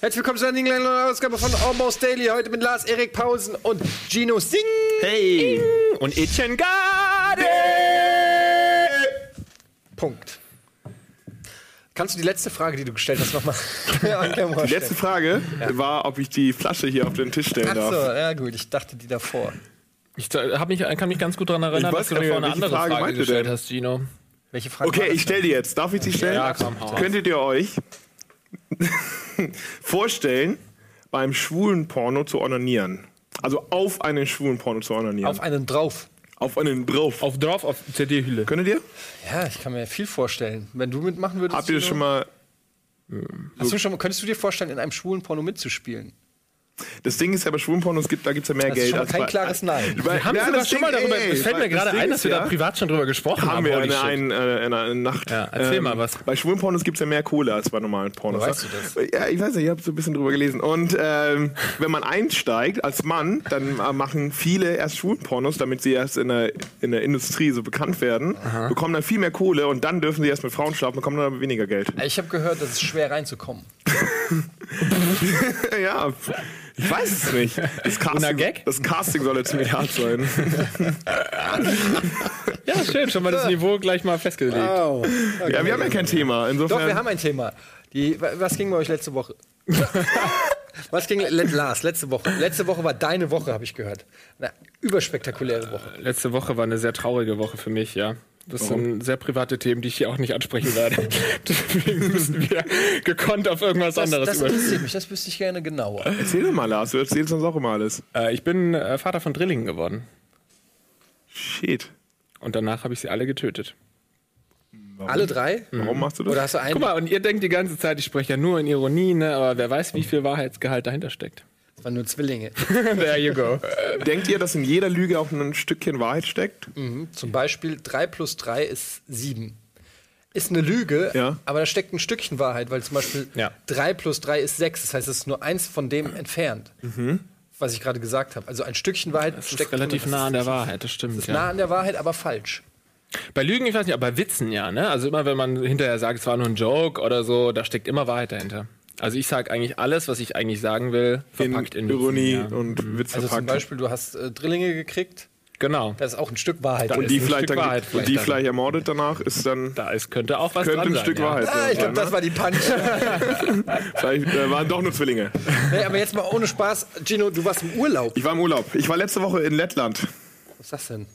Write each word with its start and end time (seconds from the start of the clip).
Herzlich 0.00 0.16
willkommen 0.16 0.38
zu 0.38 0.46
einer 0.46 0.60
neuen 0.62 0.86
Ausgabe 1.10 1.36
von 1.36 1.52
Almost 1.66 2.02
Daily. 2.02 2.26
Heute 2.26 2.50
mit 2.50 2.62
Lars, 2.62 2.84
Erik 2.84 3.12
Pausen 3.12 3.56
und 3.62 3.82
Gino 4.08 4.38
Sing. 4.38 4.60
Hey! 5.00 5.60
Und 5.98 6.16
Etienne 6.16 6.56
Garde! 6.56 7.42
Punkt. 9.96 10.41
Kannst 11.94 12.14
du 12.14 12.18
die 12.20 12.24
letzte 12.24 12.48
Frage, 12.48 12.78
die 12.78 12.84
du 12.84 12.92
gestellt 12.92 13.20
hast, 13.20 13.34
nochmal 13.34 13.54
an 14.02 14.32
Kamera 14.32 14.64
Die 14.64 14.72
letzte 14.72 14.94
Frage 14.94 15.42
war, 15.72 16.06
ob 16.06 16.18
ich 16.18 16.30
die 16.30 16.52
Flasche 16.54 16.86
hier 16.86 17.06
auf 17.06 17.12
den 17.12 17.30
Tisch 17.30 17.48
stellen 17.48 17.74
darf. 17.74 17.92
Achso, 17.92 18.12
ja 18.12 18.32
gut, 18.32 18.54
ich 18.54 18.70
dachte 18.70 18.96
die 18.96 19.06
davor. 19.06 19.52
Ich 20.16 20.28
hab 20.34 20.68
mich, 20.68 20.80
kann 20.80 21.08
mich 21.08 21.18
ganz 21.18 21.36
gut 21.36 21.50
daran 21.50 21.62
erinnern, 21.62 21.92
dass 21.92 22.08
du 22.08 22.14
davor 22.14 22.38
eine 22.38 22.52
andere 22.52 22.70
Frage, 22.70 22.94
Frage 22.94 23.14
gestellt 23.14 23.46
hast, 23.46 23.68
Gino. 23.68 24.00
Welche 24.52 24.70
Frage? 24.70 24.88
Okay, 24.88 25.08
ich 25.12 25.22
stelle 25.22 25.42
die 25.42 25.48
jetzt. 25.48 25.76
Darf 25.76 25.92
ich 25.94 26.02
sie 26.02 26.12
stellen? 26.12 26.34
Ja, 26.34 26.52
komm, 26.52 26.78
hau 26.80 26.94
Könntet 26.94 27.26
ihr 27.26 27.38
euch 27.38 27.76
vorstellen, 29.82 30.58
beim 31.10 31.32
schwulen 31.32 31.88
Porno 31.88 32.24
zu 32.24 32.40
onanieren? 32.40 33.06
Also 33.40 33.66
auf 33.70 34.02
einen 34.02 34.26
schwulen 34.26 34.58
Porno 34.58 34.80
zu 34.80 34.94
onanieren. 34.94 35.30
Auf 35.30 35.40
einen 35.40 35.66
drauf. 35.66 36.08
Auf 36.42 36.58
einen 36.58 36.86
drauf. 36.86 37.22
Auf 37.22 37.38
drauf, 37.38 37.64
auf 37.64 37.78
CD-Hülle. 37.94 38.44
Könntet 38.44 38.66
ihr? 38.68 38.80
Ja, 39.30 39.46
ich 39.46 39.60
kann 39.62 39.72
mir 39.72 39.86
viel 39.86 40.06
vorstellen. 40.06 40.68
Wenn 40.72 40.90
du 40.90 41.00
mitmachen 41.00 41.40
würdest. 41.40 41.56
Habt 41.56 41.68
ihr 41.68 41.76
das 41.76 41.84
schon 41.84 41.98
mal. 41.98 42.26
Hast 43.58 43.72
du 43.72 43.78
schon, 43.78 43.96
könntest 43.98 44.22
du 44.22 44.26
dir 44.26 44.34
vorstellen, 44.34 44.70
in 44.70 44.78
einem 44.78 44.92
schwulen 44.92 45.22
Porno 45.22 45.42
mitzuspielen? 45.42 46.12
Das 47.02 47.16
Ding 47.18 47.32
ist 47.32 47.44
ja 47.44 47.50
bei 47.50 47.58
Schwulenpornos, 47.58 48.08
gibt, 48.08 48.26
da 48.26 48.32
gibt 48.32 48.44
es 48.44 48.48
ja 48.48 48.54
mehr 48.54 48.68
das 48.68 48.74
Geld. 48.74 48.88
Ist 48.88 48.96
schon 48.96 49.06
kein 49.06 49.20
bei, 49.22 49.26
klares 49.26 49.62
Nein. 49.62 49.94
Wir 50.02 50.24
haben 50.24 50.36
ja, 50.36 50.46
sogar 50.46 50.64
schon 50.64 50.80
mal 50.80 50.92
darüber, 50.92 51.16
es 51.16 51.42
fällt 51.42 51.58
mir 51.58 51.68
gerade 51.68 51.90
ein, 51.98 52.10
dass 52.10 52.24
wir 52.24 52.30
da 52.30 52.40
privat 52.40 52.78
schon 52.78 52.88
drüber 52.88 53.06
gesprochen 53.06 53.42
haben. 53.42 53.56
Haben 53.56 53.64
wir 53.66 53.78
eine, 53.78 54.00
eine, 54.00 54.34
äh, 54.34 54.64
eine, 54.64 54.78
eine 54.78 54.94
Nacht. 54.94 55.30
Ja, 55.30 55.48
erzähl 55.52 55.78
ähm, 55.78 55.84
mal 55.84 55.98
was. 55.98 56.18
Bei 56.18 56.34
Schwulenpornos 56.34 56.84
gibt 56.84 56.96
es 56.96 57.00
ja 57.00 57.06
mehr 57.06 57.22
Kohle 57.22 57.54
als 57.54 57.70
bei 57.70 57.80
normalen 57.80 58.12
Pornos. 58.12 58.42
Weißt 58.42 58.64
du 58.64 58.68
das? 58.68 59.10
Ja, 59.12 59.28
ich 59.28 59.38
weiß 59.38 59.54
nicht, 59.54 59.64
ich 59.64 59.70
habe 59.70 59.82
so 59.82 59.92
ein 59.92 59.94
bisschen 59.94 60.14
drüber 60.14 60.30
gelesen. 60.30 60.60
Und 60.60 60.96
ähm, 60.98 61.52
wenn 61.78 61.90
man 61.90 62.02
einsteigt 62.02 62.84
als 62.84 63.02
Mann, 63.02 63.42
dann 63.50 63.78
äh, 63.78 63.92
machen 63.92 64.32
viele 64.32 64.76
erst 64.76 64.98
Schwulenpornos, 64.98 65.58
damit 65.58 65.82
sie 65.82 65.92
erst 65.92 66.16
in 66.16 66.28
der, 66.28 66.52
in 66.80 66.92
der 66.92 67.02
Industrie 67.02 67.50
so 67.50 67.62
bekannt 67.62 68.00
werden, 68.00 68.36
Aha. 68.36 68.68
bekommen 68.68 68.94
dann 68.94 69.02
viel 69.02 69.18
mehr 69.18 69.30
Kohle 69.30 69.66
und 69.66 69.84
dann 69.84 70.00
dürfen 70.00 70.22
sie 70.22 70.28
erst 70.28 70.42
mit 70.42 70.52
Frauen 70.52 70.74
schlafen, 70.74 70.96
bekommen 70.96 71.16
dann 71.18 71.26
aber 71.26 71.40
weniger 71.40 71.66
Geld. 71.66 71.88
Ich 72.04 72.18
habe 72.18 72.28
gehört, 72.28 72.62
dass 72.62 72.70
es 72.70 72.80
schwer 72.80 73.10
reinzukommen. 73.10 73.64
ja, 75.82 76.12
ich 76.76 76.90
weiß 76.90 77.10
es 77.10 77.32
nicht. 77.32 77.58
Das 77.84 77.98
Casting, 78.00 78.36
Gag? 78.36 78.64
das 78.64 78.82
Casting 78.82 79.22
soll 79.22 79.36
jetzt 79.36 79.50
ziemlich 79.50 79.72
hart 79.72 79.90
sein. 79.90 80.28
ja, 82.66 82.84
schön, 82.84 83.10
schon 83.10 83.22
mal 83.22 83.32
das 83.32 83.46
Niveau 83.46 83.78
gleich 83.78 84.04
mal 84.04 84.18
festgelegt. 84.18 84.56
Wow. 84.56 85.06
Okay. 85.40 85.52
Ja, 85.52 85.64
wir 85.64 85.72
haben 85.72 85.82
ja 85.82 85.88
kein 85.88 86.06
Thema. 86.06 86.48
Insofern 86.48 86.78
Doch, 86.78 86.86
wir 86.86 86.94
haben 86.94 87.08
ein 87.08 87.18
Thema. 87.18 87.52
Die, 87.92 88.18
was 88.20 88.56
ging 88.56 88.70
bei 88.70 88.78
euch 88.78 88.88
letzte 88.88 89.12
Woche? 89.12 89.34
was 90.90 91.06
ging 91.06 91.20
Lars 91.20 91.82
letzte 91.82 92.10
Woche? 92.10 92.30
Letzte 92.38 92.66
Woche 92.66 92.82
war 92.82 92.94
deine 92.94 93.30
Woche, 93.30 93.52
habe 93.52 93.64
ich 93.64 93.74
gehört. 93.74 94.06
Eine 94.38 94.52
überspektakuläre 94.80 95.70
Woche. 95.70 95.90
Letzte 95.98 96.32
Woche 96.32 96.56
war 96.56 96.64
eine 96.64 96.78
sehr 96.78 96.92
traurige 96.92 97.38
Woche 97.38 97.58
für 97.58 97.70
mich, 97.70 97.94
ja. 97.94 98.16
Das 98.46 98.62
Warum? 98.62 98.84
sind 98.84 99.04
sehr 99.04 99.16
private 99.16 99.58
Themen, 99.58 99.82
die 99.82 99.88
ich 99.88 99.96
hier 99.96 100.10
auch 100.10 100.18
nicht 100.18 100.34
ansprechen 100.34 100.74
werde. 100.74 101.08
Deswegen 101.48 102.08
müssen 102.08 102.50
wir 102.50 102.64
gekonnt 103.04 103.48
auf 103.48 103.62
irgendwas 103.62 103.94
das, 103.94 104.12
anderes 104.12 104.26
Das 104.26 104.40
interessiert 104.40 104.82
mich, 104.82 104.92
das 104.92 105.10
wüsste 105.10 105.28
ich 105.28 105.38
gerne 105.38 105.62
genauer. 105.62 106.04
Erzähl 106.06 106.42
doch 106.42 106.52
mal, 106.52 106.66
Lars, 106.66 106.90
du 106.90 106.98
erzählst 106.98 107.32
uns 107.32 107.44
auch 107.44 107.54
immer 107.54 107.70
alles. 107.70 108.02
Äh, 108.14 108.34
ich 108.34 108.42
bin 108.42 108.74
äh, 108.74 108.98
Vater 108.98 109.20
von 109.20 109.32
Drillingen 109.32 109.64
geworden. 109.64 110.02
Shit. 111.28 111.90
Und 112.40 112.56
danach 112.56 112.82
habe 112.84 112.94
ich 112.94 113.00
sie 113.00 113.08
alle 113.08 113.26
getötet. 113.26 113.76
Warum? 114.96 115.10
Alle 115.10 115.26
drei? 115.26 115.66
Warum 115.70 116.00
machst 116.00 116.18
du 116.18 116.24
das? 116.24 116.32
Oder 116.32 116.42
hast 116.42 116.54
du 116.54 116.58
einen? 116.58 116.72
Guck 116.74 116.82
mal, 116.82 116.92
und 116.94 117.08
ihr 117.08 117.20
denkt 117.20 117.42
die 117.42 117.48
ganze 117.48 117.78
Zeit, 117.78 117.98
ich 117.98 118.04
spreche 118.04 118.34
ja 118.34 118.36
nur 118.36 118.58
in 118.58 118.66
Ironie, 118.66 119.14
ne? 119.14 119.34
aber 119.34 119.56
wer 119.56 119.70
weiß, 119.70 119.94
wie 119.94 120.02
viel 120.02 120.24
Wahrheitsgehalt 120.24 120.86
dahinter 120.86 121.10
steckt. 121.10 121.44
Das 121.82 121.86
waren 121.86 121.94
nur 121.94 122.06
Zwillinge. 122.06 122.52
There 122.68 123.18
you 123.18 123.34
go. 123.34 123.58
Denkt 124.06 124.28
ihr, 124.28 124.38
dass 124.38 124.54
in 124.54 124.62
jeder 124.62 124.88
Lüge 124.88 125.18
auch 125.18 125.32
ein 125.32 125.52
Stückchen 125.52 125.98
Wahrheit 125.98 126.24
steckt? 126.24 126.68
Mhm. 126.76 127.08
Zum 127.10 127.32
Beispiel 127.32 127.76
3 127.82 128.06
plus 128.06 128.36
3 128.36 128.62
ist 128.62 129.02
7. 129.08 129.56
Ist 130.32 130.50
eine 130.50 130.60
Lüge, 130.60 131.10
ja. 131.12 131.38
aber 131.44 131.58
da 131.58 131.66
steckt 131.66 131.92
ein 131.92 131.98
Stückchen 131.98 132.38
Wahrheit, 132.38 132.70
weil 132.70 132.84
zum 132.84 132.94
Beispiel 132.94 133.26
ja. 133.34 133.50
3 133.66 133.94
plus 133.94 134.20
3 134.20 134.38
ist 134.38 134.58
6. 134.58 134.82
Das 134.82 134.94
heißt, 134.94 135.08
es 135.08 135.16
ist 135.18 135.26
nur 135.26 135.42
eins 135.42 135.66
von 135.66 135.88
dem 135.88 136.14
entfernt. 136.14 136.70
Mhm. 136.82 137.18
Was 137.58 137.72
ich 137.72 137.80
gerade 137.80 137.98
gesagt 137.98 138.36
habe. 138.36 138.46
Also 138.46 138.62
ein 138.62 138.76
Stückchen 138.76 139.12
Wahrheit 139.12 139.36
das 139.36 139.48
steckt 139.48 139.72
ist 139.72 139.72
relativ 139.72 140.06
nah 140.06 140.28
an 140.28 140.34
der 140.34 140.46
Wahrheit, 140.46 140.84
das 140.84 140.92
stimmt. 140.92 141.14
Das 141.14 141.24
ist 141.24 141.26
ja. 141.26 141.34
nah 141.34 141.50
an 141.50 141.56
der 141.56 141.68
Wahrheit, 141.68 141.96
aber 141.96 142.12
falsch. 142.12 142.62
Bei 143.34 143.42
Lügen, 143.42 143.66
ich 143.66 143.74
weiß 143.74 143.86
nicht, 143.86 143.94
aber 143.94 144.12
bei 144.12 144.16
Witzen 144.16 144.52
ja, 144.52 144.70
ne? 144.70 144.88
Also 144.88 145.08
immer, 145.08 145.24
wenn 145.24 145.36
man 145.36 145.60
hinterher 145.60 145.98
sagt, 145.98 146.20
es 146.20 146.26
war 146.26 146.36
nur 146.36 146.46
ein 146.46 146.54
Joke 146.54 147.00
oder 147.00 147.24
so, 147.24 147.50
da 147.50 147.64
steckt 147.64 147.88
immer 147.88 148.06
Wahrheit 148.06 148.30
dahinter. 148.30 148.68
Also 149.00 149.18
ich 149.18 149.26
sage 149.26 149.50
eigentlich 149.50 149.78
alles, 149.78 150.08
was 150.08 150.20
ich 150.20 150.36
eigentlich 150.36 150.60
sagen 150.60 150.92
will, 150.92 151.24
verpackt 151.32 151.74
in, 151.74 151.88
in 151.88 151.96
Ironie 151.96 152.32
ja. 152.32 152.46
und 152.46 152.84
mhm. 152.84 152.98
Witz 152.98 153.14
also 153.14 153.28
zum 153.28 153.46
Beispiel, 153.46 153.76
du 153.76 153.90
hast 153.90 154.14
äh, 154.14 154.30
Drillinge 154.30 154.74
gekriegt. 154.74 155.28
Genau. 155.62 155.94
Das 155.96 156.14
ist 156.14 156.18
auch 156.18 156.28
ein 156.28 156.36
Stück 156.36 156.64
Wahrheit. 156.64 156.90
Da 156.90 156.96
und 156.96 157.08
die, 157.08 157.20
vielleicht, 157.20 157.48
dann, 157.48 157.56
Wahrheit 157.56 157.84
und 157.92 158.08
die 158.08 158.18
vielleicht 158.18 158.46
ermordet 158.46 158.88
danach 158.88 159.20
ist 159.20 159.46
dann. 159.46 159.74
Da 159.82 159.90
ist, 159.90 160.10
könnte 160.10 160.38
auch 160.38 160.56
was 160.56 160.64
könnte 160.64 160.80
dran 160.82 160.96
ein 160.96 161.00
Stück 161.00 161.18
sein, 161.18 161.26
Wahrheit 161.26 161.44
ja. 161.44 161.52
ah, 161.52 161.70
Ich 161.70 161.78
glaube, 161.78 161.94
das 161.94 162.10
war 162.10 162.20
die 162.20 162.30
Punch. 162.30 162.56
vielleicht 163.94 164.26
äh, 164.26 164.50
waren 164.50 164.66
doch 164.66 164.82
nur 164.82 164.92
Zwillinge. 164.92 165.30
Nee, 165.70 165.84
aber 165.84 165.98
jetzt 165.98 166.14
mal 166.14 166.24
ohne 166.32 166.48
Spaß. 166.48 166.86
Gino, 167.04 167.30
du 167.30 167.44
warst 167.44 167.62
im 167.62 167.74
Urlaub. 167.78 168.16
Ich 168.16 168.24
war 168.24 168.32
im 168.32 168.40
Urlaub. 168.40 168.74
Ich 168.74 168.88
war 168.88 168.96
letzte 168.96 169.22
Woche 169.22 169.40
in 169.42 169.54
Lettland. 169.54 170.08
Was 170.58 170.66
ist 170.66 170.72
das 170.72 170.88
denn? 170.88 171.06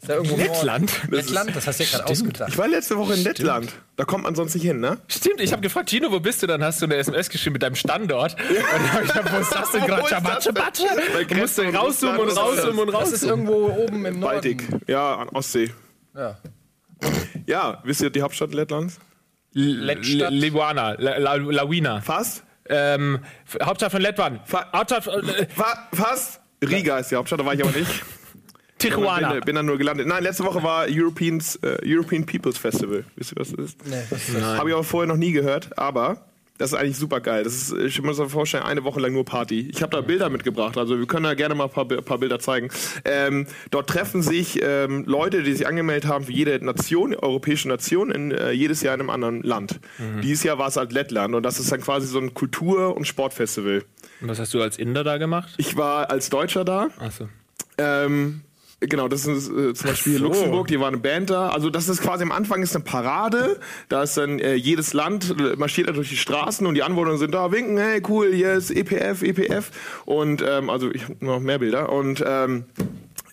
Ist 0.00 0.08
da 0.08 0.14
irgendwo 0.14 0.36
Lettland? 0.36 0.92
Lettland, 1.10 1.56
das 1.56 1.66
hast 1.66 1.80
du 1.80 1.84
ja 1.84 1.90
gerade 1.90 2.06
ausgedacht. 2.06 2.50
Ich 2.50 2.58
war 2.58 2.68
letzte 2.68 2.96
Woche 2.96 3.14
in 3.14 3.24
Lettland. 3.24 3.72
Da 3.96 4.04
kommt 4.04 4.24
man 4.24 4.36
sonst 4.36 4.54
nicht 4.54 4.62
hin, 4.62 4.78
ne? 4.78 4.98
Stimmt, 5.08 5.40
ich 5.40 5.50
habe 5.50 5.60
gefragt, 5.60 5.90
Gino, 5.90 6.12
wo 6.12 6.20
bist 6.20 6.40
du? 6.42 6.46
Dann 6.46 6.62
hast 6.62 6.80
du 6.80 6.86
eine 6.86 6.94
SMS 6.96 7.28
geschrieben 7.28 7.54
mit 7.54 7.64
deinem 7.64 7.74
Standort. 7.74 8.36
Und 8.40 8.56
dann 8.72 8.92
habe 8.92 9.04
ich 9.04 9.12
gedacht, 9.12 9.32
wo 9.32 9.38
ist 9.38 9.52
das 9.52 9.72
denn 9.72 9.80
gerade? 9.86 10.04
Chabatsche, 10.04 10.52
Batsche? 10.52 10.84
Du 11.28 11.34
musst 11.34 11.58
dann 11.58 11.74
rauszoomen 11.74 12.20
und 12.20 12.36
rauszoomen 12.36 12.78
und 12.78 12.88
raus. 12.90 13.10
Das 13.10 13.22
ist 13.22 13.28
irgendwo 13.28 13.66
oben 13.70 14.06
im 14.06 14.20
Norden. 14.20 14.20
Baltik. 14.20 14.68
Ja, 14.86 15.16
an 15.16 15.28
Ostsee. 15.30 15.72
Ja. 16.14 16.38
Ja, 17.46 17.80
wisst 17.84 18.00
ihr 18.00 18.10
die 18.10 18.22
Hauptstadt 18.22 18.54
Lettlands? 18.54 18.98
Lettstadt? 19.52 20.32
Lawina. 20.32 22.00
Fast? 22.02 22.44
Ähm, 22.68 23.20
Hauptstadt 23.62 23.90
von 23.90 24.02
Lettland. 24.02 24.40
Hauptstadt, 24.72 25.06
äh, 25.08 25.46
Fast? 25.92 26.40
Riga 26.62 26.98
ist 26.98 27.10
die 27.10 27.16
Hauptstadt, 27.16 27.40
da 27.40 27.44
war 27.46 27.54
ich 27.54 27.64
aber 27.64 27.76
nicht. 27.76 27.90
Tijuana. 28.78 29.34
Bin, 29.34 29.40
bin 29.42 29.54
dann 29.56 29.66
nur 29.66 29.78
gelandet. 29.78 30.06
Nein, 30.06 30.22
letzte 30.22 30.44
Woche 30.44 30.62
war 30.62 30.86
Europeans, 30.88 31.56
äh, 31.56 31.78
European 31.84 32.24
People's 32.24 32.58
Festival. 32.58 33.04
Wisst 33.16 33.32
ihr, 33.32 33.36
was 33.36 33.50
das 33.50 33.66
ist? 33.66 33.86
Nee, 33.86 33.96
was 34.10 34.28
ist 34.28 34.42
Habe 34.42 34.70
ich 34.70 34.74
auch 34.74 34.84
vorher 34.84 35.08
noch 35.08 35.16
nie 35.16 35.32
gehört, 35.32 35.76
aber 35.78 36.28
das 36.58 36.72
ist 36.72 36.78
eigentlich 36.78 36.98
super 36.98 37.20
geil. 37.20 37.44
Das 37.44 37.54
ist, 37.54 37.72
ich 37.72 38.02
muss 38.02 38.18
mir 38.18 38.28
vorstellen, 38.28 38.64
eine 38.64 38.82
Woche 38.82 38.98
lang 39.00 39.12
nur 39.12 39.24
Party. 39.24 39.70
Ich 39.72 39.80
habe 39.80 39.96
da 39.96 40.00
Bilder 40.00 40.28
mitgebracht, 40.28 40.76
also 40.76 40.98
wir 40.98 41.06
können 41.06 41.22
da 41.22 41.34
gerne 41.34 41.54
mal 41.54 41.64
ein 41.64 41.70
paar, 41.70 41.86
paar 41.86 42.18
Bilder 42.18 42.40
zeigen. 42.40 42.68
Ähm, 43.04 43.46
dort 43.70 43.88
treffen 43.88 44.22
sich 44.22 44.58
ähm, 44.62 45.04
Leute, 45.06 45.44
die 45.44 45.52
sich 45.52 45.66
angemeldet 45.68 46.10
haben 46.10 46.24
für 46.24 46.32
jede 46.32 46.62
Nation, 46.64 47.14
europäische 47.14 47.68
Nation, 47.68 48.10
in, 48.10 48.32
äh, 48.32 48.50
jedes 48.50 48.82
Jahr 48.82 48.94
in 48.94 49.00
einem 49.00 49.10
anderen 49.10 49.42
Land. 49.42 49.78
Mhm. 49.98 50.20
Dieses 50.20 50.42
Jahr 50.42 50.58
war 50.58 50.68
es 50.68 50.76
halt 50.76 50.92
Lettland 50.92 51.36
und 51.36 51.44
das 51.44 51.60
ist 51.60 51.70
dann 51.70 51.80
quasi 51.80 52.08
so 52.08 52.18
ein 52.18 52.34
Kultur- 52.34 52.96
und 52.96 53.06
Sportfestival. 53.06 53.84
Und 54.20 54.28
was 54.28 54.40
hast 54.40 54.52
du 54.52 54.60
als 54.60 54.78
Inder 54.78 55.04
da 55.04 55.18
gemacht? 55.18 55.54
Ich 55.58 55.76
war 55.76 56.10
als 56.10 56.28
Deutscher 56.28 56.64
da. 56.64 56.88
Ach 56.98 57.12
so. 57.12 57.28
Ähm, 57.78 58.40
Genau, 58.80 59.08
das 59.08 59.26
ist 59.26 59.50
äh, 59.50 59.74
zum 59.74 59.90
Beispiel 59.90 60.18
so. 60.18 60.24
Luxemburg, 60.24 60.68
die 60.68 60.78
war 60.78 60.86
eine 60.86 60.98
Band 60.98 61.30
da. 61.30 61.48
Also 61.48 61.68
das 61.68 61.88
ist 61.88 62.00
quasi 62.00 62.22
am 62.22 62.30
Anfang 62.30 62.62
ist 62.62 62.76
eine 62.76 62.84
Parade. 62.84 63.58
Da 63.88 64.04
ist 64.04 64.16
dann 64.16 64.38
äh, 64.38 64.54
jedes 64.54 64.92
Land 64.92 65.34
äh, 65.38 65.56
marschiert 65.56 65.88
da 65.88 65.92
durch 65.92 66.10
die 66.10 66.16
Straßen 66.16 66.64
und 66.64 66.74
die 66.74 66.84
Anwohner 66.84 67.16
sind 67.18 67.34
da, 67.34 67.50
winken, 67.50 67.76
hey 67.76 68.00
cool, 68.08 68.32
hier 68.32 68.52
ist 68.52 68.70
EPF, 68.70 69.22
EPF. 69.22 69.72
Und 70.04 70.44
ähm, 70.46 70.70
also 70.70 70.90
ich 70.92 71.04
habe 71.04 71.16
noch 71.24 71.40
mehr 71.40 71.58
Bilder. 71.58 71.90
Und 71.90 72.22
ähm, 72.24 72.66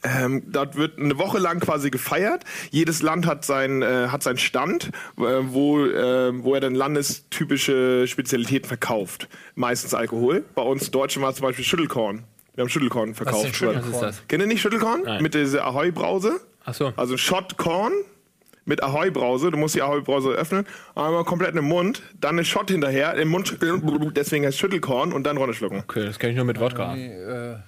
ähm, 0.03 0.44
dort 0.47 0.77
wird 0.77 0.97
eine 0.97 1.18
Woche 1.19 1.38
lang 1.38 1.59
quasi 1.59 1.91
gefeiert. 1.91 2.44
Jedes 2.71 3.03
Land 3.03 3.27
hat 3.27 3.45
sein 3.45 3.83
äh, 3.83 4.07
hat 4.09 4.24
seinen 4.24 4.38
Stand, 4.38 4.91
äh, 5.18 5.21
wo 5.21 5.86
äh, 5.86 6.44
wo 6.44 6.56
er 6.56 6.59
dann 6.59 6.74
landestypische 6.74 8.07
Spezialitäten 8.07 8.68
verkauft. 8.68 9.30
Meistens 9.53 9.94
Alkohol. 9.94 10.44
Bei 10.56 10.63
uns 10.63 10.89
Deutschen 10.89 11.21
war 11.21 11.36
zum 11.36 11.44
Beispiel 11.44 11.65
Schüttelkorn. 11.65 12.24
Wir 12.55 12.63
haben 12.63 12.69
Schüttelkorn 12.69 13.13
verkauft. 13.13 13.43
Was, 13.43 13.49
ist 13.51 13.55
Schüttelkorn? 13.57 13.85
Was 13.87 13.95
ist 13.95 14.01
das? 14.01 14.27
Kennt 14.27 14.41
ihr 14.41 14.47
nicht 14.47 14.61
Schüttelkorn? 14.61 15.01
Nein. 15.03 15.21
Mit 15.21 15.33
dieser 15.33 15.65
Ahoi-Brause? 15.65 16.39
Ach 16.63 16.73
so. 16.73 16.93
Also 16.95 17.17
Shotkorn 17.17 17.93
mit 18.65 18.83
Ahoi-Brause. 18.83 19.51
Du 19.51 19.57
musst 19.57 19.75
die 19.75 19.81
Ahoi-Brause 19.81 20.29
öffnen, 20.29 20.65
einmal 20.95 21.23
komplett 21.23 21.56
im 21.56 21.65
Mund, 21.65 22.01
dann 22.19 22.35
einen 22.38 22.45
Shot 22.45 22.69
hinterher, 22.69 23.13
im 23.15 23.29
Mund 23.29 23.47
schütteln, 23.47 24.12
deswegen 24.15 24.45
heißt 24.45 24.57
Schüttelkorn 24.57 25.13
und 25.13 25.23
dann 25.23 25.38
runterschlucken. 25.38 25.79
Okay, 25.79 26.06
das 26.06 26.19
kenne 26.19 26.31
ich 26.31 26.38
nur 26.38 26.45
mit 26.45 26.59
Wodka. 26.59 26.95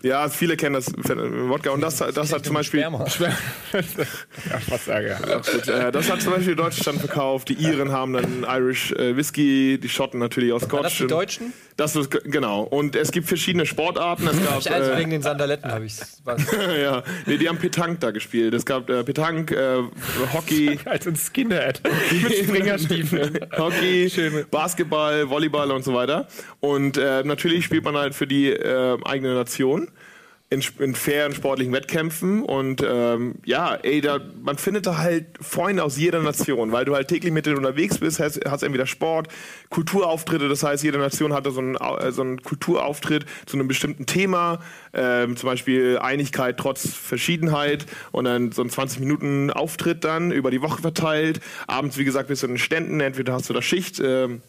Ja, 0.02 0.30
viele 0.30 0.58
kennen 0.58 0.74
das 0.74 0.96
mit 0.96 1.08
Wodka 1.08 1.72
und 1.72 1.82
das, 1.82 1.98
das 1.98 2.34
hat 2.34 2.46
zum 2.46 2.56
Beispiel. 2.56 2.86
Ja, 2.88 4.60
was 4.70 4.86
sage 4.86 5.10
ja. 5.10 5.38
Gut, 5.38 5.68
äh, 5.68 5.92
das 5.92 6.10
hat 6.12 6.22
zum 6.22 6.34
Beispiel 6.34 6.56
Deutschland 6.56 7.00
verkauft. 7.00 7.50
Die 7.50 7.54
Iren 7.54 7.92
haben 7.92 8.14
dann 8.14 8.46
Irish 8.48 8.92
äh, 8.94 9.16
Whisky, 9.16 9.80
die 9.82 9.90
Schotten 9.90 10.20
natürlich 10.20 10.54
aus 10.54 10.64
Scotch. 10.64 10.84
das 10.84 10.98
die 10.98 11.08
Deutschen? 11.08 11.54
Das 11.78 11.96
ist 11.96 12.10
genau. 12.10 12.64
Und 12.64 12.96
es 12.96 13.12
gibt 13.12 13.28
verschiedene 13.28 13.66
Sportarten. 13.66 14.28
Es 14.28 14.44
gab, 14.44 14.60
Ich, 14.60 14.72
also 14.72 14.92
äh, 14.92 14.98
wegen 14.98 15.12
den 15.12 15.22
Sandaletten 15.22 15.72
habe 15.72 15.86
ich 15.86 15.96
was. 16.24 16.42
ja, 16.82 17.04
nee, 17.28 17.38
die 17.38 17.48
haben 17.48 17.60
Petanque 17.60 18.00
da 18.00 18.12
gespielt. 18.12 18.54
Es 18.56 18.66
gab 18.66 18.90
äh, 18.90 19.04
Petanque, 19.04 19.56
äh, 19.56 19.84
Hockey, 20.34 20.80
Als 20.88 21.08
ein 21.08 21.16
Skinhead. 21.16 21.82
mit 22.24 22.36
Springerstiefeln. 22.44 23.40
Hockey, 23.58 24.12
Basketball, 24.52 25.30
Volleyball 25.30 25.72
und 25.72 25.84
so 25.84 25.94
weiter. 25.94 26.28
Und 26.60 26.98
äh, 26.98 27.24
natürlich 27.24 27.66
spielt 27.66 27.84
man 27.84 27.96
halt 27.98 28.16
für 28.16 28.28
die 28.28 28.50
äh, 28.50 28.98
eigene 29.06 29.34
Nation. 29.34 29.90
In, 30.50 30.64
in 30.80 30.96
fairen 30.96 31.34
sportlichen 31.34 31.74
Wettkämpfen 31.74 32.42
und 32.42 32.82
ähm, 32.82 33.36
ja, 33.44 33.76
ey, 33.76 34.00
da, 34.00 34.22
man 34.42 34.58
findet 34.58 34.86
da 34.86 34.98
halt 34.98 35.26
Freunde 35.42 35.84
aus 35.84 35.98
jeder 35.98 36.22
Nation, 36.22 36.72
weil 36.72 36.86
du 36.86 36.96
halt 36.96 37.10
täglich 37.10 37.34
mit 37.34 37.46
denen 37.46 37.58
unterwegs 37.58 37.98
bist, 37.98 38.22
hast, 38.22 38.40
hast 38.50 38.64
entweder 38.64 38.86
Sport, 38.86 39.28
Kulturauftritte, 39.70 40.48
das 40.48 40.64
heißt, 40.64 40.86
jede 40.86 41.00
Nation 41.00 41.34
hatte 41.34 41.52
so 41.52 41.60
einen, 41.60 41.76
äh, 41.76 42.14
so 42.14 42.22
einen 42.22 42.42
Kulturauftritt 42.42 43.26
zu 43.46 43.58
einem 43.58 43.68
bestimmten 43.68 44.06
Thema, 44.06 44.60
ähm, 44.94 45.36
zum 45.36 45.48
Beispiel 45.48 46.00
Einigkeit 46.00 46.56
trotz 46.58 46.94
Verschiedenheit 46.94 47.86
und 48.14 48.24
dann 48.24 48.54
so 48.54 48.62
ein 48.62 48.70
20 48.70 49.02
Minuten 49.02 49.52
Auftritt 49.52 50.06
dann 50.06 50.32
über 50.32 50.50
die 50.50 50.62
Woche 50.62 50.82
verteilt. 50.82 51.42
Abends, 51.68 51.98
wie 51.98 52.06
gesagt, 52.06 52.30
bist 52.30 52.44
du 52.44 52.48
in 52.48 52.54
den 52.54 52.60
Ständen, 52.60 53.02
entweder 53.02 53.34
hast 53.34 53.50
du 53.50 53.54
da 53.54 53.62
Schicht, 53.62 54.00
ähm, 54.00 54.42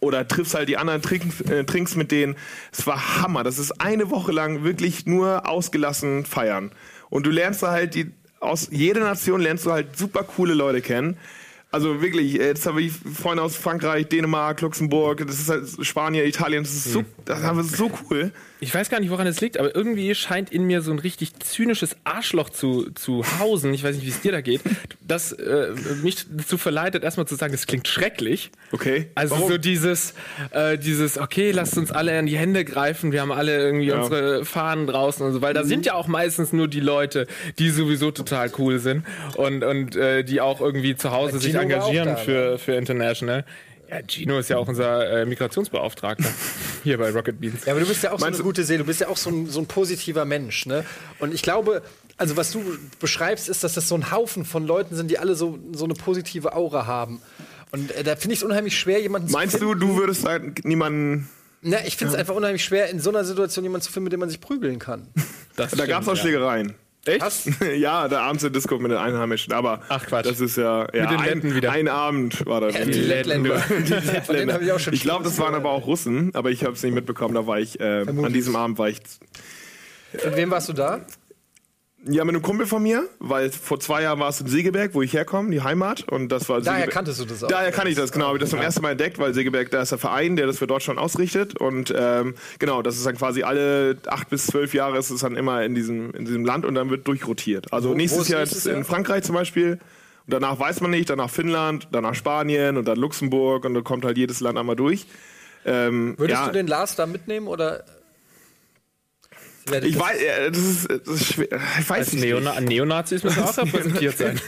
oder 0.00 0.26
triffst 0.28 0.54
halt 0.54 0.68
die 0.68 0.76
anderen, 0.76 1.02
trinkst, 1.02 1.50
äh, 1.50 1.64
trinkst 1.64 1.96
mit 1.96 2.10
denen. 2.12 2.36
Es 2.72 2.86
war 2.86 3.20
Hammer. 3.20 3.42
Das 3.42 3.58
ist 3.58 3.80
eine 3.80 4.10
Woche 4.10 4.32
lang 4.32 4.62
wirklich 4.64 5.06
nur 5.06 5.48
ausgelassen 5.48 6.24
feiern. 6.24 6.70
Und 7.08 7.26
du 7.26 7.30
lernst 7.30 7.62
da 7.62 7.70
halt 7.70 7.94
die, 7.94 8.12
aus 8.40 8.68
jeder 8.70 9.00
Nation 9.00 9.40
lernst 9.40 9.66
du 9.66 9.72
halt 9.72 9.96
super 9.96 10.22
coole 10.22 10.54
Leute 10.54 10.80
kennen. 10.80 11.16
Also 11.72 12.02
wirklich, 12.02 12.32
jetzt 12.32 12.66
habe 12.66 12.82
ich 12.82 12.92
Freunde 12.92 13.42
aus 13.42 13.54
Frankreich, 13.54 14.08
Dänemark, 14.08 14.60
Luxemburg, 14.60 15.24
das 15.24 15.38
ist 15.38 15.48
halt 15.48 15.86
Spanien, 15.86 16.26
Italien, 16.26 16.64
das 16.64 16.72
ist 16.72 16.92
so, 16.92 17.04
das 17.24 17.42
haben 17.42 17.58
wir 17.58 17.64
so 17.64 17.92
cool. 18.10 18.32
Ich 18.62 18.74
weiß 18.74 18.90
gar 18.90 19.00
nicht, 19.00 19.10
woran 19.10 19.26
es 19.26 19.40
liegt, 19.40 19.58
aber 19.58 19.74
irgendwie 19.74 20.14
scheint 20.14 20.52
in 20.52 20.64
mir 20.64 20.82
so 20.82 20.92
ein 20.92 20.98
richtig 20.98 21.38
zynisches 21.40 21.96
Arschloch 22.04 22.50
zu, 22.50 22.90
zu 22.90 23.24
hausen. 23.38 23.72
Ich 23.72 23.82
weiß 23.82 23.96
nicht, 23.96 24.04
wie 24.04 24.10
es 24.10 24.20
dir 24.20 24.32
da 24.32 24.42
geht. 24.42 24.60
Das 25.00 25.32
äh, 25.32 25.68
mich 26.02 26.26
dazu 26.30 26.58
verleitet, 26.58 27.02
erstmal 27.02 27.26
zu 27.26 27.36
sagen, 27.36 27.52
das 27.52 27.66
klingt 27.66 27.88
schrecklich. 27.88 28.50
Okay. 28.72 29.08
Also 29.14 29.36
Warum? 29.36 29.48
so 29.52 29.58
dieses, 29.58 30.14
äh, 30.50 30.76
dieses, 30.78 31.16
okay, 31.18 31.52
lasst 31.52 31.78
uns 31.78 31.90
alle 31.90 32.18
in 32.18 32.26
die 32.26 32.36
Hände 32.36 32.64
greifen, 32.64 33.12
wir 33.12 33.22
haben 33.22 33.32
alle 33.32 33.58
irgendwie 33.58 33.86
Ja. 33.86 34.02
unsere 34.02 34.44
Fahnen 34.44 34.86
draußen 34.86 35.24
und 35.26 35.32
so, 35.32 35.42
weil 35.42 35.54
da 35.54 35.64
sind 35.64 35.86
ja 35.86 35.94
auch 35.94 36.06
meistens 36.06 36.52
nur 36.52 36.68
die 36.68 36.80
Leute, 36.80 37.26
die 37.58 37.70
sowieso 37.70 38.10
total 38.10 38.52
cool 38.58 38.78
sind 38.78 39.04
und, 39.36 39.64
und 39.64 39.96
äh, 39.96 40.22
die 40.22 40.40
auch 40.40 40.60
irgendwie 40.60 40.94
zu 40.96 41.12
Hause 41.12 41.38
sich 41.38 41.54
war 41.54 41.60
auch 41.60 41.64
engagieren 41.64 42.08
da, 42.08 42.16
für, 42.16 42.58
für 42.58 42.74
International. 42.74 43.44
Ja, 43.90 44.00
Gino 44.06 44.38
ist 44.38 44.48
ja 44.48 44.56
auch 44.56 44.68
unser 44.68 45.22
äh, 45.22 45.26
Migrationsbeauftragter 45.26 46.28
hier 46.84 46.96
bei 46.98 47.10
Rocket 47.10 47.40
Beans. 47.40 47.64
Ja, 47.64 47.72
aber 47.72 47.80
du 47.80 47.86
bist 47.88 48.02
ja 48.02 48.12
auch 48.12 48.18
so 48.18 48.24
eine 48.24 48.30
Meinst 48.30 48.40
du- 48.40 48.44
gute 48.44 48.64
Seele, 48.64 48.78
du 48.80 48.84
bist 48.84 49.00
ja 49.00 49.08
auch 49.08 49.16
so 49.16 49.30
ein, 49.30 49.46
so 49.46 49.60
ein 49.60 49.66
positiver 49.66 50.24
Mensch, 50.24 50.66
ne? 50.66 50.84
Und 51.18 51.34
ich 51.34 51.42
glaube, 51.42 51.82
also 52.16 52.36
was 52.36 52.52
du 52.52 52.62
beschreibst, 53.00 53.48
ist, 53.48 53.64
dass 53.64 53.74
das 53.74 53.88
so 53.88 53.94
ein 53.96 54.10
Haufen 54.12 54.44
von 54.44 54.66
Leuten 54.66 54.94
sind, 54.94 55.10
die 55.10 55.18
alle 55.18 55.34
so, 55.34 55.58
so 55.72 55.84
eine 55.84 55.94
positive 55.94 56.54
Aura 56.54 56.86
haben. 56.86 57.20
Und 57.72 57.90
äh, 57.92 58.02
da 58.04 58.14
finde 58.16 58.34
ich 58.34 58.40
es 58.40 58.44
unheimlich 58.44 58.78
schwer, 58.78 59.00
jemanden 59.00 59.30
Meinst 59.32 59.54
zu 59.54 59.60
du, 59.60 59.70
finden. 59.70 59.88
du 59.88 59.96
würdest 59.96 60.24
halt 60.26 60.64
niemanden. 60.64 61.28
Na, 61.62 61.78
ich 61.84 61.96
finde 61.96 62.14
es 62.14 62.18
einfach 62.18 62.34
unheimlich 62.34 62.64
schwer, 62.64 62.88
in 62.90 63.00
so 63.00 63.10
einer 63.10 63.24
Situation 63.24 63.64
jemanden 63.64 63.84
zu 63.84 63.92
finden, 63.92 64.04
mit 64.04 64.12
dem 64.12 64.20
man 64.20 64.28
sich 64.30 64.40
prügeln 64.40 64.78
kann. 64.78 65.08
Das 65.56 65.72
Da 65.72 65.84
gab 65.84 66.02
es 66.02 66.08
auch 66.08 66.16
ja. 66.16 66.22
Echt? 67.06 67.22
Was? 67.22 67.48
ja, 67.78 68.08
der 68.08 68.20
abends 68.20 68.44
in 68.44 68.52
Disco 68.52 68.78
mit 68.78 68.90
den 68.90 68.98
Einheimischen, 68.98 69.52
aber 69.52 69.80
Ach, 69.88 70.04
Quatsch. 70.06 70.26
das 70.26 70.40
ist 70.40 70.56
ja, 70.56 70.86
ja 70.92 71.06
den 71.06 71.20
Letten 71.20 71.48
ein, 71.48 71.54
wieder. 71.54 71.72
ein 71.72 71.88
Abend 71.88 72.44
war 72.46 72.60
das. 72.60 72.74
Ja, 72.74 72.84
die 72.84 72.92
Lettländer. 72.92 73.58
Von 73.58 74.36
denen 74.36 74.52
habe 74.52 74.64
ich 74.64 74.72
auch 74.72 74.78
schon 74.78 74.92
Ich 74.92 75.00
glaube, 75.00 75.24
das 75.24 75.38
waren 75.38 75.54
aber 75.54 75.70
auch 75.70 75.86
Russen, 75.86 76.34
aber 76.34 76.50
ich 76.50 76.64
habe 76.64 76.74
es 76.74 76.82
nicht 76.82 76.94
mitbekommen. 76.94 77.34
Da 77.34 77.46
war 77.46 77.58
ich, 77.58 77.80
äh, 77.80 78.04
an 78.06 78.32
diesem 78.32 78.54
Abend 78.54 78.78
war 78.78 78.88
ich. 78.88 79.00
Mit 80.12 80.36
wem 80.36 80.50
warst 80.50 80.68
du 80.68 80.72
da? 80.72 81.00
Ja 82.06 82.24
mit 82.24 82.34
einem 82.34 82.42
Kumpel 82.42 82.66
von 82.66 82.82
mir, 82.82 83.08
weil 83.18 83.50
vor 83.50 83.78
zwei 83.80 84.02
Jahren 84.02 84.18
war 84.20 84.28
es 84.30 84.40
in 84.40 84.46
Segeberg, 84.46 84.94
wo 84.94 85.02
ich 85.02 85.12
herkomme, 85.12 85.50
die 85.50 85.60
Heimat. 85.62 86.08
Und 86.10 86.28
das 86.30 86.48
war 86.48 86.60
Daher 86.60 86.86
Segeberg- 86.86 86.90
kanntest 86.92 87.20
du 87.20 87.24
das 87.26 87.44
auch. 87.44 87.48
Daher 87.48 87.72
kann 87.72 87.86
ich 87.86 87.94
das, 87.94 88.10
genau. 88.12 88.28
Hab 88.28 88.34
ich 88.36 88.40
das 88.40 88.50
zum 88.50 88.58
ersten 88.60 88.82
Mal 88.82 88.92
entdeckt, 88.92 89.18
weil 89.18 89.34
Segeberg, 89.34 89.70
da 89.70 89.82
ist 89.82 89.90
der 89.92 89.98
Verein, 89.98 90.36
der 90.36 90.46
das 90.46 90.58
für 90.58 90.66
Deutschland 90.66 90.98
ausrichtet. 90.98 91.58
Und 91.60 91.92
ähm, 91.96 92.34
genau, 92.58 92.82
das 92.82 92.96
ist 92.96 93.04
dann 93.06 93.16
quasi 93.16 93.42
alle 93.42 93.98
acht 94.06 94.30
bis 94.30 94.46
zwölf 94.46 94.72
Jahre 94.74 94.98
ist 94.98 95.10
es 95.10 95.20
dann 95.20 95.36
immer 95.36 95.62
in 95.64 95.74
diesem, 95.74 96.10
in 96.12 96.24
diesem 96.24 96.44
Land 96.44 96.64
und 96.64 96.74
dann 96.74 96.90
wird 96.90 97.06
durchrotiert. 97.06 97.72
Also 97.72 97.88
Wo- 97.90 97.92
wo 97.92 97.96
nächstes 97.96 98.22
ist 98.22 98.28
Jahr 98.28 98.40
nächstes 98.40 98.66
in 98.66 98.76
Jahr? 98.76 98.84
Frankreich 98.84 99.24
zum 99.24 99.34
Beispiel. 99.34 99.72
Und 100.26 100.34
danach 100.34 100.58
weiß 100.58 100.80
man 100.80 100.90
nicht, 100.92 101.10
danach 101.10 101.28
Finnland, 101.30 101.88
danach 101.92 102.14
Spanien 102.14 102.76
und 102.76 102.86
dann 102.86 102.98
Luxemburg 102.98 103.64
und 103.64 103.74
dann 103.74 103.84
kommt 103.84 104.04
halt 104.04 104.16
jedes 104.16 104.40
Land 104.40 104.58
einmal 104.58 104.76
durch. 104.76 105.06
Ähm, 105.66 106.14
Würdest 106.16 106.40
ja, 106.40 106.46
du 106.46 106.52
den 106.52 106.66
Lars 106.66 106.96
da 106.96 107.04
mitnehmen 107.06 107.46
oder? 107.46 107.84
Ich 109.82 109.98
weiß, 109.98 110.18
äh, 110.20 110.50
das 110.50 110.58
ist, 110.58 110.88
das 110.90 111.08
ist 111.20 111.34
schwer. 111.34 111.48
Ich 111.80 111.88
weiß 111.90 111.98
Als 111.98 112.12
nicht. 112.14 112.24
Neona 112.24 112.60
Neonazis 112.60 113.22
müssen 113.22 113.42
auch 113.42 113.56
repräsentiert 113.58 114.16
sein. 114.18 114.40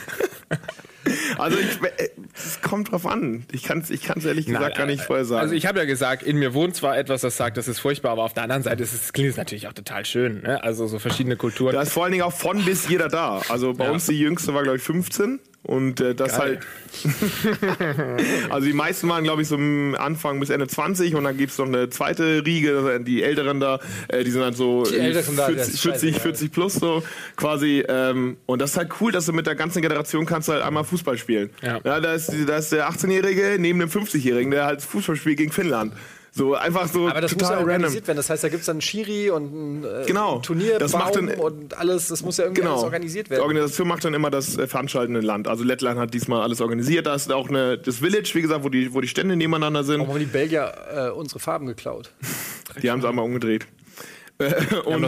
Also 1.39 1.59
äh, 1.59 2.09
es 2.35 2.61
kommt 2.63 2.93
drauf 2.93 3.07
an. 3.07 3.45
Ich 3.53 3.65
kann 3.65 3.81
es 3.81 3.91
ich 3.91 4.03
kann's 4.03 4.25
ehrlich 4.25 4.47
gesagt 4.47 4.63
Nein, 4.71 4.79
gar 4.79 4.87
nicht 4.87 5.03
vorher 5.03 5.25
sagen. 5.25 5.41
Also 5.43 5.55
ich 5.55 5.67
habe 5.67 5.79
ja 5.81 5.85
gesagt, 5.85 6.23
in 6.23 6.37
mir 6.39 6.55
wohnt 6.55 6.77
zwar 6.77 6.97
etwas, 6.97 7.23
das 7.23 7.37
sagt, 7.37 7.57
das 7.57 7.69
ist 7.69 7.81
furchtbar, 7.81 8.13
aber 8.13 8.23
auf 8.23 8.35
der 8.35 8.45
anderen 8.45 8.63
Seite 8.63 8.83
ist 8.83 8.95
es 8.95 9.13
klingt 9.13 9.31
es 9.31 9.37
natürlich 9.37 9.67
auch 9.67 9.73
total 9.73 10.05
schön. 10.05 10.43
Ne? 10.43 10.63
Also 10.63 10.87
so 10.87 10.99
verschiedene 10.99 11.37
Kulturen. 11.37 11.75
da 11.75 11.83
ist 11.83 11.93
vor 11.93 12.05
allen 12.05 12.13
Dingen 12.13 12.25
auch 12.25 12.33
von 12.33 12.65
bis 12.65 12.89
jeder 12.89 13.09
da. 13.09 13.43
Also 13.49 13.75
bei 13.75 13.87
Ja. 13.87 13.91
uns 13.91 14.07
die 14.07 14.19
jüngste 14.19 14.55
war 14.55 14.63
glaube 14.63 14.79
ich 14.79 14.83
15 14.85 15.41
und 15.65 16.01
äh, 16.01 16.15
das 16.15 16.37
Geil. 16.37 16.61
halt. 16.61 18.51
also 18.51 18.67
die 18.67 18.73
meisten 18.73 19.09
waren 19.09 19.23
glaube 19.23 19.43
ich 19.43 19.49
so 19.49 19.57
Anfang 19.57 20.41
bis 20.41 20.51
Ende 20.51 20.67
20 20.67 21.15
und 21.15 21.25
dann 21.25 21.37
gibt's 21.37 21.59
noch 21.59 21.67
eine 21.67 21.89
zweite 21.89 22.45
Riege, 22.45 23.01
die 23.01 23.23
Älteren 23.23 23.61
da, 23.61 23.79
äh, 24.09 24.25
die 24.25 24.31
sind 24.31 24.41
dann 24.41 24.55
so 24.55 24.85
Die 24.85 24.97
äh, 24.97 25.07
Älteren 25.07 25.37
da, 25.37 25.49
das 25.51 25.69
40, 25.69 25.75
ist 25.75 25.81
40, 25.81 26.01
scheißegal. 26.11 26.21
40 26.21 26.53
plus 26.53 26.75
so 26.75 27.03
quasi. 27.37 27.85
Ähm, 27.89 28.37
und 28.47 28.61
das 28.61 28.73
ist 28.73 28.77
halt 28.77 28.91
cool, 29.01 29.13
dass 29.13 29.27
du 29.27 29.33
mit 29.33 29.47
der 29.47 29.55
ganzen 29.55 29.83
Generation 29.83 30.27
kannst 30.27 30.49
halt 30.49 30.63
einmal 30.63 30.85
Fußball 30.85 31.17
spielen. 31.17 31.51
Ja. 31.63 31.79
da, 31.81 32.13
ist, 32.13 32.33
da 32.47 32.57
ist 32.57 32.73
der 32.73 32.91
18-Jährige 32.91 33.57
neben 33.59 33.79
dem 33.79 33.89
50-Jährigen, 33.89 34.51
der 34.51 34.67
halt 34.67 34.83
Fußball 34.83 35.17
spielt 35.17 35.39
gegen 35.39 35.53
Finnland. 35.53 35.93
So 36.35 36.55
einfach 36.55 36.89
so 36.89 37.09
Aber 37.09 37.21
das 37.21 37.33
muss 37.33 37.43
ja 37.43 37.49
total 37.49 37.57
random. 37.59 37.69
organisiert 37.75 38.07
werden. 38.07 38.17
Das 38.17 38.31
heißt, 38.31 38.43
da 38.43 38.49
gibt 38.49 38.61
es 38.61 38.67
dann 38.67 38.81
Schiri 38.81 39.29
und 39.29 39.53
ein 39.53 39.85
äh, 39.85 40.07
Genau. 40.07 40.39
Turnierbaum 40.39 40.79
Das 40.79 40.93
macht 40.95 41.15
dann- 41.15 41.29
und 41.29 41.77
alles. 41.79 42.09
Das 42.09 42.23
muss 42.23 42.39
ja 42.39 42.45
irgendwie 42.45 42.63
Genau. 42.63 42.73
alles 42.75 42.85
organisiert 42.85 43.27
Die 43.27 43.31
werden. 43.33 43.43
Organisation 43.43 43.87
macht 43.87 44.03
dann 44.07 44.15
immer 44.15 44.31
das 44.31 44.57
äh, 44.57 44.67
veranstaltende 44.67 45.21
Land. 45.21 45.47
Also 45.47 45.63
Lettland 45.63 45.99
hat 46.01 46.15
diesmal 46.15 46.41
alles 46.41 46.63
organisiert. 46.63 47.07
Da 47.07 47.15
ist 47.15 47.31
auch 47.31 47.51
eine, 47.51 47.77
das 47.77 47.97
Village, 47.99 48.31
wie 48.33 48.41
gesagt, 48.41 48.65
wo 48.65 48.71
die, 48.71 48.95
wo 48.95 49.03
die 49.03 49.09
Stände 49.09 49.37
nebeneinander 49.37 49.85
sind. 49.85 49.99
Warum 50.01 50.15
haben 50.15 50.21
die 50.21 50.25
Belgier 50.27 50.73
äh, 50.95 51.11
unsere 51.11 51.39
Farben 51.39 51.67
geklaut? 51.67 52.11
Die 52.83 52.91
haben 52.91 53.01
es 53.01 53.05
einmal 53.05 53.27
umgedreht. 53.27 53.67
Äh, 54.39 54.75
Und 54.85 55.05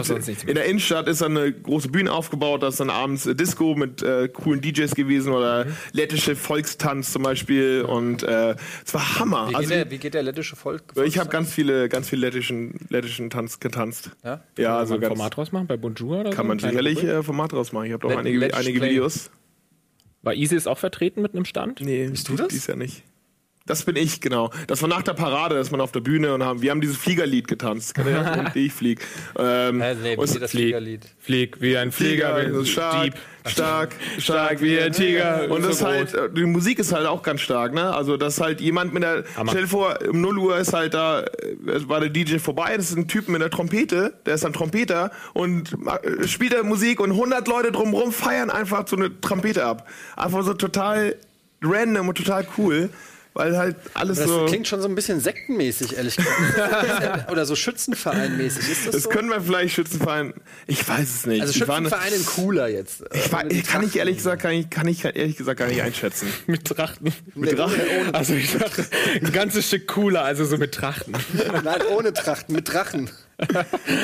in 0.47 0.55
der 0.55 0.65
Innenstadt 0.65 1.07
ist 1.07 1.21
dann 1.21 1.35
eine 1.37 1.51
große 1.51 1.89
Bühne 1.89 2.11
aufgebaut, 2.13 2.63
da 2.63 2.67
ist 2.69 2.79
dann 2.79 2.89
abends 2.89 3.25
äh, 3.25 3.35
Disco 3.35 3.75
mit 3.75 4.01
äh, 4.01 4.29
coolen 4.29 4.61
DJs 4.61 4.95
gewesen 4.95 5.33
oder 5.33 5.65
Mhm. 5.65 5.73
lettische 5.93 6.35
Volkstanz 6.35 7.11
zum 7.11 7.23
Beispiel 7.23 7.81
und 7.87 8.23
äh, 8.23 8.55
es 8.85 8.93
war 8.93 9.19
Hammer. 9.19 9.49
Wie, 9.49 9.55
Also 9.55 9.69
geht, 9.69 9.77
der, 9.77 9.91
wie 9.91 9.97
geht 9.97 10.13
der 10.13 10.23
lettische 10.23 10.55
Volk? 10.55 10.83
ich 11.05 11.17
habe 11.17 11.29
ganz 11.29 11.51
viele, 11.51 11.89
ganz 11.89 12.07
viel 12.09 12.19
lettischen, 12.19 12.75
lettischen 12.89 13.29
Tanz 13.29 13.59
getanzt. 13.59 14.11
Ja? 14.23 14.43
Ja, 14.57 14.77
also 14.77 14.79
also 14.79 14.93
ein 14.95 15.01
ganz, 15.01 15.13
Format 15.17 15.35
draus 15.35 15.51
machen 15.51 15.67
bei 15.67 15.77
Bonjour 15.77 16.19
oder 16.19 16.31
so? 16.31 16.35
kann 16.37 16.47
man 16.47 16.57
Kleine 16.57 16.71
sicherlich 16.73 17.03
äh, 17.03 17.23
Format 17.23 17.51
draus 17.51 17.71
machen. 17.73 17.85
Ich 17.87 17.93
habe 17.93 18.07
auch 18.07 18.15
einige, 18.17 18.53
einige. 18.55 18.81
Videos. 18.81 19.31
War 20.21 20.33
Isis 20.33 20.65
auch 20.67 20.77
vertreten 20.77 21.21
mit 21.21 21.33
einem 21.33 21.45
Stand? 21.45 21.81
Nee, 21.81 22.07
Bist 22.07 22.29
du 22.29 22.35
das? 22.35 22.47
Dies 22.49 22.67
ja 22.67 22.75
nicht. 22.75 23.03
Das 23.67 23.83
bin 23.83 23.95
ich, 23.95 24.21
genau. 24.21 24.51
Das 24.67 24.83
war 24.83 24.89
nach 24.89 25.01
der 25.01 25.13
Parade, 25.13 25.55
dass 25.55 25.71
man 25.71 25.81
auf 25.81 25.91
der 25.91 26.01
Bühne 26.01 26.35
und 26.35 26.43
haben, 26.43 26.61
wir 26.61 26.69
haben 26.69 26.81
dieses 26.81 26.97
Fliegerlied 26.97 27.47
getanzt. 27.47 27.97
Das? 27.97 28.37
Und 28.37 28.55
ich 28.55 28.71
flieg. 28.71 29.01
Ähm, 29.39 29.81
Äh, 29.81 29.95
nee, 29.95 30.15
und 30.15 30.41
das 30.41 30.51
Fliegerlied. 30.51 31.07
Flieg 31.17 31.59
wie 31.61 31.75
ein 31.75 31.91
Flieger, 31.91 32.35
Flieger, 32.35 32.53
wie 32.53 32.59
ein 32.59 32.65
stark, 32.67 33.03
Dieb. 33.03 33.13
stark, 33.47 33.95
stark 34.19 34.61
wie 34.61 34.79
ein 34.79 34.91
Tiger. 34.91 35.49
Und 35.49 35.63
so 35.63 35.69
das 35.69 35.81
halt, 35.81 36.13
äh, 36.13 36.29
die 36.31 36.43
Musik 36.45 36.77
ist 36.77 36.93
halt 36.93 37.07
auch 37.07 37.23
ganz 37.23 37.41
stark, 37.41 37.73
ne? 37.73 37.91
Also, 37.91 38.17
dass 38.17 38.39
halt 38.39 38.61
jemand 38.61 38.93
mit 38.93 39.01
der, 39.01 39.23
Hammer. 39.35 39.49
stell 39.51 39.63
dir 39.63 39.67
vor, 39.67 39.97
um 40.09 40.21
0 40.21 40.37
Uhr 40.37 40.57
ist 40.59 40.71
halt 40.73 40.93
da, 40.93 41.21
äh, 41.21 41.71
es 41.71 41.89
war 41.89 41.99
der 41.99 42.09
DJ 42.09 42.37
vorbei, 42.37 42.77
das 42.77 42.91
ist 42.91 42.97
ein 42.97 43.07
Typ 43.07 43.29
mit 43.29 43.41
einer 43.41 43.49
Trompete, 43.49 44.13
der 44.27 44.35
ist 44.35 44.45
ein 44.45 44.53
Trompeter 44.53 45.09
und 45.33 45.75
äh, 46.03 46.27
spielt 46.27 46.53
da 46.53 46.61
Musik 46.61 46.99
und 46.99 47.09
100 47.13 47.47
Leute 47.47 47.71
drumherum 47.71 48.11
feiern 48.11 48.51
einfach 48.51 48.87
so 48.87 48.95
eine 48.95 49.19
Trompete 49.21 49.65
ab. 49.65 49.87
Einfach 50.15 50.43
so 50.43 50.53
total 50.53 51.15
random 51.63 52.09
und 52.09 52.15
total 52.19 52.45
cool. 52.59 52.91
Weil 53.35 53.57
halt 53.57 53.75
alles 53.93 54.17
Das 54.17 54.27
so. 54.27 54.45
klingt 54.45 54.67
schon 54.67 54.81
so 54.81 54.87
ein 54.87 54.95
bisschen 54.95 55.19
sektenmäßig, 55.19 55.97
ehrlich 55.97 56.15
gesagt. 56.15 57.31
Oder 57.31 57.45
so 57.45 57.55
Schützenvereinmäßig. 57.55 58.69
Ist 58.71 58.87
das, 58.87 58.93
Das 58.93 59.03
so? 59.03 59.09
können 59.09 59.29
wir 59.29 59.41
vielleicht 59.41 59.75
Schützenverein. 59.75 60.33
Ich 60.67 60.87
weiß 60.87 61.07
es 61.15 61.25
nicht. 61.27 61.41
also 61.41 61.53
Schützenverein 61.53 62.13
in 62.13 62.25
cooler 62.25 62.67
jetzt. 62.69 63.03
ich 63.13 63.31
war, 63.31 63.45
ich 63.51 63.63
kann 63.65 63.83
ich 63.83 63.97
ehrlich 63.97 64.17
gesagt, 64.17 64.41
kann 64.41 64.51
ich, 64.53 64.69
kann 64.69 64.87
ich 64.87 65.05
ehrlich 65.05 65.35
gesagt 65.37 65.59
gar 65.59 65.67
nicht 65.67 65.81
einschätzen. 65.81 66.27
Mit 66.47 66.65
Trachten. 66.67 67.13
Mit 67.35 67.57
Drachen. 67.57 67.79
Also 68.13 68.33
ich 68.33 68.51
dachte, 68.57 68.85
ein 69.21 69.31
ganzes 69.31 69.67
Stück 69.67 69.87
cooler, 69.87 70.23
also 70.23 70.45
so 70.45 70.57
mit 70.57 70.73
Trachten. 70.73 71.13
Nein, 71.63 71.81
ohne 71.95 72.13
Trachten, 72.13 72.55
mit 72.55 72.71
Drachen. 72.71 73.09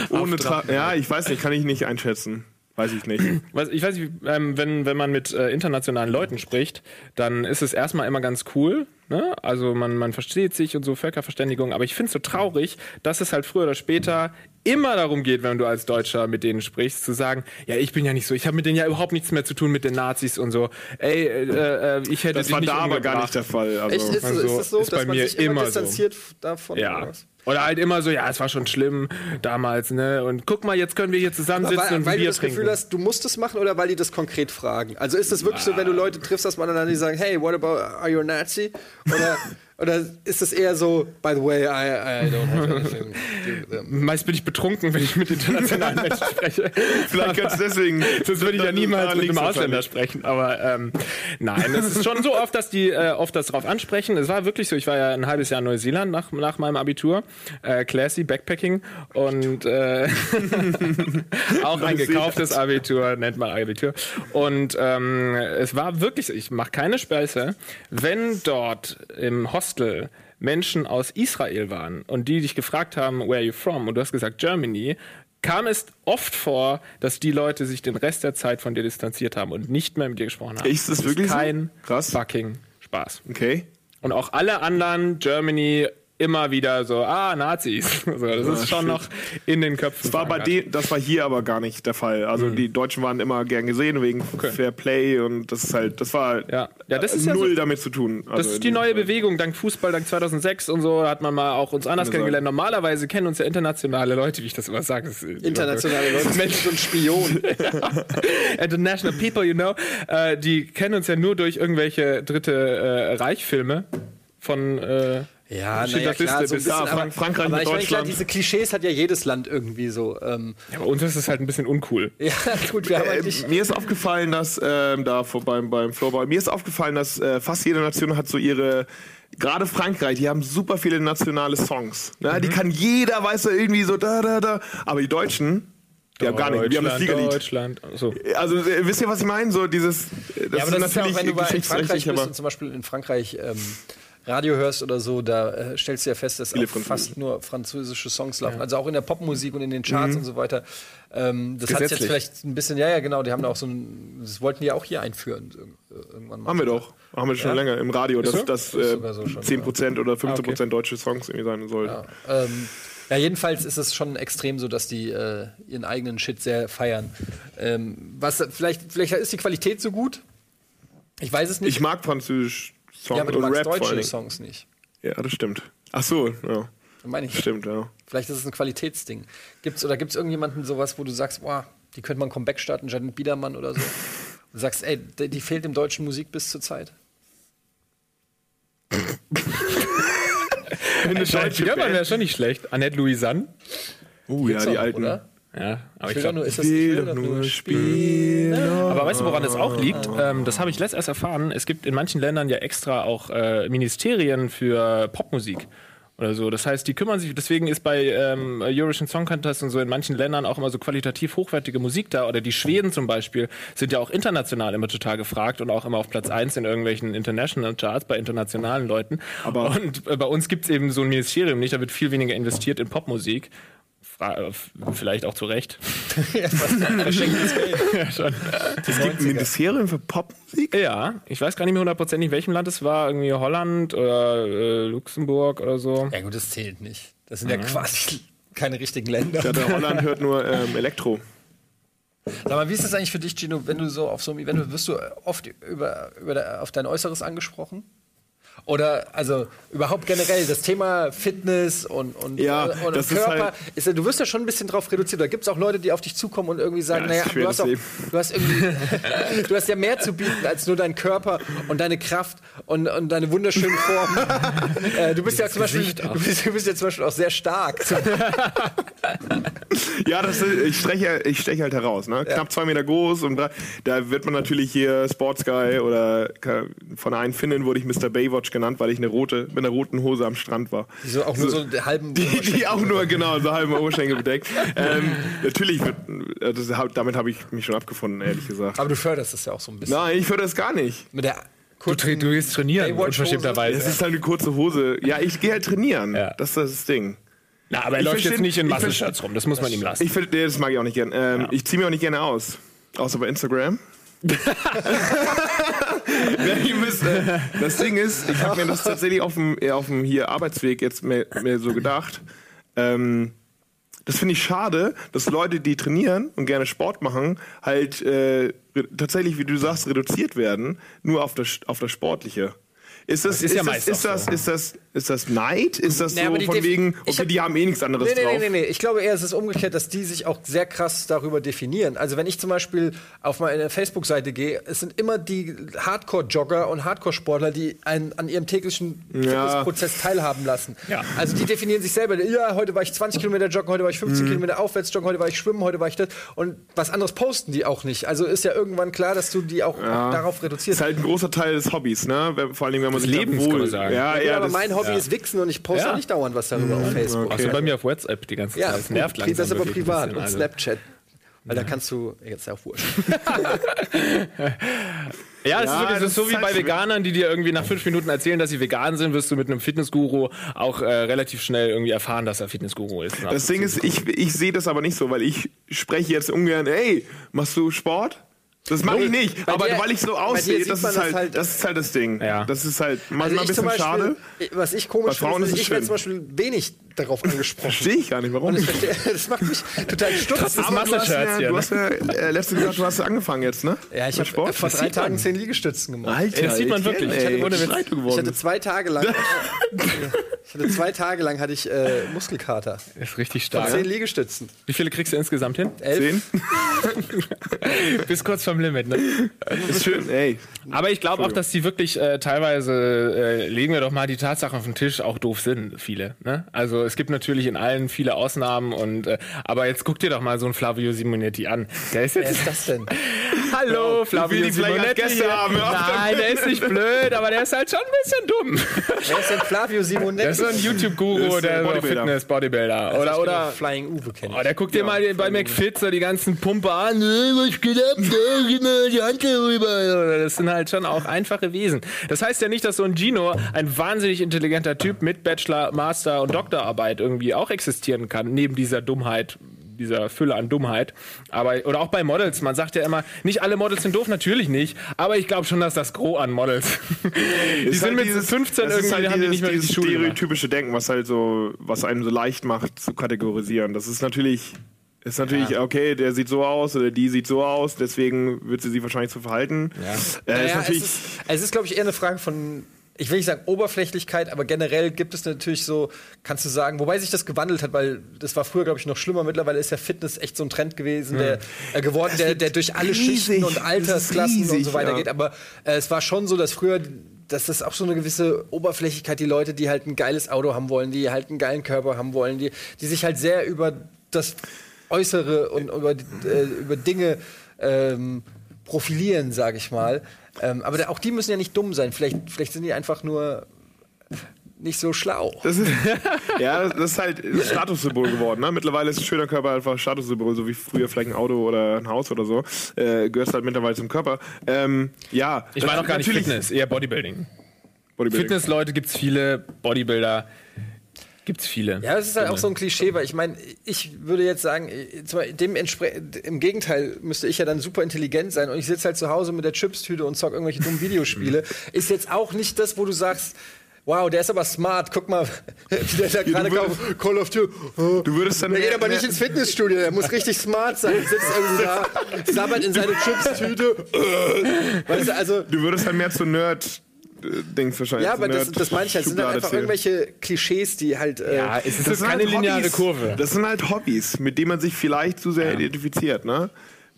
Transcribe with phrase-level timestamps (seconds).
[0.09, 2.43] Ohne Tra Ja, ich weiß nicht, kann ich nicht einschätzen.
[2.81, 3.23] Weiß ich nicht.
[3.71, 6.81] Ich weiß nicht, ähm, wenn, wenn man mit äh, internationalen Leuten spricht,
[7.15, 8.88] dann ist es erstmal immer ganz cool.
[9.09, 9.33] Ne?
[9.43, 11.73] Also man, man versteht sich und so Völkerverständigung.
[11.73, 14.33] Aber ich finde es so traurig, dass es halt früher oder später
[14.63, 18.05] immer darum geht, wenn du als Deutscher mit denen sprichst, zu sagen, ja, ich bin
[18.05, 19.93] ja nicht so, ich habe mit denen ja überhaupt nichts mehr zu tun mit den
[19.95, 20.69] Nazis und so.
[21.00, 23.79] Ey, äh, äh, ich hätte Das dich war nicht da aber gar nicht der Fall.
[23.79, 24.15] Also, Echt?
[24.15, 25.65] Ist, Also, ist das so, ist bei dass man mir sich immer, immer so.
[25.81, 26.77] distanziert davon?
[26.77, 27.07] oder Ja.
[27.09, 27.27] was?
[27.45, 29.10] Oder halt immer so, ja, es war schon schlimm
[29.41, 30.24] damals, ne?
[30.24, 32.55] Und guck mal, jetzt können wir hier zusammensitzen Weil, und weil du Bier das trinken.
[32.55, 34.95] Gefühl hast, du musst es machen oder weil die das konkret fragen?
[34.98, 37.41] Also ist es wirklich so, wenn du Leute triffst, dass man dann die sagen, hey,
[37.41, 38.71] what about, are you a Nazi?
[39.07, 39.38] Oder,
[39.81, 43.15] oder ist es eher so, by the way, I, I don't have anything?
[43.89, 46.71] Meist bin ich betrunken, wenn ich mit internationalen Menschen spreche.
[47.07, 48.05] Vielleicht ganz deswegen.
[48.23, 50.23] Sonst würde ich ja niemals mit einem Ausländer sprechen.
[50.23, 50.91] Aber ähm,
[51.39, 54.17] nein, es ist schon so oft, dass die äh, oft das drauf ansprechen.
[54.17, 56.75] Es war wirklich so, ich war ja ein halbes Jahr in Neuseeland nach, nach meinem
[56.75, 57.23] Abitur.
[57.63, 58.83] Äh, classy, Backpacking.
[59.15, 60.07] Und äh,
[61.63, 63.93] auch ein gekauftes Abitur, nennt man Abitur.
[64.31, 67.55] Und ähm, es war wirklich, so, ich mache keine Späße,
[67.89, 69.70] wenn dort im Hostel
[70.39, 73.87] Menschen aus Israel waren und die dich gefragt haben, where are you from?
[73.87, 74.97] Und du hast gesagt Germany,
[75.41, 79.37] kam es oft vor, dass die Leute sich den Rest der Zeit von dir distanziert
[79.37, 80.69] haben und nicht mehr mit dir gesprochen haben.
[80.69, 81.35] Ist das wirklich so?
[81.35, 82.11] kein Krass.
[82.11, 83.23] fucking Spaß.
[83.29, 83.65] Okay.
[84.01, 85.87] Und auch alle anderen, Germany,
[86.21, 88.05] immer wieder so, ah, Nazis.
[88.21, 88.87] So, das ist schon shit.
[88.87, 89.03] noch
[89.45, 89.99] in den Köpfen.
[90.03, 92.25] Das war bei dem, das war hier aber gar nicht der Fall.
[92.25, 92.55] Also Mhm.
[92.55, 96.49] die Deutschen waren immer gern gesehen wegen Fair Play und das ist halt, das war
[96.51, 96.69] Ja.
[96.87, 98.23] Ja, das ist ja null so- damit zu tun.
[98.25, 99.03] Das Also ist in die neue Fall.
[99.03, 102.43] Bewegung, dank Fußball, dank 2006 und so, hat man mal auch uns anders Kann kennengelernt.
[102.45, 105.07] Normalerweise kennen uns ja internationale Leute, wie ich das immer sage.
[105.07, 107.41] Das ist Internationale Leute, Mensch, so ein Spion.
[108.59, 109.73] International People, you know,
[110.07, 113.85] äh, die kennen uns ja nur durch irgendwelche dritte äh, Reichfilme
[114.39, 115.23] von äh,
[115.53, 117.67] Ja, Schindlers naja, klar, Liste so ein bis bisschen, Frank- aber, Frankreich aber mit ich
[117.72, 118.08] meine, klar, Deutschland.
[118.08, 120.17] diese Klischees hat ja jedes Land irgendwie so.
[120.22, 122.12] Ähm, ja, bei uns ist es halt ein bisschen uncool.
[122.20, 122.31] ja,
[122.72, 123.50] gut, wir haben halt Äh, nicht.
[123.50, 127.41] mir ist aufgefallen, dass ähm, da vor, beim, beim Floorball, mir ist aufgefallen, dass äh,
[127.41, 128.88] fast jede Nation hat so ihre,
[129.39, 132.13] gerade Frankreich, die haben super viele nationale Songs.
[132.22, 132.31] Ne?
[132.34, 132.41] Mhm.
[132.41, 134.60] Die kann jeder, weiß er irgendwie so da, da, da.
[134.86, 135.74] Aber die Deutschen,
[136.22, 136.72] die haben gar nicht.
[136.72, 137.34] Die haben das Fliegerlied.
[137.34, 138.13] Deutschland, so.
[138.36, 139.51] Also äh, wisst ihr, was ich meine?
[139.51, 140.03] So dieses,
[140.38, 142.24] äh, das Ja, aber das ist ja auch, wenn du bei in Frankreich bist aber
[142.27, 143.58] und zum Beispiel in Frankreich ähm,
[144.25, 146.53] Radio hörst oder so, da äh, stellst du ja fest, dass
[146.85, 148.61] fast nur französische Songs laufen.
[148.61, 150.63] Also auch in der Popmusik und in den Charts und so weiter.
[151.11, 153.65] Ähm, das hat jetzt vielleicht ein bisschen, ja, ja, genau, die haben da auch so
[153.65, 155.49] ein, das wollten die ja auch hier einführen.
[155.91, 156.49] irg- Irgendwann mal.
[156.49, 156.93] haben wir doch.
[157.15, 157.55] Haben wir schon Ja?
[157.55, 158.43] länger im Radio, dass so?
[158.43, 160.69] das Ist äh, so schon, 10% oder 15% Ah, okay.
[160.69, 161.87] deutsche Songs irgendwie sein soll.
[161.87, 162.69] Ja, ähm,
[163.09, 167.09] ja, jedenfalls ist es schon extrem so, dass die äh, ihren eigenen Shit sehr feiern.
[167.57, 170.21] Ähm, was vielleicht, vielleicht ist die Qualität so gut.
[171.19, 171.75] Ich weiß es nicht.
[171.75, 174.03] Ich mag französisch Songs ja, aber du und magst Rap deutsche.
[174.03, 174.67] Songs nicht.
[175.01, 175.62] Ja, das stimmt.
[175.91, 176.69] Ach so, ja.
[177.03, 177.38] Meine ich.
[177.38, 177.89] Stimmt, ja.
[178.05, 179.25] Vielleicht ist es ein Qualitätsding.
[179.63, 182.60] Gibt's oder gibt es irgendjemanden sowas, wo du sagst, boah, die könnte man ein Comeback
[182.60, 183.81] starten, Janet Biedermann oder so?
[184.53, 186.93] Du sagst, ey, die, die fehlt im deutschen Musik bis zur Zeit.
[191.03, 192.71] Eine Deutsche Band wäre schon nicht schlecht.
[192.71, 193.48] Annette Louisanne.
[194.27, 194.98] Uh, ja, die auch, alten.
[195.00, 195.29] Oder?
[195.58, 198.53] Ja, aber Ich ich will doch glaub, nur, ist das, will doch nur spielen.
[198.53, 200.08] Aber weißt du, woran es auch liegt?
[200.17, 201.51] Ähm, das habe ich letzt erst erfahren.
[201.51, 205.67] Es gibt in manchen Ländern ja extra auch äh, Ministerien für Popmusik.
[206.17, 206.51] Oder so.
[206.51, 209.89] Das heißt, die kümmern sich, deswegen ist bei ähm, Eurovision Song Contest und so in
[209.89, 212.27] manchen Ländern auch immer so qualitativ hochwertige Musik da.
[212.27, 215.98] Oder die Schweden zum Beispiel sind ja auch international immer total gefragt und auch immer
[215.98, 219.20] auf Platz 1 in irgendwelchen International Charts bei internationalen Leuten.
[219.43, 222.12] Aber- und äh, bei uns gibt es eben so ein Ministerium nicht, da wird viel
[222.12, 223.50] weniger investiert in Popmusik.
[224.01, 224.51] Fra äh,
[224.93, 225.77] vielleicht auch zu Recht.
[226.34, 226.50] Ja.
[228.88, 230.75] Es gibt ein Ministerium für Popmusik?
[230.75, 233.10] Ja, ich weiß gar nicht mehr hundertprozentig, in welchem Land es war.
[233.10, 236.10] Irgendwie Holland oder äh, Luxemburg oder so.
[236.12, 237.13] Ja gut, das zählt nicht.
[237.27, 238.22] Das sind ja quasi
[238.53, 239.43] keine richtigen Länder.
[239.43, 241.20] Ja, der Holland hört nur ähm, Elektro.
[242.25, 244.41] Sag mal, wie ist das eigentlich für dich, Gino, wenn du so auf so einem
[244.41, 247.84] Event wirst du oft über, über der, auf dein Äußeres angesprochen?
[248.65, 253.44] Oder also überhaupt generell das Thema Fitness und, und, Ja, und das ist Körper.
[253.46, 255.20] halt- Ist ja, du wirst ja schon ein bisschen drauf reduziert.
[255.22, 257.48] Da gibt es auch Leute, die auf dich zukommen und irgendwie sagen, Ja, naja, du
[257.48, 261.39] hast, auch, du hast irgendwie, du hast ja mehr zu bieten als nur dein Körper
[261.70, 264.18] und deine Kraft und, und deine wunderschönen Formen.
[264.98, 267.30] äh, du bist ja zum Beispiel, du bist, du bist ja zum Beispiel auch sehr
[267.30, 267.84] stark.
[270.08, 272.08] Ja, das ist, ich steche ich stech halt heraus.
[272.08, 272.25] Ne?
[272.25, 273.50] Knapp zwei Meter groß und da,
[273.84, 276.30] da wird man natürlich hier Sports Guy oder
[276.96, 278.10] von einer Finnin wurde ich Mr.
[278.10, 280.88] Baywatch Baywatch genannt, weil ich eine rote, mit einer roten Hose am Strand war.
[281.03, 282.13] Die so auch nur so einen halben.
[282.22, 284.48] Die, die auch nur, genau, so halben Oberschenkel bedeckt.
[284.75, 285.12] Ähm,
[285.43, 285.96] natürlich, wird,
[286.41, 288.79] äh, das, damit habe ich mich schon abgefunden, ehrlich gesagt.
[288.79, 289.96] Aber du förderst das ja auch so ein bisschen.
[289.96, 291.13] Nein, ich würde das gar nicht.
[291.13, 291.36] Mit der
[291.84, 293.79] Du, du gehst trainieren, unverschämterweise.
[293.79, 295.00] Es ist halt eine kurze Hose.
[295.03, 296.13] Ja, ich gehe halt trainieren.
[296.13, 296.31] Ja.
[296.38, 297.17] Das ist das Ding.
[297.72, 299.81] Na, aber er Ich läuft jetzt nicht in ich Muscle-Shirts rum, das muss man ihm
[299.81, 300.03] lassen.
[300.03, 301.10] Ich find, nee, das mag ich auch nicht gern.
[301.12, 302.60] Ähm, Ich ziehe mich auch nicht gerne aus.
[302.98, 303.79] Außer bei Instagram.
[306.79, 310.03] Müsst, äh, das Ding ist, ich habe mir das tatsächlich auf dem, eher auf dem
[310.03, 312.21] hier Arbeitsweg jetzt mehr, mehr so gedacht.
[312.75, 313.33] Ähm,
[314.05, 318.53] das finde ich schade, dass Leute, die trainieren und gerne Sport machen, halt äh,
[318.95, 322.55] tatsächlich, wie du sagst, reduziert werden, nur auf das, auf das Sportliche.
[323.07, 324.31] Ist das, ist ist, ja das, ist, das, so.
[324.31, 325.79] ist das, ist das Neid?
[325.79, 327.81] Ist das Nee, so aber die von Defi- wegen, okay, hab- die haben eh nichts
[327.83, 328.33] anderes Nee, nee, drauf?
[328.39, 328.65] nee, nee, nee.
[328.65, 331.95] Ich glaube eher, es ist umgekehrt, dass die sich auch sehr krass darüber definieren.
[331.98, 336.83] Also wenn ich zum Beispiel auf meine Facebook-Seite gehe, es sind immer die Hardcore-Jogger und
[336.83, 339.48] Hardcore-Sportler, die einen an ihrem täglichen Ja.
[339.48, 340.75] Fitnessprozess teilhaben lassen.
[340.88, 341.01] Ja.
[341.17, 342.21] Also die definieren sich selber.
[342.24, 345.19] Ja, heute war ich 20 Kilometer joggen, heute war ich 15 Kilometer aufwärts joggen, heute
[345.19, 346.10] war ich schwimmen, heute war ich das.
[346.36, 348.07] Und was anderes posten die auch nicht.
[348.07, 350.79] Also ist ja irgendwann klar, dass du die auch, auch darauf Das reduzierst.
[350.79, 352.36] ist halt ein großer Teil des Hobbys, ne?
[352.53, 353.93] Vor allem, wenn man sich Lebens, da wohl, kann man sagen.
[353.95, 354.95] Ja, Ja, ja, aber das- mein Hobby ja.
[354.95, 355.95] ist Wichsen und ich poste Ja.
[355.95, 357.31] nicht dauernd was darüber auf Facebook.
[357.31, 358.61] Also bei mir auf WhatsApp die ganze Zeit.
[358.69, 359.38] Ja, das nervt langsam.
[359.38, 360.27] das ist aber privat und.
[360.29, 360.77] Snapchat.
[361.43, 362.85] Weil da kannst du, jetzt auch wurscht.
[365.43, 366.55] Ja, es Ja, ist wirklich das so ist wie halt bei.
[366.55, 369.47] Veganern, die dir irgendwie nach fünf Minuten erzählen, dass sie vegan sind, wirst du mit
[369.50, 373.15] einem Fitnessguru auch äh, relativ schnell irgendwie erfahren, dass er Fitnessguru ist.
[373.23, 376.67] Das Ding ist, ich, ich sehe das aber nicht so, weil ich spreche jetzt ungern,
[376.67, 378.23] ey, machst du Sport?
[378.68, 381.56] Das mache ich nicht, aber dir- weil ich so aussehe, das ist halt, halt- das
[381.56, 382.22] ist halt das Ding.
[382.22, 382.46] Ja.
[382.46, 384.15] Das ist halt manchmal Also ein bisschen Beispiel, schade.
[384.51, 385.84] was ich komisch finde, ich werde schön.
[385.84, 387.71] zum Beispiel wenig darauf angesprochen.
[387.71, 388.55] Verstehe ich gar nicht, warum
[389.12, 390.39] das macht mich total stutz.
[390.39, 391.57] das Aber du hast ja, du ne?
[391.57, 393.77] hast ja äh, letztens gesagt, du hast ja angefangen jetzt, ne?
[393.95, 394.89] ja, ich habe vor drei.
[394.89, 396.17] Tagen zehn Liegestützen gemacht.
[396.17, 397.10] Alter, Ey, das sieht man ich wirklich.
[397.10, 399.05] kenn, Ich hatte ey, Ich hatte zwei Tage lang,
[400.45, 402.77] ich hatte zwei Tage lang hatte ich äh, Muskelkater.
[403.00, 403.69] ist richtig Von stark.
[403.71, 404.50] zehn Liegestützen.
[404.65, 405.71] Wie viele kriegst du insgesamt hin?
[405.79, 406.00] Elf.
[406.00, 406.21] Zehn?
[408.07, 408.98] Bis kurz vom Limit, ne?
[409.69, 410.39] Ist schön, ey.
[410.71, 414.17] Aber ich glaube auch, dass die wirklich äh, teilweise, äh, legen wir doch mal die
[414.17, 416.15] Tatsachen auf den Tisch, auch doof sind, viele.
[416.24, 416.45] Ne?
[416.51, 420.21] Also es gibt natürlich in allen viele Ausnahmen und äh, aber jetzt guck dir doch
[420.21, 421.67] mal so einen Flavio Simonetti an.
[421.93, 422.31] Der ist Wer jetzt.
[422.39, 422.85] ist das denn?
[423.53, 425.31] Hallo, Flavio die vielleicht als Simonetti.
[425.31, 428.59] Haben, Nein, der ist nicht blöd, aber der ist halt schon ein bisschen dumm.
[429.07, 430.17] Wer ist denn Flavio Simonetti?
[430.21, 432.01] Der ist so ein Das YouTube-Guru, ist der Bodybuilder.
[432.01, 433.00] Fitness, Bodybuilder.
[433.00, 434.33] Oder, oder, Flying Uwe kennt.
[434.38, 437.00] Oh, der guckt dir mal bei McFit so die ganzen Pumper an.
[437.00, 437.97] Ne, Was geht ab?
[438.47, 440.17] Gib mir die Hand rüber.
[440.19, 441.82] Das sind halt schon auch einfache Wesen.
[442.08, 446.21] Das heißt ja nicht, dass so ein Gino, ein wahnsinnig intelligenter Typ mit Bachelor, Master
[446.21, 446.32] und
[446.71, 449.38] Doktorarbeit irgendwie auch existieren kann, neben dieser Dummheit
[449.77, 450.93] dieser Fülle an Dummheit.
[451.31, 452.41] Aber, oder auch bei Models.
[452.43, 454.77] Man sagt ja immer, nicht alle Models sind doof, natürlich nicht.
[454.95, 456.77] Aber ich glaube schon, dass das Gros an Models.
[457.03, 459.49] die Ist sind halt mit dieses- 15 das ist irgendwie, halt haben die nicht mehr
[459.51, 460.03] dieses die Schule gemacht.
[460.17, 463.73] stereotypische Denken, was halt so, was einem so leicht macht zu kategorisieren.
[463.73, 464.53] Das ist natürlich,
[465.03, 468.69] ist natürlich, okay, der sieht so aus oder die sieht so aus, deswegen wird sie
[468.69, 469.71] sich wahrscheinlich so verhalten.
[469.84, 469.93] Ja.
[469.93, 472.65] Äh, ist Naja, es natürlich, ist, es ist glaube ich, eher eine Frage von,
[473.01, 475.89] ich will nicht sagen Oberflächlichkeit, aber generell gibt es natürlich so,
[476.21, 478.95] kannst du sagen, wobei sich das gewandelt hat, weil das war früher, glaube ich, noch
[478.95, 479.23] schlimmer.
[479.23, 481.39] Mittlerweile ist ja Fitness echt so ein Trend gewesen, der
[481.73, 483.25] äh, geworden, der, der durch alle riesig.
[483.25, 484.97] Schichten und ist Altersklassen und so riesig, weiter ja.
[484.97, 485.07] geht.
[485.07, 485.31] Aber
[485.63, 486.79] äh, es war schon so, dass früher
[487.27, 490.69] dass das auch so eine gewisse Oberflächlichkeit, die Leute, die halt ein geiles Auto haben
[490.69, 493.73] wollen, die halt einen geilen Körper haben wollen, die, die sich halt sehr über
[494.11, 494.35] das
[494.89, 497.17] Äußere und über, äh, über Dinge
[497.57, 498.21] ähm,
[498.71, 500.01] profilieren, sage ich mal.
[500.41, 501.91] Ähm, aber da, auch die müssen ja nicht dumm sein.
[501.91, 503.45] Vielleicht, vielleicht sind die einfach nur
[504.57, 505.34] nicht so schlau.
[505.43, 505.69] das ist,
[506.39, 508.39] ja, das ist halt ein Statussymbol geworden.
[508.39, 508.49] Ne?
[508.53, 511.77] Mittlerweile ist ein schöner Körper einfach ein Statussymbol, so wie früher vielleicht ein Auto oder
[511.79, 512.45] ein Haus oder so.
[512.77, 514.19] Äh, gehört halt mittlerweile zum Körper.
[514.47, 517.25] Ähm, ja, Ich meine auch gar nicht Fitness, eher Bodybuilding.
[517.97, 518.21] Bodybuilding.
[518.29, 520.29] Fitnessleute gibt's viele, Bodybuilder
[521.25, 521.79] gibt's viele.
[521.84, 524.69] Ja, das ist halt auch so ein Klischee, weil ich meine, ich würde jetzt sagen,
[524.69, 528.97] äh, dem im Gegenteil müsste ich ja dann super intelligent sein und ich sitze halt
[528.97, 531.43] zu Hause mit der Chipstüte und zock irgendwelche dummen Videospiele.
[531.73, 533.36] ist jetzt auch nicht das, wo du sagst,
[533.86, 535.27] wow, der ist aber smart, guck mal,
[535.69, 537.53] wie der da gerade kauft, Call of Duty.
[537.77, 538.01] Oh.
[538.03, 540.95] Du würdest dann Der geht aber nicht ins Fitnessstudio, der muss richtig smart sein.
[541.07, 541.86] Sitzt irgendwie da,
[542.31, 543.75] sabbert in seine Chipstüte.
[544.88, 546.81] Weißt du, also, Du würdest halt mehr zu Nerd.
[547.25, 548.07] Äh, Dings wahrscheinlich.
[548.07, 549.05] ja, aber das, das meine ich halt.
[549.05, 551.19] Sind halt einfach irgendwelche Klischees, die halt.
[551.19, 552.71] Äh, Ja, es ist Das jetzt sind keine halt lineare Hobbys.
[552.71, 553.15] Kurve.
[553.17, 556.49] Das sind halt Hobbys, mit denen man sich vielleicht zu sehr identifiziert, ne?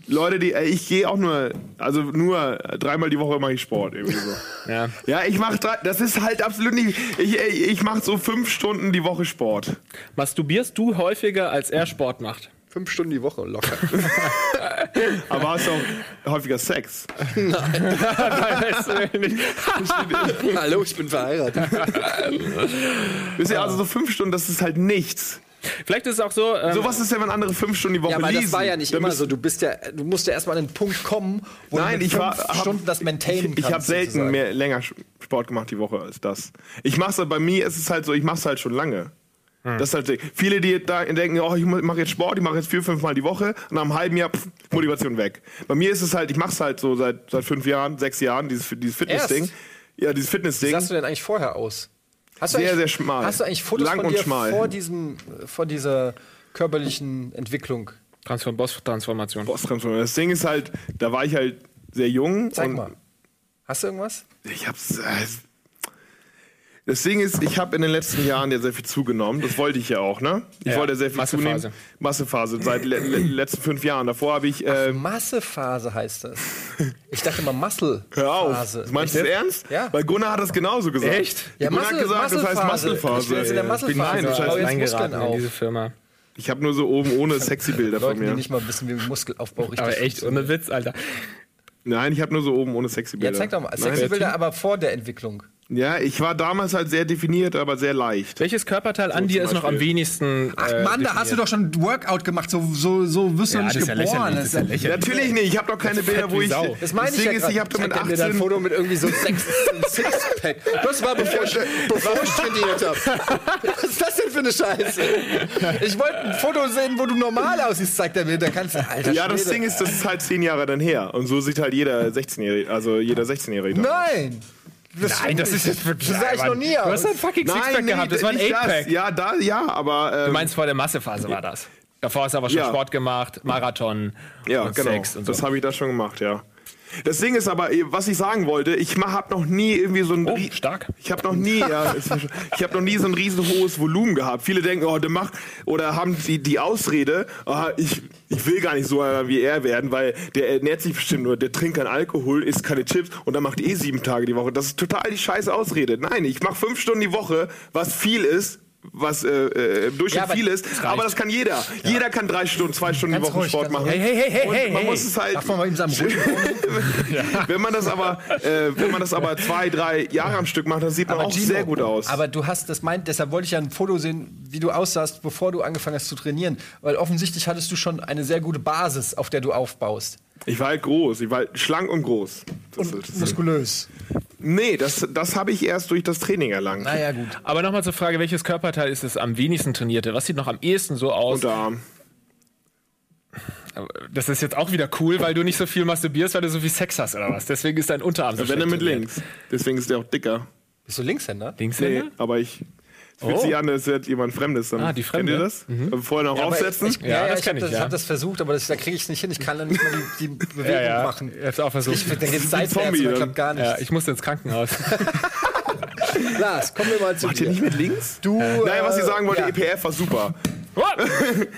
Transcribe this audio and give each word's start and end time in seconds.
Leute, 0.08 0.38
die, 0.38 0.52
ey, 0.54 0.66
ich 0.66 0.90
gehe 0.90 1.08
auch 1.10 1.16
nur, 1.16 1.52
also 1.78 2.02
nur 2.02 2.58
dreimal 2.78 3.10
die 3.10 3.18
Woche 3.20 3.40
mache 3.40 3.54
ich 3.54 3.62
Sport 3.62 3.94
irgendwie 3.96 4.18
so. 4.18 4.32
Ja. 4.70 4.90
ja, 5.06 5.22
ich 5.26 5.40
mache, 5.40 5.58
das 5.84 6.02
ist 6.02 6.20
halt 6.20 6.42
absolut 6.42 6.74
nicht, 6.74 6.98
ich, 7.18 7.40
ey, 7.40 7.50
ich 7.50 7.84
mache 7.84 8.02
so 8.02 8.18
fünf 8.18 8.50
Stunden 8.50 8.92
die 8.92 9.04
Woche 9.06 9.24
Sport. 9.24 9.78
Masturbierst 10.18 10.78
du 10.78 10.98
häufiger, 10.98 11.52
als 11.52 11.70
er 11.70 11.86
Sport 11.86 12.20
macht? 12.20 12.50
Fünf 12.74 12.90
Stunden 12.90 13.12
die 13.12 13.22
Woche 13.22 13.46
locker. 13.46 13.78
Aber 15.30 15.52
hast 15.52 15.68
du 15.68 15.72
auch 16.26 16.32
häufiger 16.32 16.58
Sex? 16.58 17.06
Hallo, 20.56 20.82
ich 20.82 20.96
bin 20.96 21.08
verheiratet. 21.08 21.70
Wisst 23.38 23.52
ihr, 23.52 23.62
also 23.62 23.78
so 23.78 23.86
fünf 23.86 24.12
Stunden, 24.12 24.32
das 24.32 24.50
ist 24.50 24.64
halt 24.64 24.78
nichts. 24.78 25.40
Vielleicht 25.86 26.08
ist 26.08 26.16
es 26.16 26.20
auch 26.20 26.32
so. 26.32 26.56
Ähm, 26.58 26.74
So 26.74 26.84
was 26.84 27.00
ist 27.00 27.12
ja, 27.12 27.22
wenn 27.22 27.30
andere 27.30 27.54
fünf 27.54 27.78
Stunden 27.78 27.94
die 27.94 28.02
Woche 28.02 28.12
Ja, 28.14 28.18
aber 28.18 28.32
lesen. 28.32 28.46
das 28.46 28.52
war 28.54 28.64
ja 28.66 28.76
nicht 28.76 28.92
immer 28.92 29.12
so. 29.12 29.28
Du 29.28 29.38
bist 29.38 29.62
ja, 29.62 29.76
du 29.94 30.04
musst 30.04 30.26
ja 30.26 30.34
erstmal 30.34 30.58
an 30.58 30.66
den 30.66 30.74
Punkt 30.74 31.04
kommen, 31.04 31.44
wo 31.70 31.78
Nein, 31.78 32.00
du 32.00 32.06
ich 32.08 32.18
war 32.18 32.34
fünf 32.36 32.48
hab- 32.48 32.56
Stunden 32.58 32.86
das 32.88 33.02
maintainen 33.02 33.54
Ich, 33.54 33.60
ich 33.60 33.72
habe 33.72 33.84
selten 33.84 34.06
sozusagen. 34.14 34.32
mehr 34.32 34.52
länger 34.52 34.82
Sport 35.22 35.48
gemacht 35.48 35.70
die 35.70 35.78
Woche 35.78 36.00
als 36.00 36.20
das. 36.20 36.52
Ich 36.82 36.98
mach's 36.98 37.18
bei 37.24 37.38
mir 37.40 37.68
ist 37.68 37.78
es 37.78 37.92
halt 37.92 38.04
so, 38.06 38.14
ich 38.14 38.24
mach's 38.24 38.48
halt 38.48 38.60
schon 38.60 38.74
lange. 38.74 39.12
Hm. 39.64 39.78
Das 39.78 39.90
ist 39.90 39.96
halt 39.96 40.20
viele, 40.36 40.60
die 40.62 40.84
da 40.84 41.06
denken, 41.06 41.40
oh, 41.40 41.56
ich 41.56 41.64
mache 41.66 42.00
jetzt 42.00 42.12
Sport, 42.12 42.38
ich 42.38 42.44
mache 42.44 42.56
jetzt 42.58 42.68
vier, 42.68 42.84
fünf 42.84 43.02
Mal 43.02 43.14
die 43.16 43.24
Woche 43.24 43.56
und 43.70 43.72
nach 43.76 43.82
einem 43.84 43.94
halben 43.94 44.18
Jahr 44.18 44.30
pff, 44.30 44.48
Motivation 44.72 45.16
weg. 45.18 45.42
Bei 45.68 45.76
mir 45.76 45.90
ist 45.92 46.02
es 46.02 46.14
halt, 46.14 46.32
ich 46.32 46.38
mach's 46.38 46.60
halt 46.60 46.80
so 46.82 46.96
seit, 46.96 47.32
seit 47.32 47.46
fünf 47.46 47.66
Jahren, 47.66 47.98
sechs 47.98 48.20
Jahren, 48.20 48.50
dieses, 48.50 48.68
dieses 48.78 48.96
Fitness-Ding. 48.98 49.50
Ja, 49.96 50.12
dieses 50.12 50.28
Wie 50.30 50.32
Fitness-Ding. 50.38 50.72
sahst 50.72 50.90
du 50.90 50.96
denn 50.96 51.06
eigentlich 51.06 51.24
vorher 51.24 51.56
aus? 51.56 51.90
Hast 52.42 52.56
du 52.56 52.58
Sehr, 52.58 52.68
eigentlich- 52.72 52.78
sehr 52.80 52.88
schmal. 52.90 53.26
Hast 53.26 53.40
du 53.40 53.44
eigentlich 53.46 53.64
Fotos 53.64 53.86
Lang 53.88 53.98
von 53.98 54.06
und 54.08 54.14
dir 54.18 54.24
schmal. 54.24 54.52
vor 54.52 54.68
diesem, 54.68 55.18
vor 55.46 55.66
dieser 55.66 56.14
körperlichen 56.54 57.34
Entwicklung? 57.34 57.92
Transform 58.26 58.58
Boss-Transformation. 58.58 59.46
Boss-Transformation. 59.46 60.02
Das 60.02 60.14
Ding 60.14 60.30
ist 60.32 60.44
halt, 60.46 60.72
da 60.98 61.12
war 61.12 61.24
ich 61.26 61.36
halt 61.36 61.62
sehr 61.92 62.10
jung. 62.10 62.52
Zeig 62.52 62.72
mal. 62.72 62.92
Hast 63.66 63.84
du 63.84 63.88
irgendwas? 63.88 64.26
Ich 64.44 64.68
hab's. 64.68 64.98
Äh, 64.98 65.04
das 66.86 67.02
Ding 67.04 67.22
ist, 67.22 67.42
ich 67.42 67.58
habe 67.60 67.76
in 67.78 67.82
den 67.82 67.92
letzten 67.92 68.26
Jahren 68.28 68.52
ja 68.52 68.60
sehr 68.60 68.74
viel 68.74 68.84
zugenommen. 68.84 69.42
Das 69.42 69.58
wollte 69.58 69.80
ich 69.80 69.88
ja 69.90 70.00
auch, 70.00 70.20
ne? 70.20 70.42
Ich 70.66 70.74
Ja, 70.74 70.78
wollte 70.80 70.96
sehr 70.98 71.10
viel 71.10 71.18
Massephase. 71.18 71.62
zunehmen. 71.62 71.74
Massephase. 72.00 72.62
Seit 72.62 72.84
le 72.84 73.00
le 73.00 73.18
letzten 73.20 73.62
fünf 73.62 73.84
Jahren. 73.86 74.08
Davor 74.08 74.34
habe 74.34 74.48
ich. 74.48 74.66
Äh, 74.68 74.92
Massephase 74.92 75.94
heißt 75.94 76.26
das. 76.26 76.40
Ich 77.12 77.22
dachte 77.22 77.42
immer 77.42 77.54
Muscle. 77.54 78.04
hör 78.16 78.34
auf. 78.34 78.92
Meinst 78.92 79.16
du 79.16 79.20
das 79.20 79.28
ernst? 79.30 79.66
Ja. 79.70 79.88
Weil 79.94 80.04
Gunnar 80.04 80.34
hat 80.34 80.40
das 80.42 80.52
genauso 80.52 80.92
gesagt. 80.92 81.14
Echt? 81.14 81.52
Ja, 81.60 81.70
Gunnar 81.70 81.86
hat 81.86 81.92
Muscle- 81.94 82.04
gesagt, 82.04 82.32
das 82.34 82.44
heißt 82.44 82.64
Muskelphase. 82.66 82.88
Muskelphase. 82.90 83.42
Ich 83.44 83.50
in 83.50 83.56
der 83.56 83.64
Muskelphase. 83.64 83.98
Nein, 84.16 84.24
das 84.26 84.38
Ja. 84.40 84.46
heißt, 84.48 84.58
Eingeraten 84.66 85.22
in 85.22 85.32
diese 85.38 85.50
Firma. 85.50 85.92
ich 86.36 86.50
habe 86.50 86.62
nur 86.64 86.74
so 86.74 86.90
oben 86.90 87.18
ohne 87.18 87.40
sexy 87.40 87.72
Bilder 87.72 88.00
von 88.00 88.10
Leuten, 88.10 88.22
die 88.22 88.28
mir. 88.28 88.36
nicht 88.36 88.50
mal 88.50 88.68
wissen, 88.68 88.90
wie 88.90 88.94
Muskelaufbau 89.08 89.64
richtig 89.66 89.80
Aber 89.80 89.98
echt, 90.02 90.22
ohne 90.24 90.50
Witz, 90.50 90.70
Alter. 90.70 90.94
Nein, 91.86 92.12
ich 92.14 92.22
habe 92.22 92.34
nur 92.34 92.42
so 92.42 92.54
oben 92.56 92.76
ohne 92.76 92.90
sexy 92.90 93.16
Ja, 93.18 93.22
Bilder. 93.22 93.38
zeig 93.38 93.50
doch 93.52 93.62
mal. 93.62 93.70
Nein. 93.70 93.80
Sexy 93.96 94.08
Bilder, 94.10 94.34
aber 94.34 94.52
vor 94.52 94.78
der 94.78 94.94
Entwicklung. 94.94 95.44
Ja, 95.70 95.98
ich 95.98 96.20
war 96.20 96.36
damals 96.36 96.74
halt 96.74 96.90
sehr 96.90 97.06
definiert, 97.06 97.56
aber 97.56 97.78
sehr 97.78 97.94
leicht. 97.94 98.40
Welches 98.42 98.66
Körperteil 98.66 99.12
an 99.12 99.24
So 99.24 99.28
dir 99.30 99.42
zum 99.44 99.48
ist 99.48 99.54
noch 99.54 99.64
am 99.64 99.80
wenigsten. 99.80 100.54
Ach 100.58 100.70
äh, 100.70 100.84
Mann, 100.84 101.02
da 101.02 101.16
hast 101.16 101.32
du 101.32 101.36
doch 101.38 101.48
schon 101.48 101.72
ein 101.72 101.82
Workout 101.82 102.24
gemacht. 102.26 102.50
So, 102.50 102.70
so, 102.74 103.06
so 103.06 103.38
wirst 103.40 103.54
du 103.54 103.60
Ja, 103.60 103.64
das 103.66 103.74
nicht 103.76 103.82
ist 103.84 103.88
ja 103.88 103.96
geboren. 103.96 104.34
lächerlich, 104.34 104.36
das 104.36 104.46
ist 104.46 104.54
ja 104.54 104.60
Das 104.62 104.70
ist 104.70 104.84
ja- 104.84 104.90
lächerlich. 104.90 105.08
Natürlich 105.08 105.34
nicht. 105.34 105.54
Ich 105.54 105.58
habe 105.58 105.72
doch 105.72 105.78
keine 105.78 106.04
Bilder, 106.04 106.30
wo 106.30 106.42
ich. 106.42 106.50
Sau. 106.50 106.76
Das 106.80 106.94
meine 106.94 107.10
ich 107.10 107.16
Ding 107.24 107.32
ja 107.32 107.38
ist, 107.38 107.50
ich 107.50 107.60
habe 107.60 107.70
doch 107.70 107.80
mit 107.80 107.92
Zeigt 107.94 108.04
er 108.06 108.10
mir 108.12 108.18
da 108.18 108.24
ein 108.26 108.30
18 108.32 108.40
Foto 108.42 108.60
mit 108.60 108.72
irgendwie 108.74 108.96
so 108.98 109.08
sechs, 109.24 109.46
Sixpack. 109.88 110.58
Das 110.84 111.02
war 111.02 111.16
bevor 111.16 111.44
ich, 111.46 111.58
bevor 111.88 112.14
ich 112.24 112.30
trainiert 112.30 112.86
habe. 112.86 112.98
Was 113.76 113.84
ist 113.86 114.02
das 114.02 114.16
denn 114.18 114.32
für 114.32 114.40
eine 114.40 114.52
Scheiße? 114.52 115.02
Ich 115.86 115.98
wollte 115.98 116.18
ein 116.20 116.34
Foto 116.36 116.68
sehen, 116.68 116.96
wo 116.98 117.06
du 117.06 117.16
normal 117.16 117.60
aussiehst, 117.62 117.96
zeigt 117.96 118.18
er 118.18 118.26
mir. 118.26 118.38
Da 118.38 118.50
kannst 118.50 118.76
du, 118.76 118.88
alter 118.88 119.12
Ja, 119.14 119.28
das. 119.30 119.46
Ding 119.46 119.64
ist, 119.64 119.78
das 119.78 119.90
ist 119.92 120.06
halt 120.06 120.22
zehn 120.22 120.42
Jahre 120.42 120.66
dann 120.66 120.82
her. 120.82 121.14
Und 121.14 121.28
so 121.28 121.40
sieht 121.42 121.60
halt 121.60 121.74
jeder 121.74 122.08
16-Jährige, 122.10 122.70
also 122.70 123.00
jeder 123.00 123.24
16-Jährige. 123.24 123.80
aus. 123.82 123.88
Nein! 124.94 125.02
Das 125.10 125.22
Nein, 125.24 125.38
das 125.38 125.50
ist 125.50 125.66
jetzt 125.66 125.86
wirklich. 125.86 126.10
Das 126.10 126.20
sah 126.20 126.34
ich 126.34 126.44
noch 126.44 126.56
nie 126.56 126.74
Du 126.76 126.86
hast 126.86 127.06
ein 127.06 127.16
fucking 127.16 127.48
Sixpack 127.48 127.88
gehabt, 127.88 128.12
das 128.12 128.24
war 128.24 128.30
ein 128.30 128.38
Eightpack. 128.40 128.90
Ja, 128.90 129.12
da, 129.12 129.36
ja, 129.36 129.68
aber. 129.70 130.12
Ähm, 130.14 130.26
Du 130.28 130.32
meinst 130.34 130.54
vor 130.56 130.66
der 130.66 130.76
Massephase 130.76 131.28
war 131.30 131.42
das? 131.42 131.68
Davor 132.02 132.24
hast 132.26 132.34
du 132.34 132.38
aber 132.38 132.50
schon 132.50 132.58
Ja. 132.60 132.68
Sport 132.68 132.92
gemacht, 132.92 133.40
Marathon, 133.44 134.12
ja, 134.46 134.64
und 134.64 134.76
genau. 134.76 134.92
Sex 134.92 135.16
und 135.16 135.26
so. 135.26 135.32
Das 135.32 135.42
habe 135.42 135.56
ich 135.56 135.62
da 135.62 135.72
schon 135.72 135.88
gemacht, 135.88 136.20
ja. 136.20 136.44
Das 137.04 137.20
Ding 137.20 137.36
ist 137.36 137.48
aber, 137.48 137.70
was 137.86 138.08
ich 138.08 138.18
sagen 138.18 138.46
wollte, 138.46 138.76
ich 138.76 138.96
habe 138.98 139.34
noch 139.34 139.46
nie 139.46 139.74
irgendwie 139.74 140.04
so 140.04 140.14
ein 140.14 140.28
Oh, 140.28 140.38
stark. 140.52 140.88
Ich 141.00 141.12
habe 141.12 141.24
noch 141.24 141.36
nie, 141.36 141.60
ja, 141.60 141.96
ich 141.96 142.64
habe 142.64 142.74
noch 142.74 142.82
nie 142.82 142.98
so 142.98 143.08
ein 143.08 143.14
riesen 143.14 143.48
hohes 143.48 143.80
Volumen 143.80 144.16
gehabt. 144.16 144.44
Viele 144.44 144.62
denken, 144.62 144.86
oh, 144.86 144.98
der 144.98 145.10
macht 145.10 145.34
oder 145.66 145.96
haben 145.96 146.16
die 146.28 146.42
die 146.42 146.60
Ausrede, 146.60 147.28
ah, 147.46 147.72
ich 147.78 148.02
ich 148.30 148.46
will 148.48 148.62
gar 148.62 148.74
nicht 148.76 148.88
so 148.88 149.00
wie 149.00 149.42
er 149.42 149.64
werden, 149.64 149.92
weil 149.92 150.16
der 150.36 150.50
ernährt 150.50 150.82
sich 150.82 150.94
bestimmt 150.94 151.24
nur, 151.24 151.38
der 151.38 151.52
trinkt 151.52 151.78
keinen 151.78 151.88
Alkohol, 151.88 152.44
isst 152.44 152.64
keine 152.64 152.84
Chips 152.86 153.10
und 153.26 153.34
dann 153.34 153.44
macht 153.44 153.62
eh 153.62 153.76
sieben 153.76 154.02
Tage 154.02 154.26
die 154.26 154.36
Woche. 154.36 154.52
Das 154.52 154.66
ist 154.68 154.80
total 154.80 155.12
die 155.12 155.18
scheiße 155.18 155.54
Ausrede. 155.54 155.98
Nein, 155.98 156.26
ich 156.26 156.42
mache 156.42 156.56
fünf 156.56 156.80
Stunden 156.80 157.02
die 157.02 157.14
Woche, 157.14 157.48
was 157.74 157.94
viel 157.94 158.24
ist. 158.24 158.60
Was 158.92 159.24
äh, 159.24 159.30
äh, 159.30 159.88
im 159.88 159.98
Durchschnitt 159.98 160.20
Ja, 160.20 160.24
aber 160.26 160.34
viel 160.34 160.48
ist, 160.48 160.66
aber 160.84 161.04
das 161.04 161.16
kann 161.16 161.30
jeder. 161.30 161.64
Jeder 161.84 162.10
kann 162.10 162.28
drei 162.28 162.46
Stunden, 162.46 162.74
zwei 162.74 162.94
Stunden 162.94 163.14
Ganz 163.14 163.26
die 163.26 163.32
Woche 163.32 163.40
ruhig, 163.40 163.50
Sport 163.50 163.72
machen. 163.72 163.86
ruhig. 163.86 164.00
Hey, 164.00 164.16
hey, 164.16 164.32
hey, 164.32 164.48
und 164.48 164.56
hey, 164.56 164.72
man 164.72 164.82
hey. 164.82 164.92
muss 164.92 165.04
es 165.04 165.18
halt. 165.18 165.36
Darf 165.36 165.46
man 165.46 165.58
mal 165.58 165.68
ihm 165.68 165.76
seinem 165.76 165.92
Wenn 167.48 167.62
man 167.62 167.74
das 167.74 167.88
aber, 167.88 168.20
äh, 168.44 168.72
wenn 168.76 168.92
man 168.92 169.00
das 169.00 169.14
aber 169.14 169.38
zwei, 169.38 169.70
drei 169.70 170.08
Jahre 170.12 170.38
am 170.38 170.46
Stück 170.46 170.68
macht, 170.68 170.84
dann 170.84 170.92
sieht 170.92 171.08
man 171.08 171.20
auch 171.20 171.32
Gino, 171.32 171.46
sehr 171.46 171.64
gut 171.64 171.80
aus. 171.80 172.08
Aber 172.08 172.28
du 172.28 172.46
hast 172.46 172.70
das 172.70 172.82
meint, 172.82 173.08
deshalb 173.08 173.32
wollte 173.32 173.46
ich 173.46 173.52
ja 173.52 173.60
ein 173.60 173.72
Foto 173.72 173.98
sehen, 173.98 174.38
wie 174.50 174.60
du 174.60 174.72
aussahst, 174.72 175.22
bevor 175.22 175.52
du 175.52 175.62
angefangen 175.62 175.96
hast 175.96 176.08
zu 176.08 176.16
trainieren. 176.16 176.58
Weil 176.82 176.96
offensichtlich 176.98 177.48
hattest 177.48 177.72
du 177.72 177.76
schon 177.76 178.00
eine 178.00 178.24
sehr 178.24 178.42
gute 178.42 178.60
Basis, 178.60 179.14
auf 179.14 179.30
der 179.30 179.42
du 179.42 179.54
aufbaust. 179.54 180.18
ich 180.46 180.60
war 180.60 180.68
halt 180.68 180.82
groß, 180.82 181.22
ich 181.22 181.30
war 181.30 181.40
halt 181.40 181.58
schlank 181.58 181.90
und 181.90 182.04
groß. 182.04 182.44
Das, 182.76 182.92
Und 182.92 183.20
muskulös. 183.20 183.88
Nee, 184.44 184.78
das, 184.78 185.08
das 185.12 185.36
habe 185.36 185.52
ich 185.52 185.66
erst 185.66 185.90
durch 185.92 186.04
das 186.04 186.20
Training 186.20 186.52
erlangt. 186.52 186.84
Naja, 186.84 187.12
gut. 187.12 187.28
Aber 187.44 187.62
nochmal 187.64 187.84
zur 187.84 187.94
Frage, 187.94 188.20
welches 188.20 188.44
Körperteil 188.44 188.92
ist 188.92 189.04
es 189.04 189.18
am 189.18 189.38
wenigsten 189.38 189.74
trainierte? 189.74 190.14
Was 190.14 190.26
sieht 190.28 190.36
noch 190.36 190.48
am 190.48 190.60
ehesten 190.62 190.96
so 190.96 191.12
aus? 191.12 191.36
Unterarm. 191.44 191.82
Das 194.12 194.30
ist 194.30 194.42
jetzt 194.42 194.56
auch 194.56 194.72
wieder 194.72 194.88
cool, 195.00 195.20
weil 195.20 195.34
du 195.34 195.42
nicht 195.44 195.58
so 195.58 195.66
viel 195.66 195.84
masturbierst, 195.86 196.36
weil 196.36 196.42
du 196.42 196.50
so 196.50 196.60
viel 196.60 196.70
Sex 196.70 197.00
hast 197.00 197.16
oder 197.16 197.30
was. 197.32 197.46
Deswegen 197.46 197.78
ist 197.80 197.90
dein 197.90 198.04
Unterarm 198.04 198.36
so 198.36 198.48
Wenn 198.48 198.60
er 198.60 198.68
mit 198.68 198.80
trainiert. 198.82 199.00
links. 199.00 199.22
Deswegen 199.52 199.78
ist 199.80 199.90
der 199.90 199.98
auch 199.98 200.04
dicker. 200.04 200.46
Bist 200.86 201.00
du 201.00 201.02
Linkshänder? 201.02 201.52
Nee, 201.52 201.64
Linkshänder? 201.64 202.12
aber 202.18 202.38
ich. 202.40 202.64
Fühlt 203.24 203.36
Oh. 203.38 203.42
sich 203.42 203.56
an, 203.56 203.70
als 203.70 203.88
hätte 203.88 204.10
jemand 204.10 204.34
Fremdes. 204.34 204.70
Dann. 204.70 204.82
Ah, 204.82 204.94
die 204.94 205.04
Kennt 205.04 205.30
ihr 205.30 205.38
Fremde? 205.38 205.92
das? 205.92 206.06
Vorher 206.06 206.30
noch 206.32 206.38
aber 206.38 206.48
aufsetzen? 206.50 206.88
Ich, 206.88 206.98
ich, 206.98 207.02
Ja, 207.02 207.08
ja, 207.08 207.22
ja, 207.24 207.30
das 207.32 207.40
ich 207.40 207.48
habe 207.48 207.58
ich, 207.58 207.64
das, 207.64 207.72
ja. 207.74 207.80
hab 207.80 207.90
das 207.90 208.04
versucht, 208.04 208.42
aber 208.42 208.54
das, 208.54 208.68
da 208.68 208.76
kriege 208.76 208.96
ich 208.96 209.04
es 209.04 209.10
nicht 209.10 209.22
hin. 209.22 209.32
Ich 209.32 209.40
kann 209.40 209.58
dann 209.58 209.68
nicht 209.70 209.82
mal 209.82 209.92
die, 210.20 210.28
die 210.28 210.36
Bewegung 210.56 210.66
Ja, 210.74 210.82
ja. 210.82 211.04
machen. 211.04 211.32
Ich 211.38 211.46
hab's 211.46 211.60
auch 211.60 211.72
versucht. 211.72 211.96
Ich, 211.98 212.08
geht 212.20 212.22
es 212.34 212.50
seitwärts 212.52 213.00
klappt 213.16 213.36
gar 213.36 213.54
nicht. 213.54 213.64
Ja, 213.64 213.78
ich 213.80 213.92
musste 213.92 214.12
ins 214.12 214.22
Krankenhaus. 214.22 214.70
Lars, 216.40 216.74
kommen 216.74 216.90
wir 216.92 217.00
mal 217.00 217.18
zu 217.18 217.28
Macht 217.28 217.40
ihr 217.40 217.46
dir. 217.48 217.50
nicht 217.52 217.62
mit 217.64 217.76
links? 217.76 218.20
Du, 218.22 218.38
Naja, 218.40 218.84
was 218.84 218.98
ich 218.98 219.04
äh, 219.04 219.06
sagen 219.06 219.28
wollte, 219.28 219.42
ja. 219.42 219.48
EPF 219.50 219.84
war 219.84 219.92
super. 219.92 220.34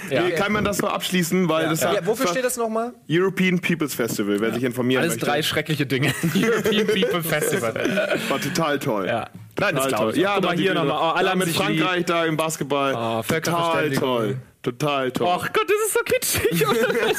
Ja. 0.10 0.24
Nee, 0.24 0.32
kann 0.32 0.52
man 0.52 0.66
das 0.66 0.82
noch 0.82 0.92
abschließen, 0.92 1.48
weil 1.48 1.70
das 1.70 1.80
Ja, 1.82 1.92
hat- 1.96 2.06
wofür 2.06 2.28
steht 2.28 2.44
das 2.44 2.58
nochmal? 2.58 2.94
European 3.10 3.60
People's 3.60 3.94
Festival, 3.94 4.42
wer 4.42 4.54
sich 4.54 4.64
informieren 4.64 5.02
Alles 5.04 5.14
möchte. 5.14 5.26
drei 5.26 5.42
schreckliche 5.42 5.86
Dinge. 5.86 6.14
European 6.36 6.86
People 6.88 7.24
Festival. 7.24 7.74
War 8.28 8.42
total 8.42 8.78
toll. 8.78 9.08
Ja. 9.08 9.30
Nein, 9.60 9.76
das 9.76 9.88
glaube 9.88 10.10
ich. 10.12 10.16
toll. 10.16 10.24
Ja, 10.24 10.36
Guck 10.36 10.44
mal 10.46 10.58
hier 10.58 10.74
nochmal. 10.74 10.98
Oh, 11.00 11.16
alle 11.18 11.36
mit 11.36 11.50
Frankreich 11.50 12.06
da 12.06 12.26
im 12.26 12.36
Basketball. 12.38 12.94
Oh, 12.96 13.22
total 13.28 13.92
toll. 13.92 14.38
Total 14.62 15.12
toll. 15.12 15.28
Ach 15.30 15.54
Gott, 15.54 15.66
das 15.68 15.78
ist 15.86 15.94
so 15.94 16.00
kitschig. 16.04 16.66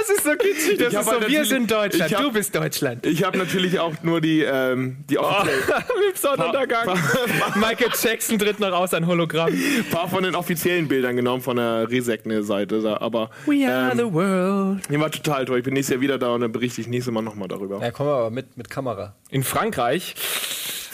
das 0.00 0.10
ist 0.10 0.24
so 0.24 0.30
kitschig. 0.32 0.78
Das 0.78 0.92
Ich 0.92 0.98
ist 0.98 1.04
so, 1.04 1.12
halt 1.12 1.28
wir 1.28 1.44
sind 1.44 1.70
Deutschland, 1.70 2.12
hab- 2.12 2.22
du 2.22 2.32
bist 2.32 2.52
Deutschland. 2.56 3.06
Ich 3.06 3.22
habe 3.22 3.38
natürlich 3.38 3.78
auch 3.78 3.92
nur 4.02 4.20
die, 4.20 4.42
ähm, 4.42 4.96
die 5.08 5.16
Oh, 5.16 5.22
offiziellen, 5.22 5.62
mit 6.08 6.18
Sonnenuntergang. 6.18 6.88
Michael 7.54 7.90
Jackson 8.02 8.38
tritt 8.40 8.58
noch 8.58 8.72
aus, 8.72 8.92
ein 8.94 9.06
Hologramm. 9.06 9.52
paar 9.92 10.08
von 10.08 10.24
den 10.24 10.34
offiziellen 10.34 10.88
Bildern 10.88 11.14
genommen 11.14 11.40
von 11.40 11.56
der 11.56 11.88
Resekne-Seite. 11.88 13.00
Aber 13.00 13.30
We 13.46 13.64
are 13.72 13.92
ähm, 13.92 13.98
the 13.98 14.12
world. 14.12 14.80
die 14.90 14.98
war 14.98 15.10
total 15.12 15.44
toll. 15.44 15.58
Ich 15.58 15.64
bin 15.64 15.74
nächstes 15.74 15.94
Jahr 15.94 16.00
wieder 16.00 16.18
da 16.18 16.30
und 16.34 16.40
dann 16.40 16.50
berichte 16.50 16.80
ich 16.80 16.88
nächstes 16.88 17.14
Mal 17.14 17.22
nochmal 17.22 17.46
darüber. 17.46 17.80
Ja, 17.80 17.92
kommen 17.92 18.08
wir 18.08 18.14
aber 18.16 18.30
mit, 18.30 18.56
mit 18.56 18.68
Kamera. 18.70 19.14
In 19.30 19.44
Frankreich. 19.44 20.16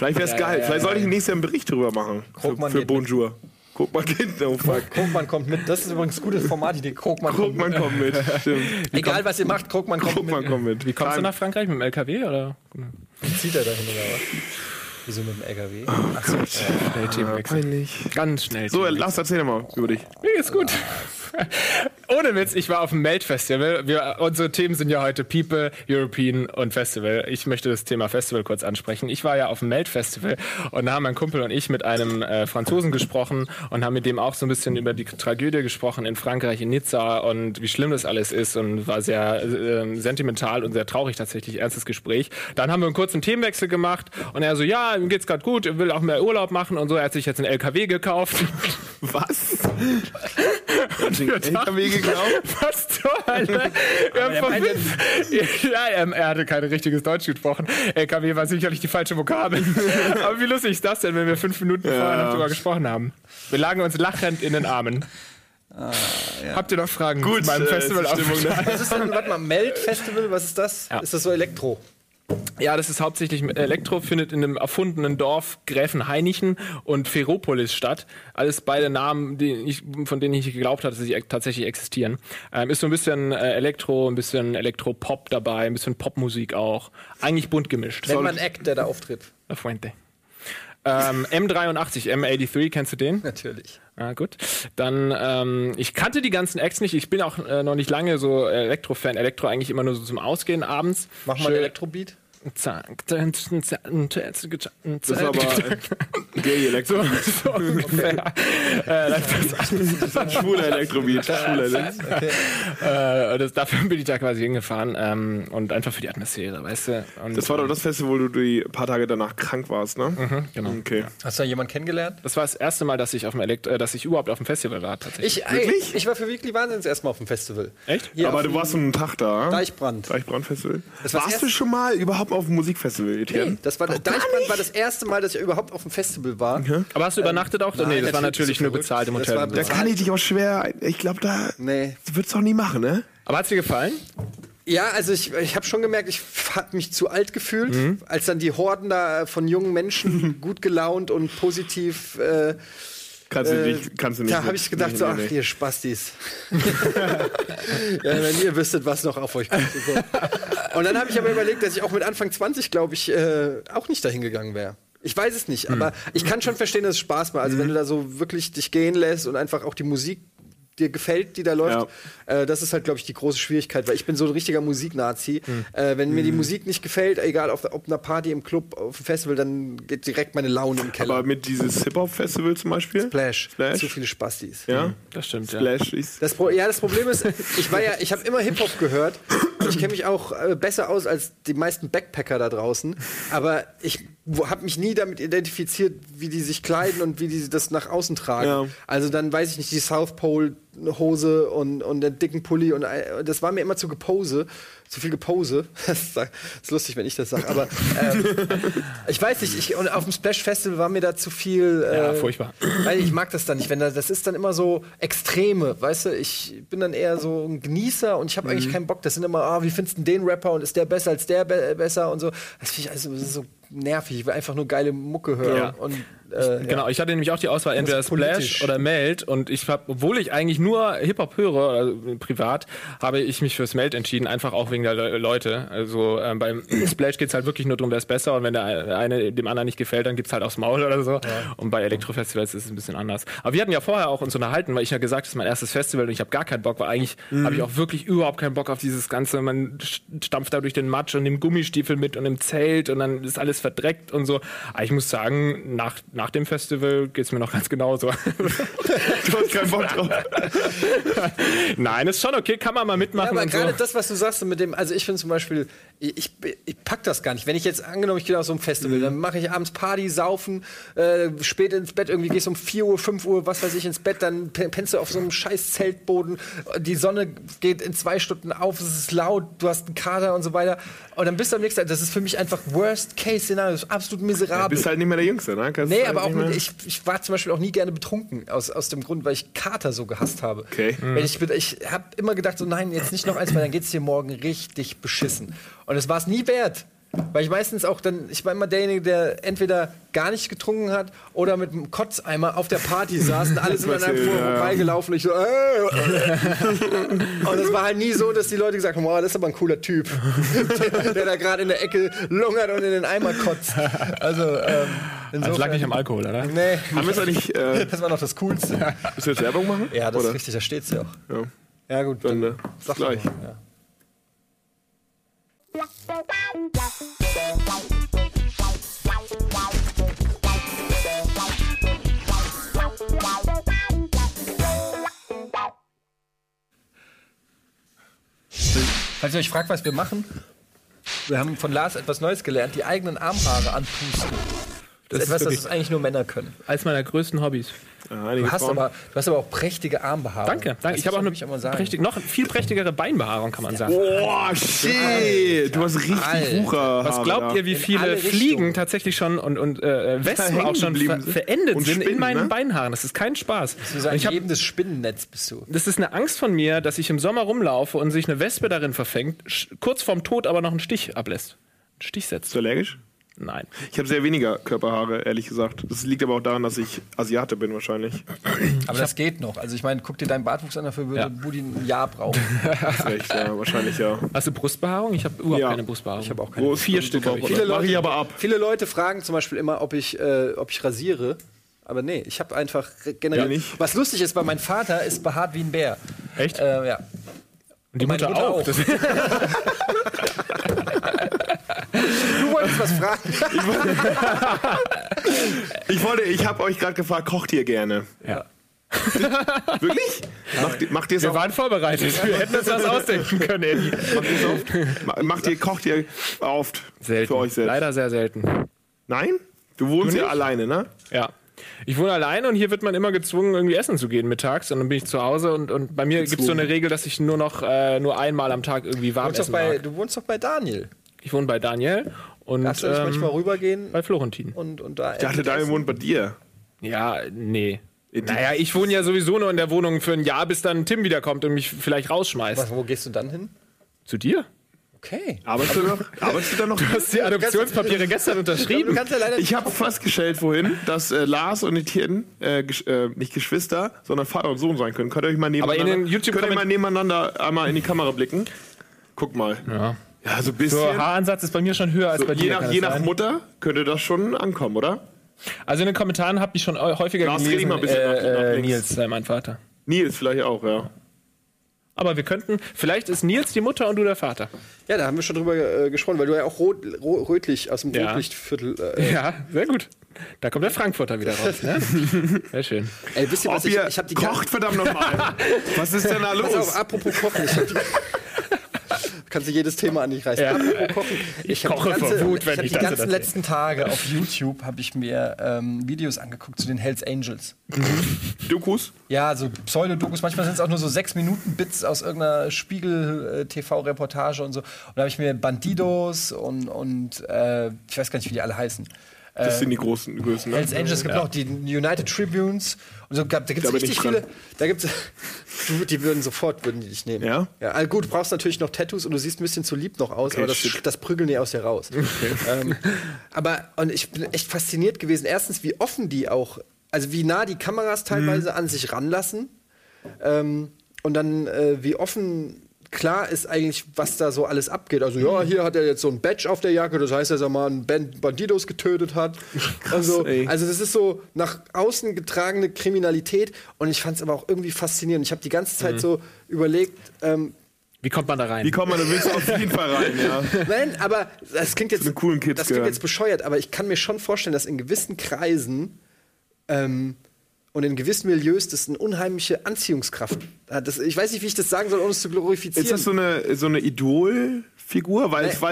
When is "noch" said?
62.25-62.33, 66.77-66.89, 97.63-97.77, 159.05-159.17, 257.39-257.53, 293.27-293.37, 318.09-318.19, 352.01-352.19, 370.61-370.71, 379.41-379.57, 427.39-427.63, 445.83-445.99, 446.67-446.77, 511.15-511.29, 518.61-518.71, 519.99-520.11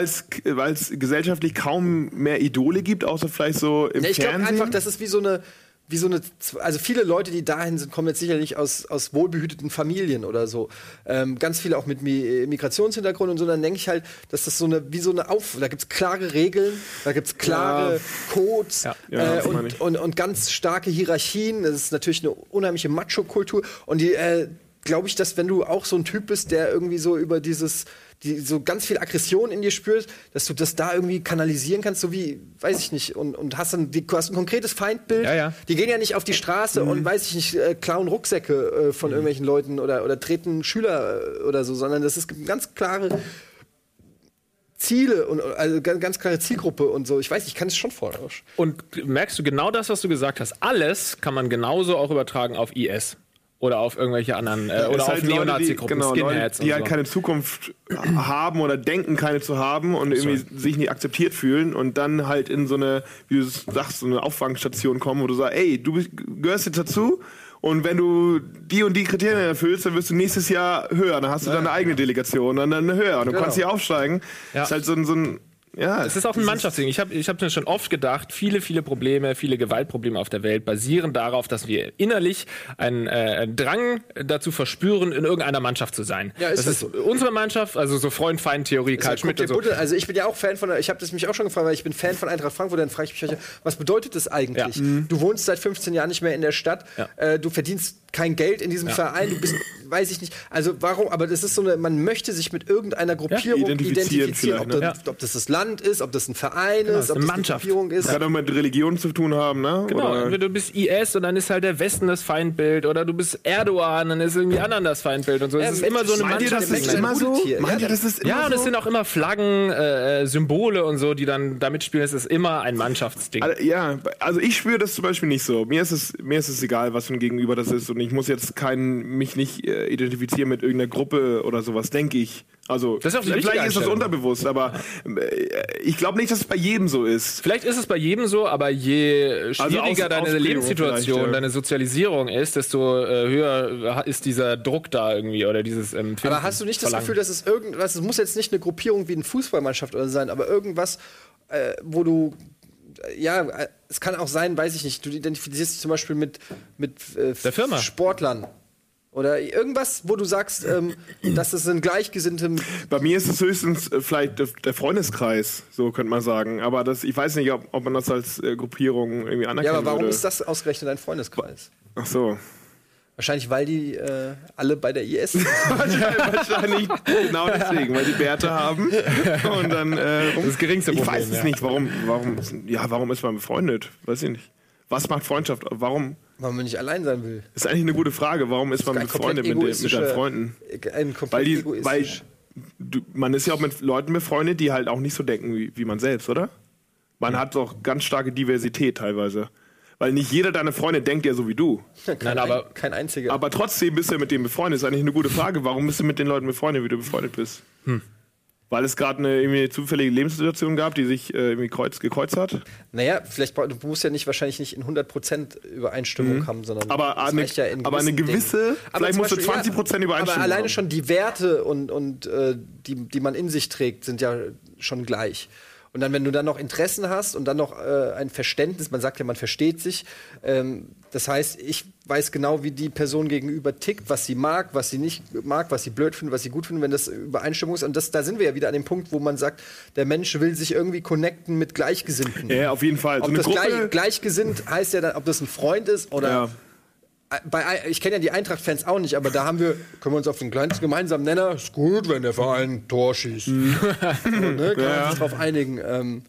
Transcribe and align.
gesellschaftlich 0.98 1.54
kaum 1.54 2.08
mehr 2.10 2.40
Idole 2.40 2.82
gibt, 2.82 3.04
außer 3.04 3.28
vielleicht 3.28 3.58
so 3.58 3.88
im 3.88 4.02
ja, 4.02 4.10
ich 4.10 4.16
glaube 4.16 4.32
Fernsehen? 4.32 4.54
einfach, 4.54 4.70
das 4.70 4.86
ist 4.86 5.00
wie 5.00 5.06
so 5.06 5.18
eine 5.18 5.42
wie 5.90 5.96
so 5.96 6.06
eine, 6.06 6.20
also 6.60 6.78
viele 6.78 7.02
Leute, 7.02 7.32
die 7.32 7.44
dahin 7.44 7.76
sind, 7.76 7.90
kommen 7.90 8.08
jetzt 8.08 8.20
sicherlich 8.20 8.56
aus, 8.56 8.86
aus 8.86 9.12
wohlbehüteten 9.12 9.70
Familien 9.70 10.24
oder 10.24 10.46
so. 10.46 10.68
Ähm, 11.04 11.38
ganz 11.38 11.60
viele 11.60 11.76
auch 11.76 11.86
mit 11.86 12.00
Mi 12.00 12.46
Migrationshintergrund 12.46 13.30
und 13.30 13.38
so. 13.38 13.46
Dann 13.46 13.60
denke 13.60 13.76
ich 13.76 13.88
halt, 13.88 14.04
dass 14.30 14.44
das 14.44 14.56
so 14.56 14.66
eine, 14.66 14.92
wie 14.92 15.00
so 15.00 15.10
eine 15.10 15.28
Auf, 15.28 15.56
da 15.58 15.66
gibt 15.66 15.82
es 15.82 15.88
klare 15.88 16.32
Regeln, 16.32 16.72
da 17.04 17.12
gibt 17.12 17.26
es 17.26 17.38
klare 17.38 17.94
Ja. 17.94 18.00
Codes 18.32 18.84
Ja. 18.84 18.96
Ja, 19.08 19.40
äh, 19.40 19.42
und, 19.42 19.80
und, 19.80 19.96
und 19.96 20.16
ganz 20.16 20.50
starke 20.50 20.90
Hierarchien. 20.90 21.64
Das 21.64 21.74
ist 21.74 21.92
natürlich 21.92 22.22
eine 22.22 22.30
unheimliche 22.30 22.88
Macho-Kultur. 22.88 23.62
Und 23.86 24.00
die, 24.00 24.14
äh, 24.14 24.48
glaube 24.82 25.08
ich, 25.08 25.14
dass 25.16 25.36
wenn 25.36 25.48
du 25.48 25.64
auch 25.64 25.84
so 25.84 25.96
ein 25.96 26.04
Typ 26.04 26.26
bist, 26.26 26.52
der 26.52 26.70
irgendwie 26.70 26.98
so 26.98 27.16
über 27.16 27.40
dieses, 27.40 27.84
die 28.22 28.38
so 28.38 28.60
ganz 28.60 28.84
viel 28.84 28.98
Aggression 28.98 29.50
in 29.50 29.62
dir 29.62 29.70
spürst, 29.70 30.10
dass 30.34 30.44
du 30.44 30.52
das 30.52 30.76
da 30.76 30.92
irgendwie 30.92 31.20
kanalisieren 31.20 31.80
kannst, 31.80 32.02
so 32.02 32.12
wie, 32.12 32.38
weiß 32.60 32.78
ich 32.78 32.92
nicht, 32.92 33.16
und, 33.16 33.34
und 33.34 33.56
hast 33.56 33.72
dann, 33.72 33.90
die, 33.90 34.06
du 34.06 34.16
hast 34.16 34.30
ein 34.30 34.34
konkretes 34.34 34.74
Feindbild. 34.74 35.24
Ja, 35.24 35.34
ja. 35.34 35.52
Die 35.68 35.74
gehen 35.74 35.88
ja 35.88 35.96
nicht 35.96 36.14
auf 36.14 36.24
die 36.24 36.34
Straße 36.34 36.82
Mhm. 36.84 36.88
und, 36.90 37.04
weiß 37.04 37.26
ich 37.28 37.34
nicht, 37.34 37.54
äh, 37.54 37.74
klauen 37.74 38.08
Rucksäcke 38.08 38.88
äh, 38.88 38.92
von 38.92 39.10
irgendwelchen 39.10 39.46
Leuten 39.46 39.78
oder, 39.80 40.04
oder 40.04 40.20
treten 40.20 40.62
Schüler 40.64 41.20
äh, 41.38 41.42
oder 41.44 41.64
so, 41.64 41.74
sondern 41.74 42.02
das 42.02 42.18
ist 42.18 42.28
ganz 42.46 42.74
klare 42.74 43.20
Ziele 44.76 45.26
und 45.26 45.40
also 45.42 45.80
ganz, 45.82 46.00
ganz 46.00 46.18
klare 46.18 46.38
Zielgruppe 46.38 46.88
und 46.88 47.06
so. 47.06 47.20
Ich 47.20 47.30
weiß, 47.30 47.46
ich 47.46 47.54
kann 47.54 47.68
es 47.68 47.76
schon 47.76 47.90
vorstellen. 47.90 48.38
Und 48.56 49.06
merkst 49.06 49.38
du 49.38 49.42
genau 49.42 49.70
das, 49.70 49.90
was 49.90 50.00
du 50.00 50.08
gesagt 50.08 50.40
hast? 50.40 50.54
Alles 50.62 51.20
kann 51.20 51.34
man 51.34 51.50
genauso 51.50 51.98
auch 51.98 52.10
übertragen 52.10 52.56
auf 52.56 52.74
IS. 52.74 53.16
Oder 53.60 53.78
auf 53.78 53.96
irgendwelche 53.98 54.36
anderen, 54.36 54.70
äh, 54.70 54.86
oder 54.90 55.02
auf 55.02 55.08
halt 55.08 55.22
Leute, 55.22 55.26
die- 55.26 55.34
Neonazi-Gruppen, 55.34 55.98
genau, 55.98 56.14
Leute, 56.14 56.20
Skinheads 56.30 56.58
die 56.58 56.64
und 56.68 56.72
halt 56.72 56.84
so. 56.84 56.88
keine 56.90 57.04
Zukunft 57.04 57.74
haben 58.16 58.60
oder 58.62 58.78
denken, 58.78 59.16
keine 59.16 59.40
zu 59.42 59.58
haben 59.58 59.94
und 59.94 60.12
irgendwie 60.12 60.42
sich 60.58 60.78
nicht 60.78 60.90
akzeptiert 60.90 61.34
fühlen 61.34 61.74
und 61.74 61.98
dann 61.98 62.26
halt 62.26 62.48
in 62.48 62.66
so 62.66 62.76
eine, 62.76 63.04
wie 63.28 63.36
du 63.36 63.42
sagst, 63.44 64.00
so 64.00 64.06
eine 64.06 64.22
Auffangstation 64.22 64.98
kommen, 64.98 65.20
wo 65.20 65.26
du 65.26 65.34
sagst, 65.34 65.58
ey, 65.58 65.80
du 65.82 65.92
bist, 65.92 66.08
gehörst 66.40 66.64
jetzt 66.64 66.78
dazu 66.78 67.20
und 67.60 67.84
wenn 67.84 67.98
du 67.98 68.38
die 68.38 68.82
und 68.82 68.96
die 68.96 69.04
Kriterien 69.04 69.48
erfüllst, 69.48 69.84
dann 69.84 69.94
wirst 69.94 70.08
du 70.08 70.14
nächstes 70.14 70.48
Jahr 70.48 70.88
höher, 70.90 71.20
dann 71.20 71.30
hast 71.30 71.46
du 71.46 71.50
deine 71.50 71.70
eigene 71.70 71.94
Delegation 71.94 72.58
und 72.58 72.70
dann 72.70 72.90
höher 72.94 73.20
und 73.20 73.26
du 73.26 73.32
kannst 73.32 73.56
hier 73.56 73.68
aufsteigen. 73.68 74.22
Ja. 74.54 74.62
Ist 74.62 74.70
halt 74.70 74.86
so 74.86 74.94
ein, 74.94 75.04
so 75.04 75.12
ein 75.14 75.38
Ja, 75.76 76.04
Es 76.04 76.16
ist 76.16 76.26
auch 76.26 76.36
ein 76.36 76.44
Mannschaftsding. 76.44 76.88
Ich 76.88 76.98
habe 76.98 77.14
ich 77.14 77.28
hab 77.28 77.40
mir 77.40 77.48
schon 77.48 77.64
oft 77.64 77.90
gedacht, 77.90 78.32
viele, 78.32 78.60
viele 78.60 78.82
Probleme, 78.82 79.34
viele 79.36 79.56
Gewaltprobleme 79.56 80.18
auf 80.18 80.28
der 80.28 80.42
Welt 80.42 80.64
basieren 80.64 81.12
darauf, 81.12 81.46
dass 81.46 81.68
wir 81.68 81.92
innerlich 81.96 82.46
einen 82.76 83.06
äh, 83.06 83.46
Drang 83.46 84.00
dazu 84.14 84.50
verspüren, 84.50 85.12
in 85.12 85.24
irgendeiner 85.24 85.60
Mannschaft 85.60 85.94
zu 85.94 86.02
sein. 86.02 86.32
Ja, 86.38 86.48
ist 86.48 86.66
das 86.66 86.80
das 86.80 86.82
ist 86.82 86.94
unsere 86.96 87.30
Mannschaft, 87.30 87.76
also 87.76 87.98
so 87.98 88.10
Freund-Feind-Theorie, 88.10 88.96
Karl 88.96 89.12
Also, 89.12 89.26
guck 89.28 89.36
Schmidt 89.38 89.50
und 89.52 89.64
so. 89.64 89.70
Also 89.72 89.94
ich 89.94 90.06
bin 90.08 90.16
ja 90.16 90.26
auch 90.26 90.34
Fan 90.36 90.56
von, 90.56 90.70
ich 90.78 90.88
habe 90.90 90.98
das 90.98 91.12
mich 91.12 91.28
auch 91.28 91.34
schon 91.34 91.46
gefragt, 91.46 91.66
weil 91.66 91.74
ich 91.74 91.84
bin 91.84 91.92
Fan 91.92 92.14
von 92.14 92.28
Eintracht 92.28 92.52
Frankfurt, 92.52 92.80
dann 92.80 92.90
frage 92.90 93.10
ich 93.14 93.22
mich, 93.22 93.32
was 93.62 93.76
bedeutet 93.76 94.16
das 94.16 94.26
eigentlich? 94.26 94.76
Ja. 94.76 94.82
Mhm. 94.82 95.06
Du 95.08 95.20
wohnst 95.20 95.44
seit 95.46 95.58
15 95.60 95.94
Jahren 95.94 96.08
nicht 96.08 96.22
mehr 96.22 96.34
in 96.34 96.40
der 96.42 96.52
Stadt, 96.52 96.84
Ja. 96.96 97.08
äh, 97.16 97.38
du 97.38 97.48
verdienst 97.48 97.99
kein 98.12 98.36
Geld 98.36 98.60
in 98.62 98.70
diesem 98.70 98.88
Verein, 98.88 99.30
du 99.30 99.40
bist, 99.40 99.54
weiß 99.88 100.10
ich 100.10 100.20
nicht, 100.20 100.32
also 100.50 100.74
warum, 100.80 101.08
aber 101.08 101.26
das 101.26 101.42
ist 101.44 101.54
so 101.54 101.62
eine, 101.62 101.76
man 101.76 102.02
möchte 102.02 102.32
sich 102.32 102.52
mit 102.52 102.68
irgendeiner 102.68 103.16
Gruppierung 103.16 103.60
Identifizieren 103.62 104.28
identifizieren, 104.28 104.60
ob, 104.60 104.72
vielleicht, 104.72 104.96
das, 105.02 105.08
ob 105.08 105.18
das 105.18 105.32
das 105.32 105.48
Land 105.48 105.80
ist, 105.80 106.00
ob 106.02 106.12
das 106.12 106.28
ein 106.28 106.34
Verein 106.34 106.86
Genau, 106.86 106.98
ist, 106.98 107.10
ob 107.10 107.16
eine 107.16 107.26
das 107.26 107.34
Mannschaft. 107.34 107.64
eine 107.64 107.72
Gruppierung 107.72 107.90
ist. 107.92 108.08
Kann 108.08 108.22
auch 108.22 108.28
mit 108.28 108.52
Religion 108.54 108.98
zu 108.98 109.12
tun 109.12 109.34
haben, 109.34 109.60
ne? 109.62 109.84
Genau, 109.88 110.10
Oder- 110.10 110.22
entweder 110.24 110.38
du 110.38 110.48
bist 110.48 110.74
IS 110.74 111.14
und 111.16 111.22
dann 111.22 111.36
ist 111.36 111.50
halt 111.50 111.64
der 111.64 111.78
Westen 111.78 112.06
das 112.08 112.22
Feindbild 112.22 112.86
oder 112.86 113.04
du 113.04 113.12
bist 113.14 113.38
Erdogan, 113.44 114.08
dann 114.08 114.20
ist 114.20 114.36
irgendwie 114.36 114.58
anderen 114.60 114.84
das 114.84 115.02
Feindbild 115.02 115.42
und 115.42 115.50
so. 115.50 115.58
Es 115.58 115.72
ist 115.72 115.82
immer 115.82 116.04
so 116.04 116.14
eine 116.14 116.22
Meint 116.24 116.42
ihr, 116.42 116.50
das 116.50 116.68
Mannschaft. 116.68 116.86
ist 116.88 116.94
immer 116.94 117.14
so? 117.16 117.30
Meint 117.60 117.80
Ja, 117.80 117.86
ihr, 117.86 117.88
das 117.88 118.04
ist 118.04 118.20
immer 118.20 118.28
Ja, 118.30 118.46
und 118.46 118.52
es 118.54 118.64
sind 118.64 118.74
auch 118.76 118.86
immer 118.86 119.04
Flaggen, 119.04 119.70
äh, 119.70 120.26
Symbole 120.26 120.84
und 120.84 120.98
so, 120.98 121.14
die 121.14 121.26
dann 121.26 121.58
da 121.58 121.70
mitspielen. 121.70 122.04
Es 122.04 122.12
ist 122.12 122.26
immer 122.26 122.62
ein 122.62 122.76
Mannschaftsding. 122.76 123.42
Also, 123.42 123.62
Ja, 123.62 123.98
also 124.18 124.40
ich 124.40 124.56
spüre 124.56 124.78
das 124.78 124.94
zum 124.94 125.02
Beispiel 125.02 125.28
nicht 125.28 125.42
so. 125.44 125.64
Mir 125.64 125.82
ist 125.82 125.90
es, 125.92 126.12
mir 126.22 126.38
ist 126.38 126.48
es 126.48 126.62
egal, 126.62 126.92
was 126.94 127.06
für 127.06 127.14
ein 127.14 127.18
Gegenüber 127.18 127.54
das 127.56 127.70
ist. 127.70 127.90
Und 127.90 127.99
ich 128.00 128.12
muss 128.12 128.28
jetzt 128.28 128.56
keinen, 128.56 129.18
mich 129.18 129.36
nicht 129.36 129.66
äh, 129.66 129.86
identifizieren 129.88 130.48
mit 130.48 130.62
irgendeiner 130.62 130.88
Gruppe 130.88 131.42
oder 131.44 131.62
sowas, 131.62 131.90
denke 131.90 132.18
ich. 132.18 132.44
Also 132.68 132.98
Das 132.98 133.14
ist 133.14 133.24
vielleicht 133.24 133.66
ist 133.66 133.76
das 133.76 133.86
unterbewusst, 133.88 134.46
aber 134.46 134.74
äh, 135.04 135.48
ich 135.82 135.96
glaube 135.96 136.18
nicht, 136.18 136.30
dass 136.30 136.38
es 136.38 136.44
bei 136.44 136.54
jedem 136.54 136.86
so 136.86 137.04
ist. 137.04 137.40
Vielleicht 137.40 137.64
ist 137.64 137.76
es 137.76 137.86
bei 137.86 137.96
jedem 137.96 138.28
so, 138.28 138.46
aber 138.46 138.68
je 138.70 139.52
schwieriger 139.54 140.04
aus- 140.04 140.08
deine 140.08 140.38
Lebenssituation, 140.38 141.20
ja. 141.22 141.26
deine 141.32 141.50
Sozialisierung 141.50 142.28
ist, 142.28 142.54
desto 142.54 143.02
äh, 143.04 143.28
höher 143.28 144.04
ist 144.06 144.24
dieser 144.24 144.56
Druck 144.56 144.88
da 144.92 145.14
irgendwie 145.16 145.46
oder 145.46 145.64
dieses 145.64 145.94
ähm, 145.94 146.14
Aber 146.22 146.42
hast 146.44 146.60
du 146.60 146.64
nicht 146.64 146.80
das 146.82 146.90
Verlangen. 146.90 147.06
Gefühl, 147.06 147.16
dass 147.16 147.28
es 147.28 147.44
irgendwas, 147.44 147.96
es 147.96 148.02
muss 148.02 148.18
jetzt 148.18 148.36
nicht 148.36 148.52
eine 148.52 148.60
Gruppierung 148.60 149.08
wie 149.08 149.14
eine 149.14 149.24
Fußballmannschaft 149.24 149.94
oder 149.96 150.08
sein, 150.08 150.30
aber 150.30 150.46
irgendwas, 150.46 150.98
äh, 151.48 151.72
wo 151.82 152.04
du, 152.04 152.34
ja, 153.16 153.42
äh, 153.42 153.68
es 153.88 154.00
kann 154.00 154.14
auch 154.16 154.28
sein, 154.28 154.56
weiß 154.56 154.74
ich 154.74 154.84
nicht, 154.84 155.04
du 155.04 155.10
identifizierst 155.10 155.72
dich 155.74 155.80
zum 155.80 155.90
Beispiel 155.90 156.16
mit, 156.16 156.38
mit 156.78 157.16
äh, 157.16 157.34
Der 157.34 157.52
Firma. 157.52 157.78
Sportlern. 157.78 158.46
Oder 159.12 159.40
irgendwas, 159.40 160.02
wo 160.04 160.14
du 160.14 160.24
sagst, 160.24 160.64
ähm, 160.64 160.94
dass 161.34 161.52
es 161.52 161.66
ein 161.66 161.80
Gleichgesinnte. 161.80 162.54
Bei 162.88 163.00
mir 163.00 163.16
ist 163.16 163.28
es 163.28 163.40
höchstens 163.40 163.90
äh, 163.90 164.00
vielleicht 164.00 164.38
der- 164.38 164.74
Freundeskreis, 164.74 165.64
so 165.72 165.90
könnte 165.90 166.10
man 166.10 166.20
sagen. 166.20 166.60
Aber 166.60 166.84
das, 166.84 167.02
ich 167.02 167.16
weiß 167.16 167.34
nicht, 167.36 167.50
ob, 167.50 167.66
ob 167.72 167.82
man 167.84 167.94
das 167.94 168.08
als 168.08 168.38
äh, 168.40 168.54
Gruppierung 168.54 169.26
irgendwie 169.26 169.46
anerkennen 169.48 169.64
Ja, 169.74 169.78
aber 169.78 169.86
warum 169.86 170.00
würde. 170.02 170.10
ist 170.14 170.22
das 170.24 170.42
ausgerechnet 170.42 170.90
ein 170.90 170.98
Freundeskreis? 170.98 171.70
Ach 171.96 172.06
so. 172.06 172.38
Wahrscheinlich, 173.16 173.50
weil 173.50 173.66
die 173.66 173.96
äh, 173.96 174.32
alle 174.56 174.76
bei 174.76 174.92
der 174.92 175.04
IS 175.04 175.32
sind. 175.32 175.44
Wahrscheinlich 175.68 176.88
genau 177.04 177.48
deswegen, 177.48 177.94
weil 177.94 178.04
die 178.06 178.12
Bärte 178.12 178.50
haben. 178.50 178.90
Und 179.60 179.70
dann. 179.70 179.92
Äh, 179.92 180.32
Das 180.42 180.56
geringste 180.56 180.92
ich 180.92 180.98
Problem, 180.98 181.14
weiß 181.16 181.28
es 181.30 181.36
ja. 181.38 181.44
nicht, 181.44 181.60
warum, 181.62 181.88
warum, 182.06 182.36
ja, 182.66 182.88
warum 182.88 183.10
ist 183.10 183.22
man 183.22 183.34
befreundet? 183.34 183.90
Weiß 184.06 184.22
ich 184.22 184.30
nicht. 184.30 184.50
Was 184.88 185.08
macht 185.08 185.24
Freundschaft? 185.24 185.64
Warum? 185.70 186.16
weil 186.38 186.52
man 186.52 186.64
nicht 186.64 186.78
allein 186.78 187.04
sein 187.04 187.22
will. 187.22 187.42
Ist 187.54 187.66
eigentlich 187.66 187.82
eine 187.82 187.92
gute 187.92 188.10
Frage. 188.10 188.48
Warum 188.48 188.72
ist 188.72 188.86
man 188.86 188.96
Ein 188.96 189.02
befreundet 189.06 189.44
mit, 189.44 189.52
den, 189.54 189.58
mit 189.58 189.66
egoistischer- 189.68 190.14
Freunden? 190.14 190.56
Ein 190.94 191.12
komplett 191.12 191.32
Weil, 191.32 191.44
die, 191.44 191.84
weil 191.84 192.06
du, 192.78 193.00
man 193.12 193.34
ist 193.34 193.46
ja 193.46 193.52
auch 193.52 193.60
mit 193.60 193.82
Leuten 193.82 194.14
befreundet, 194.14 194.58
die 194.58 194.72
halt 194.72 194.88
auch 194.88 194.98
nicht 195.00 195.12
so 195.12 195.22
denken 195.22 195.54
wie, 195.54 195.70
wie 195.76 195.84
man 195.84 195.98
selbst, 195.98 196.30
oder? 196.30 196.48
Man 197.18 197.38
hat 197.38 197.54
doch 197.56 197.82
ganz 197.82 198.04
starke 198.04 198.32
Diversität 198.32 198.96
teilweise. 198.96 199.50
Weil 200.00 200.12
nicht 200.12 200.32
jeder 200.32 200.50
deiner 200.50 200.72
Freunde 200.72 201.02
denkt 201.02 201.26
ja 201.26 201.34
so 201.34 201.46
wie 201.46 201.54
du. 201.54 201.84
kein, 202.06 202.16
Nein, 202.22 202.38
aber- 202.38 202.66
ein, 202.66 202.74
kein 202.74 202.92
einziger. 202.94 203.32
Aber 203.32 203.50
trotzdem 203.50 203.94
bist 203.94 204.08
du 204.10 204.14
ja 204.14 204.18
mit 204.18 204.30
denen 204.30 204.42
befreundet. 204.42 204.78
Ist 204.80 204.84
eigentlich 204.84 205.02
eine 205.02 205.12
gute 205.12 205.28
Frage. 205.28 205.62
Warum 205.62 205.86
bist 205.86 206.00
du 206.00 206.04
mit 206.04 206.18
den 206.18 206.26
Leuten 206.26 206.46
befreundet, 206.46 206.82
wie 206.82 206.88
du 206.88 206.96
befreundet 206.96 207.36
bist? 207.36 207.62
Weil 208.70 208.84
es 208.84 208.96
gerade 208.96 209.18
eine 209.18 209.42
irgendwie 209.42 209.68
zufällige 209.68 210.10
Lebenssituation 210.10 210.76
gab, 210.76 210.94
die 210.94 211.04
sich 211.04 211.34
äh, 211.34 211.38
irgendwie 211.50 211.68
kreuz, 211.68 211.98
gekreuzt 211.98 212.36
hat. 212.36 212.62
Naja, 212.92 213.20
vielleicht 213.28 213.58
du 213.58 213.76
musst 213.86 214.04
ja 214.04 214.10
nicht 214.10 214.26
wahrscheinlich 214.26 214.58
nicht 214.60 214.74
in 214.76 214.84
100% 214.84 215.66
Übereinstimmung 215.66 216.46
haben, 216.46 216.62
sondern 216.64 216.86
Mhm. 216.86 216.92
Aber 216.92 217.18
eine- 217.18 217.44
ja 217.44 217.64
in 217.66 217.84
aber 217.84 217.98
eine 217.98 218.12
gewisse- 218.12 218.56
Dingen. 218.56 218.76
vielleicht 218.96 219.18
musst 219.18 219.32
du 219.32 219.36
Beispiel, 219.36 219.72
20% 219.72 220.02
Übereinstimmung 220.04 220.34
Aber 220.36 220.44
alleine 220.44 220.62
haben. 220.62 220.68
schon 220.70 220.88
die 220.88 221.08
Werte 221.08 221.64
und, 221.64 221.90
und 221.90 222.26
äh, 222.26 222.56
die, 222.86 222.94
die 222.94 223.20
man 223.20 223.34
in 223.34 223.48
sich 223.50 223.68
trägt, 223.68 224.04
sind 224.04 224.20
ja 224.22 224.36
schon 224.78 225.04
gleich. 225.04 225.48
Und 225.92 226.00
dann, 226.00 226.12
wenn 226.12 226.22
du 226.22 226.30
dann 226.30 226.44
noch 226.44 226.58
Interessen 226.58 227.08
hast 227.08 227.34
und 227.34 227.46
dann 227.46 227.56
noch 227.56 227.76
äh, 227.76 228.12
ein 228.12 228.30
Verständnis, 228.30 228.92
man 228.92 229.00
sagt 229.00 229.18
ja, 229.18 229.24
man 229.24 229.34
versteht 229.34 229.80
sich. 229.80 230.04
Ähm, 230.44 230.90
das 231.10 231.26
heißt, 231.26 231.60
ich 231.60 231.84
weiß 232.06 232.30
genau, 232.30 232.62
wie 232.62 232.70
die 232.70 232.90
Person 232.90 233.28
gegenüber 233.28 233.76
tickt, 233.76 234.08
was 234.08 234.24
sie 234.24 234.36
mag, 234.36 234.68
was 234.72 234.90
sie 234.90 234.98
nicht 234.98 235.24
mag, 235.44 235.72
was 235.72 235.82
sie 235.82 235.90
blöd 235.90 236.14
findet, 236.14 236.32
was 236.32 236.44
sie 236.44 236.50
gut 236.50 236.66
findet, 236.66 236.82
wenn 236.84 236.92
das 236.92 237.08
Übereinstimmung 237.08 237.74
ist. 237.74 237.82
Und 237.82 237.96
das, 237.96 238.12
da 238.12 238.22
sind 238.22 238.38
wir 238.38 238.46
ja 238.46 238.54
wieder 238.54 238.68
an 238.68 238.74
dem 238.74 238.84
Punkt, 238.84 239.10
wo 239.10 239.18
man 239.18 239.36
sagt, 239.36 239.62
der 239.96 240.04
Mensch 240.04 240.38
will 240.38 240.54
sich 240.54 240.72
irgendwie 240.72 241.00
connecten 241.00 241.56
mit 241.56 241.74
Gleichgesinnten. 241.74 242.50
Ja, 242.50 242.70
auf 242.70 242.84
jeden 242.84 242.98
Fall. 242.98 243.18
So 243.18 243.24
Ob 243.24 243.34
das 243.34 243.46
gleich, 243.46 243.90
gleichgesinnt 243.90 244.70
heißt 244.70 244.92
ja 244.94 245.00
dann, 245.00 245.16
ob 245.16 245.24
das 245.24 245.40
ein 245.40 245.48
Freund 245.48 245.88
ist 245.88 246.12
oder. 246.12 246.28
Ja. 246.28 246.50
Bei, 247.48 247.82
ich 247.88 248.00
kenne 248.00 248.16
ja 248.16 248.20
die 248.20 248.32
Eintracht-Fans 248.32 248.88
auch 248.88 248.98
nicht, 248.98 249.14
aber 249.14 249.30
da 249.30 249.44
haben 249.44 249.60
wir, 249.60 249.76
können 250.00 250.14
wir 250.14 250.18
uns 250.18 250.26
auf 250.26 250.38
den 250.40 250.50
kleinsten 250.50 250.80
gemeinsamen 250.80 251.22
Nenner, 251.24 251.52
ist 251.52 251.72
gut, 251.72 252.08
wenn 252.08 252.22
der 252.22 252.32
Verein 252.32 252.70
ein 252.70 252.88
Tor 252.88 253.14
schießt. 253.14 253.46
so, 253.46 253.52
ne, 253.52 254.72
kann 254.74 254.84
man 254.84 255.10
sich 255.10 255.18
drauf 255.20 255.38
einigen. 255.38 255.78
Ähm, 255.78 256.22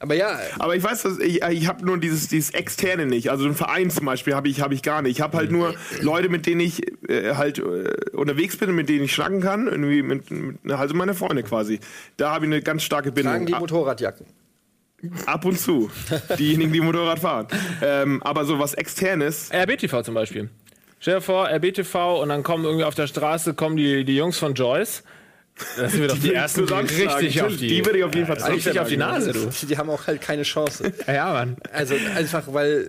aber 0.00 0.14
ja, 0.14 0.40
Aber 0.58 0.74
ich 0.74 0.82
weiß, 0.82 1.02
dass 1.02 1.18
ich, 1.20 1.42
ich 1.44 1.68
habe 1.68 1.84
nur 1.86 1.98
dieses, 1.98 2.26
dieses 2.26 2.50
Externe 2.50 3.06
nicht. 3.06 3.30
Also 3.30 3.44
einen 3.44 3.54
Verein 3.54 3.90
zum 3.90 4.06
Beispiel 4.06 4.34
habe 4.34 4.48
ich, 4.48 4.60
hab 4.60 4.72
ich 4.72 4.82
gar 4.82 5.02
nicht. 5.02 5.12
Ich 5.18 5.20
habe 5.20 5.36
halt 5.36 5.52
nur 5.52 5.74
Leute, 6.00 6.28
mit 6.30 6.46
denen 6.46 6.62
ich 6.62 6.82
äh, 7.08 7.34
halt 7.34 7.58
äh, 7.58 7.62
unterwegs 8.16 8.56
bin, 8.56 8.74
mit 8.74 8.88
denen 8.88 9.04
ich 9.04 9.12
schnacken 9.14 9.42
kann. 9.42 9.68
Irgendwie 9.68 10.02
mit, 10.02 10.30
mit, 10.32 10.56
also 10.72 10.94
meine 10.94 11.14
Freunde 11.14 11.42
quasi. 11.44 11.78
Da 12.16 12.32
habe 12.32 12.46
ich 12.46 12.50
eine 12.50 12.60
ganz 12.62 12.82
starke 12.82 13.12
Bindung. 13.12 13.34
tragen 13.34 13.46
die 13.46 13.54
Ab- 13.54 13.60
Motorradjacken. 13.60 14.26
Ab 15.26 15.44
und 15.44 15.58
zu. 15.58 15.90
Diejenigen, 16.38 16.72
die 16.72 16.80
Motorrad 16.80 17.18
fahren. 17.18 17.46
Ähm, 17.82 18.22
aber 18.22 18.44
so 18.44 18.58
was 18.58 18.74
Externes. 18.74 19.50
RBTV 19.52 20.02
zum 20.02 20.14
Beispiel. 20.14 20.50
Stell 20.98 21.14
dir 21.16 21.20
vor, 21.22 21.48
RBTV 21.48 22.20
und 22.20 22.28
dann 22.28 22.42
kommen 22.42 22.64
irgendwie 22.64 22.84
auf 22.84 22.94
der 22.94 23.06
Straße 23.06 23.54
kommen 23.54 23.76
die, 23.76 24.04
die 24.04 24.16
Jungs 24.16 24.38
von 24.38 24.54
Joyce. 24.54 25.02
Das 25.76 25.92
sind 25.92 26.00
wir 26.00 26.08
doch 26.08 26.18
die, 26.18 26.34
ersten, 26.34 26.66
die 26.66 26.74
richtig 26.74 27.42
auf 27.42 27.56
die, 27.56 27.68
Die 27.68 27.84
würde 27.84 27.98
ich 27.98 28.04
auf 28.04 28.14
jeden 28.14 28.26
Fall 28.26 28.52
richtig 28.52 28.78
auf 28.80 28.88
die 28.88 28.96
Nase, 28.96 29.32
du. 29.32 29.48
Die, 29.60 29.66
die 29.66 29.78
haben 29.78 29.90
auch 29.90 30.06
halt 30.06 30.20
keine 30.20 30.42
Chance. 30.42 30.92
Ja, 31.06 31.14
ja, 31.14 31.32
Mann. 31.32 31.56
Also 31.72 31.94
einfach, 32.16 32.44
weil. 32.52 32.88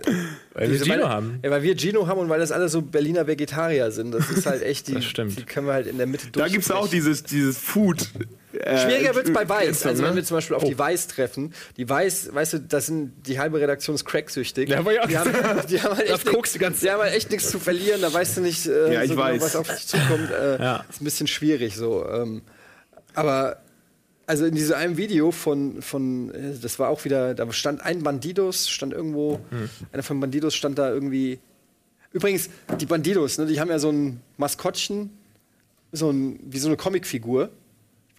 Weil 0.54 0.70
wir 0.70 0.78
Gino 0.78 0.94
weil, 1.04 1.08
haben. 1.08 1.38
Ja, 1.42 1.50
weil 1.50 1.62
wir 1.62 1.76
Gino 1.76 2.06
haben 2.06 2.20
und 2.20 2.28
weil 2.28 2.40
das 2.40 2.52
alle 2.52 2.68
so 2.68 2.82
Berliner 2.82 3.26
Vegetarier 3.26 3.90
sind. 3.90 4.12
Das 4.12 4.28
ist 4.30 4.46
halt 4.46 4.62
echt, 4.62 4.88
die, 4.88 4.94
Das 4.94 5.04
stimmt. 5.04 5.38
die 5.38 5.44
können 5.44 5.66
wir 5.66 5.72
halt 5.74 5.86
in 5.86 5.96
der 5.96 6.06
Mitte 6.06 6.26
Da 6.30 6.48
gibt 6.48 6.64
es 6.64 6.70
auch 6.70 6.88
dieses, 6.88 7.22
dieses 7.22 7.56
Food. 7.58 8.08
Äh, 8.52 8.78
Schwieriger 8.78 9.14
wird 9.14 9.28
es 9.28 9.32
bei 9.32 9.48
Weiß. 9.48 9.86
Also 9.86 10.02
wenn 10.02 10.10
ne? 10.10 10.16
wir 10.16 10.24
zum 10.24 10.36
Beispiel 10.36 10.56
auf 10.56 10.64
die 10.64 10.78
Weiß 10.78 11.06
treffen, 11.08 11.54
die 11.76 11.88
Weiß, 11.88 12.34
weißt 12.34 12.52
du, 12.54 12.60
das 12.60 12.86
sind 12.86 13.12
die 13.26 13.38
halbe 13.38 13.60
Redaktion 13.60 13.94
ist 13.94 14.04
cracksüchtig. 14.04 14.68
Ja, 14.68 14.80
ich 14.80 15.00
auch 15.00 15.06
die, 15.06 15.16
haben, 15.18 15.32
die 15.70 15.80
haben 15.80 15.96
halt 15.96 16.10
echt 16.10 16.26
guckst 16.26 16.54
du 16.54 16.58
ganz- 16.58 16.80
die 16.80 16.90
haben 16.90 17.00
halt 17.00 17.14
echt 17.14 17.30
nichts 17.30 17.50
zu 17.50 17.58
verlieren. 17.58 18.02
Da 18.02 18.12
weißt 18.12 18.36
du 18.36 18.40
nicht, 18.42 18.66
äh, 18.66 18.92
Ja, 18.92 19.02
ich 19.02 19.08
so 19.08 19.16
genau, 19.16 19.40
was 19.40 19.56
auf 19.56 19.68
dich 19.68 19.86
zukommt. 19.86 20.30
Äh, 20.30 20.62
Ja. 20.62 20.84
Ist 20.90 21.00
ein 21.00 21.04
bisschen 21.04 21.26
schwierig 21.26 21.76
so. 21.76 22.06
Ähm, 22.06 22.42
aber 23.14 23.62
also 24.26 24.46
in 24.46 24.54
diesem 24.54 24.76
einen 24.76 24.96
Video 24.96 25.30
von, 25.32 25.82
von 25.82 26.32
äh, 26.32 26.54
das 26.60 26.78
war 26.78 26.88
auch 26.88 27.04
wieder, 27.04 27.34
da 27.34 27.50
stand 27.52 27.80
ein 27.82 28.02
Bandidos, 28.02 28.68
stand 28.68 28.92
irgendwo, 28.92 29.40
Hm. 29.50 29.68
einer 29.92 30.02
von 30.02 30.20
Bandidos 30.20 30.54
stand 30.54 30.78
da 30.78 30.90
irgendwie. 30.90 31.38
Übrigens, 32.12 32.48
die 32.78 32.86
Bandidos, 32.86 33.38
ne, 33.38 33.46
die 33.46 33.58
haben 33.58 33.70
ja 33.70 33.78
so 33.78 33.90
ein 33.90 34.20
Maskottchen, 34.36 35.10
so 35.92 36.10
ein, 36.10 36.38
wie 36.44 36.58
so 36.58 36.68
eine 36.68 36.76
Comicfigur. 36.76 37.50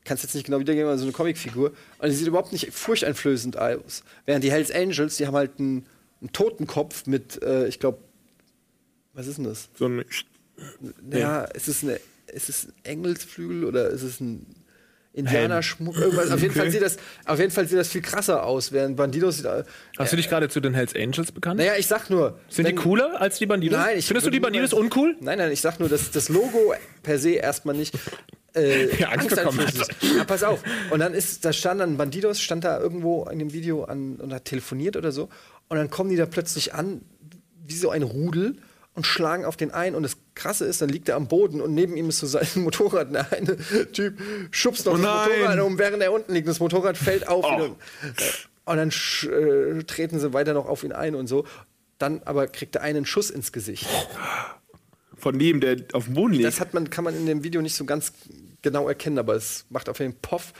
Kannst 0.03 0.23
jetzt 0.23 0.33
nicht 0.35 0.45
genau 0.45 0.59
wiedergeben, 0.59 0.87
aber 0.89 0.97
so 0.97 1.03
eine 1.05 1.13
Comicfigur. 1.13 1.71
Und 1.99 2.09
die 2.09 2.15
sieht 2.15 2.27
überhaupt 2.27 2.51
nicht 2.51 2.73
furchteinflößend 2.73 3.57
aus. 3.57 4.03
Während 4.25 4.43
die 4.43 4.51
Hells 4.51 4.69
Angels, 4.71 5.17
die 5.17 5.25
haben 5.27 5.35
halt 5.35 5.59
einen, 5.59 5.85
einen 6.19 6.31
Totenkopf 6.33 7.05
mit, 7.05 7.41
äh, 7.41 7.67
ich 7.67 7.79
glaube, 7.79 7.99
was 9.13 9.27
ist 9.27 9.37
denn 9.37 9.45
das? 9.45 9.69
So 9.77 9.85
ein, 9.87 10.03
Ja, 11.11 11.43
ist 11.45 11.67
es 11.67 11.83
eine, 11.83 11.99
ist 12.33 12.49
es 12.49 12.65
ein 12.65 12.73
Engelsflügel 12.83 13.63
oder 13.63 13.89
ist 13.89 14.01
es 14.01 14.19
ein 14.19 14.45
Indianerschmuck? 15.14 15.95
Irgendwas. 15.95 16.32
Auf 16.32 16.41
jeden 16.41 16.53
Fall 16.55 16.72
sieht 16.72 16.82
das, 16.82 16.97
auf 17.26 17.39
jeden 17.39 17.51
Fall 17.51 17.68
sieht 17.68 17.78
das 17.78 17.88
viel 17.89 18.01
krasser 18.01 18.43
aus, 18.45 18.72
während 18.72 18.97
Bandidos 18.97 19.38
sieht, 19.38 19.45
äh, 19.45 19.64
Hast 19.97 20.11
du 20.11 20.18
dich 20.18 20.28
gerade 20.28 20.49
zu 20.49 20.59
den 20.59 20.74
Hells 20.74 20.95
Angels 20.95 21.32
bekannt? 21.32 21.59
Naja, 21.59 21.74
ich 21.78 21.88
sag 21.88 22.09
nur. 22.09 22.39
Sind 22.49 22.68
die 22.68 22.72
wenn- 22.72 22.80
cooler 22.82 23.22
als 23.22 23.38
die 23.38 23.45
Bandidos? 23.45 23.78
Nein, 23.78 23.97
ich 23.99 24.07
Findest 24.07 24.26
du 24.28 24.32
die 24.32 24.39
Bandidos 24.39 24.74
uncool? 24.74 25.16
Nein, 25.20 25.38
nein, 25.38 25.51
ich 25.51 25.61
sag 25.61 25.80
nur, 25.80 25.88
dass 25.88 26.09
das 26.11 26.30
Logo 26.30 26.74
per 27.03 27.20
se 27.20 27.32
erstmal 27.32 27.76
nicht 27.76 27.93
äh, 28.55 28.95
Ja, 28.99 29.09
Angst 29.09 29.30
bekommen 29.30 29.59
ist. 29.59 29.91
Ja, 30.18 30.24
pass 30.26 30.43
auf. 30.43 30.64
Und 30.89 30.99
dann 30.99 31.14
ist, 31.14 31.45
da 31.45 31.53
stand 31.53 31.80
dann 31.82 31.97
Bandidos, 31.97 32.41
stand 32.41 32.64
da 32.64 32.80
irgendwo 32.80 33.26
in 33.26 33.38
dem 33.39 33.53
Video 33.53 33.84
an 33.84 34.16
und 34.16 34.34
hat 34.34 34.45
telefoniert 34.45 34.97
oder 34.97 35.11
so. 35.11 35.30
Und 35.70 35.78
dann 35.78 35.89
kommen 35.89 36.09
die 36.09 36.16
da 36.18 36.26
plötzlich 36.26 36.74
an, 36.74 37.01
wie 37.66 37.76
so 37.76 37.89
ein 37.91 38.03
Rudel. 38.03 38.57
Und 38.95 39.05
schlagen 39.05 39.45
auf 39.45 39.57
den 39.57 39.71
ein. 39.71 39.95
Und 39.95 40.03
das 40.03 40.17
Krasse 40.35 40.65
ist, 40.65 40.81
dann 40.81 40.89
liegt 40.89 41.09
er 41.09 41.15
am 41.15 41.27
Boden 41.27 41.61
und 41.61 41.73
neben 41.73 41.97
ihm 41.97 42.09
ist 42.09 42.19
so 42.19 42.27
sein 42.27 42.47
Motorrad. 42.55 43.07
Und 43.07 43.13
der 43.13 43.31
eine 43.31 43.57
Typ 43.91 44.19
schubst 44.51 44.85
noch 44.85 44.93
Oh 44.93 44.97
das. 44.97 45.27
Motorrad 45.29 45.59
um, 45.59 45.77
während 45.77 46.03
er 46.03 46.11
unten 46.11 46.33
liegt. 46.33 46.47
Das 46.47 46.59
Motorrad 46.59 46.97
fällt 46.97 47.27
auf. 47.27 47.45
Oh. 47.45 47.75
Und 48.65 48.77
dann 48.77 48.89
äh, 48.89 49.83
treten 49.83 50.19
sie 50.19 50.33
weiter 50.33 50.53
noch 50.53 50.67
auf 50.67 50.83
ihn 50.83 50.93
ein 50.93 51.15
und 51.15 51.27
so. 51.27 51.45
Dann 51.97 52.21
aber 52.25 52.47
kriegt 52.47 52.77
eine 52.77 52.97
einen 52.97 53.05
Schuss 53.05 53.29
ins 53.29 53.51
Gesicht. 53.51 53.87
Von 55.17 55.39
dem, 55.39 55.59
der 55.59 55.77
auf 55.93 56.05
dem 56.05 56.15
Boden 56.15 56.33
liegt. 56.33 56.45
Das 56.45 56.59
hat 56.59 56.73
man, 56.73 56.89
kann 56.89 57.03
man 57.03 57.15
in 57.15 57.25
dem 57.25 57.43
Video 57.43 57.61
nicht 57.61 57.75
so 57.75 57.85
ganz 57.85 58.13
genau 58.61 58.87
erkennen, 58.87 59.17
aber 59.19 59.35
es 59.35 59.65
macht 59.69 59.89
auf 59.89 59.99
jeden 59.99 60.13
Fall 60.13 60.19
Poff 60.21 60.53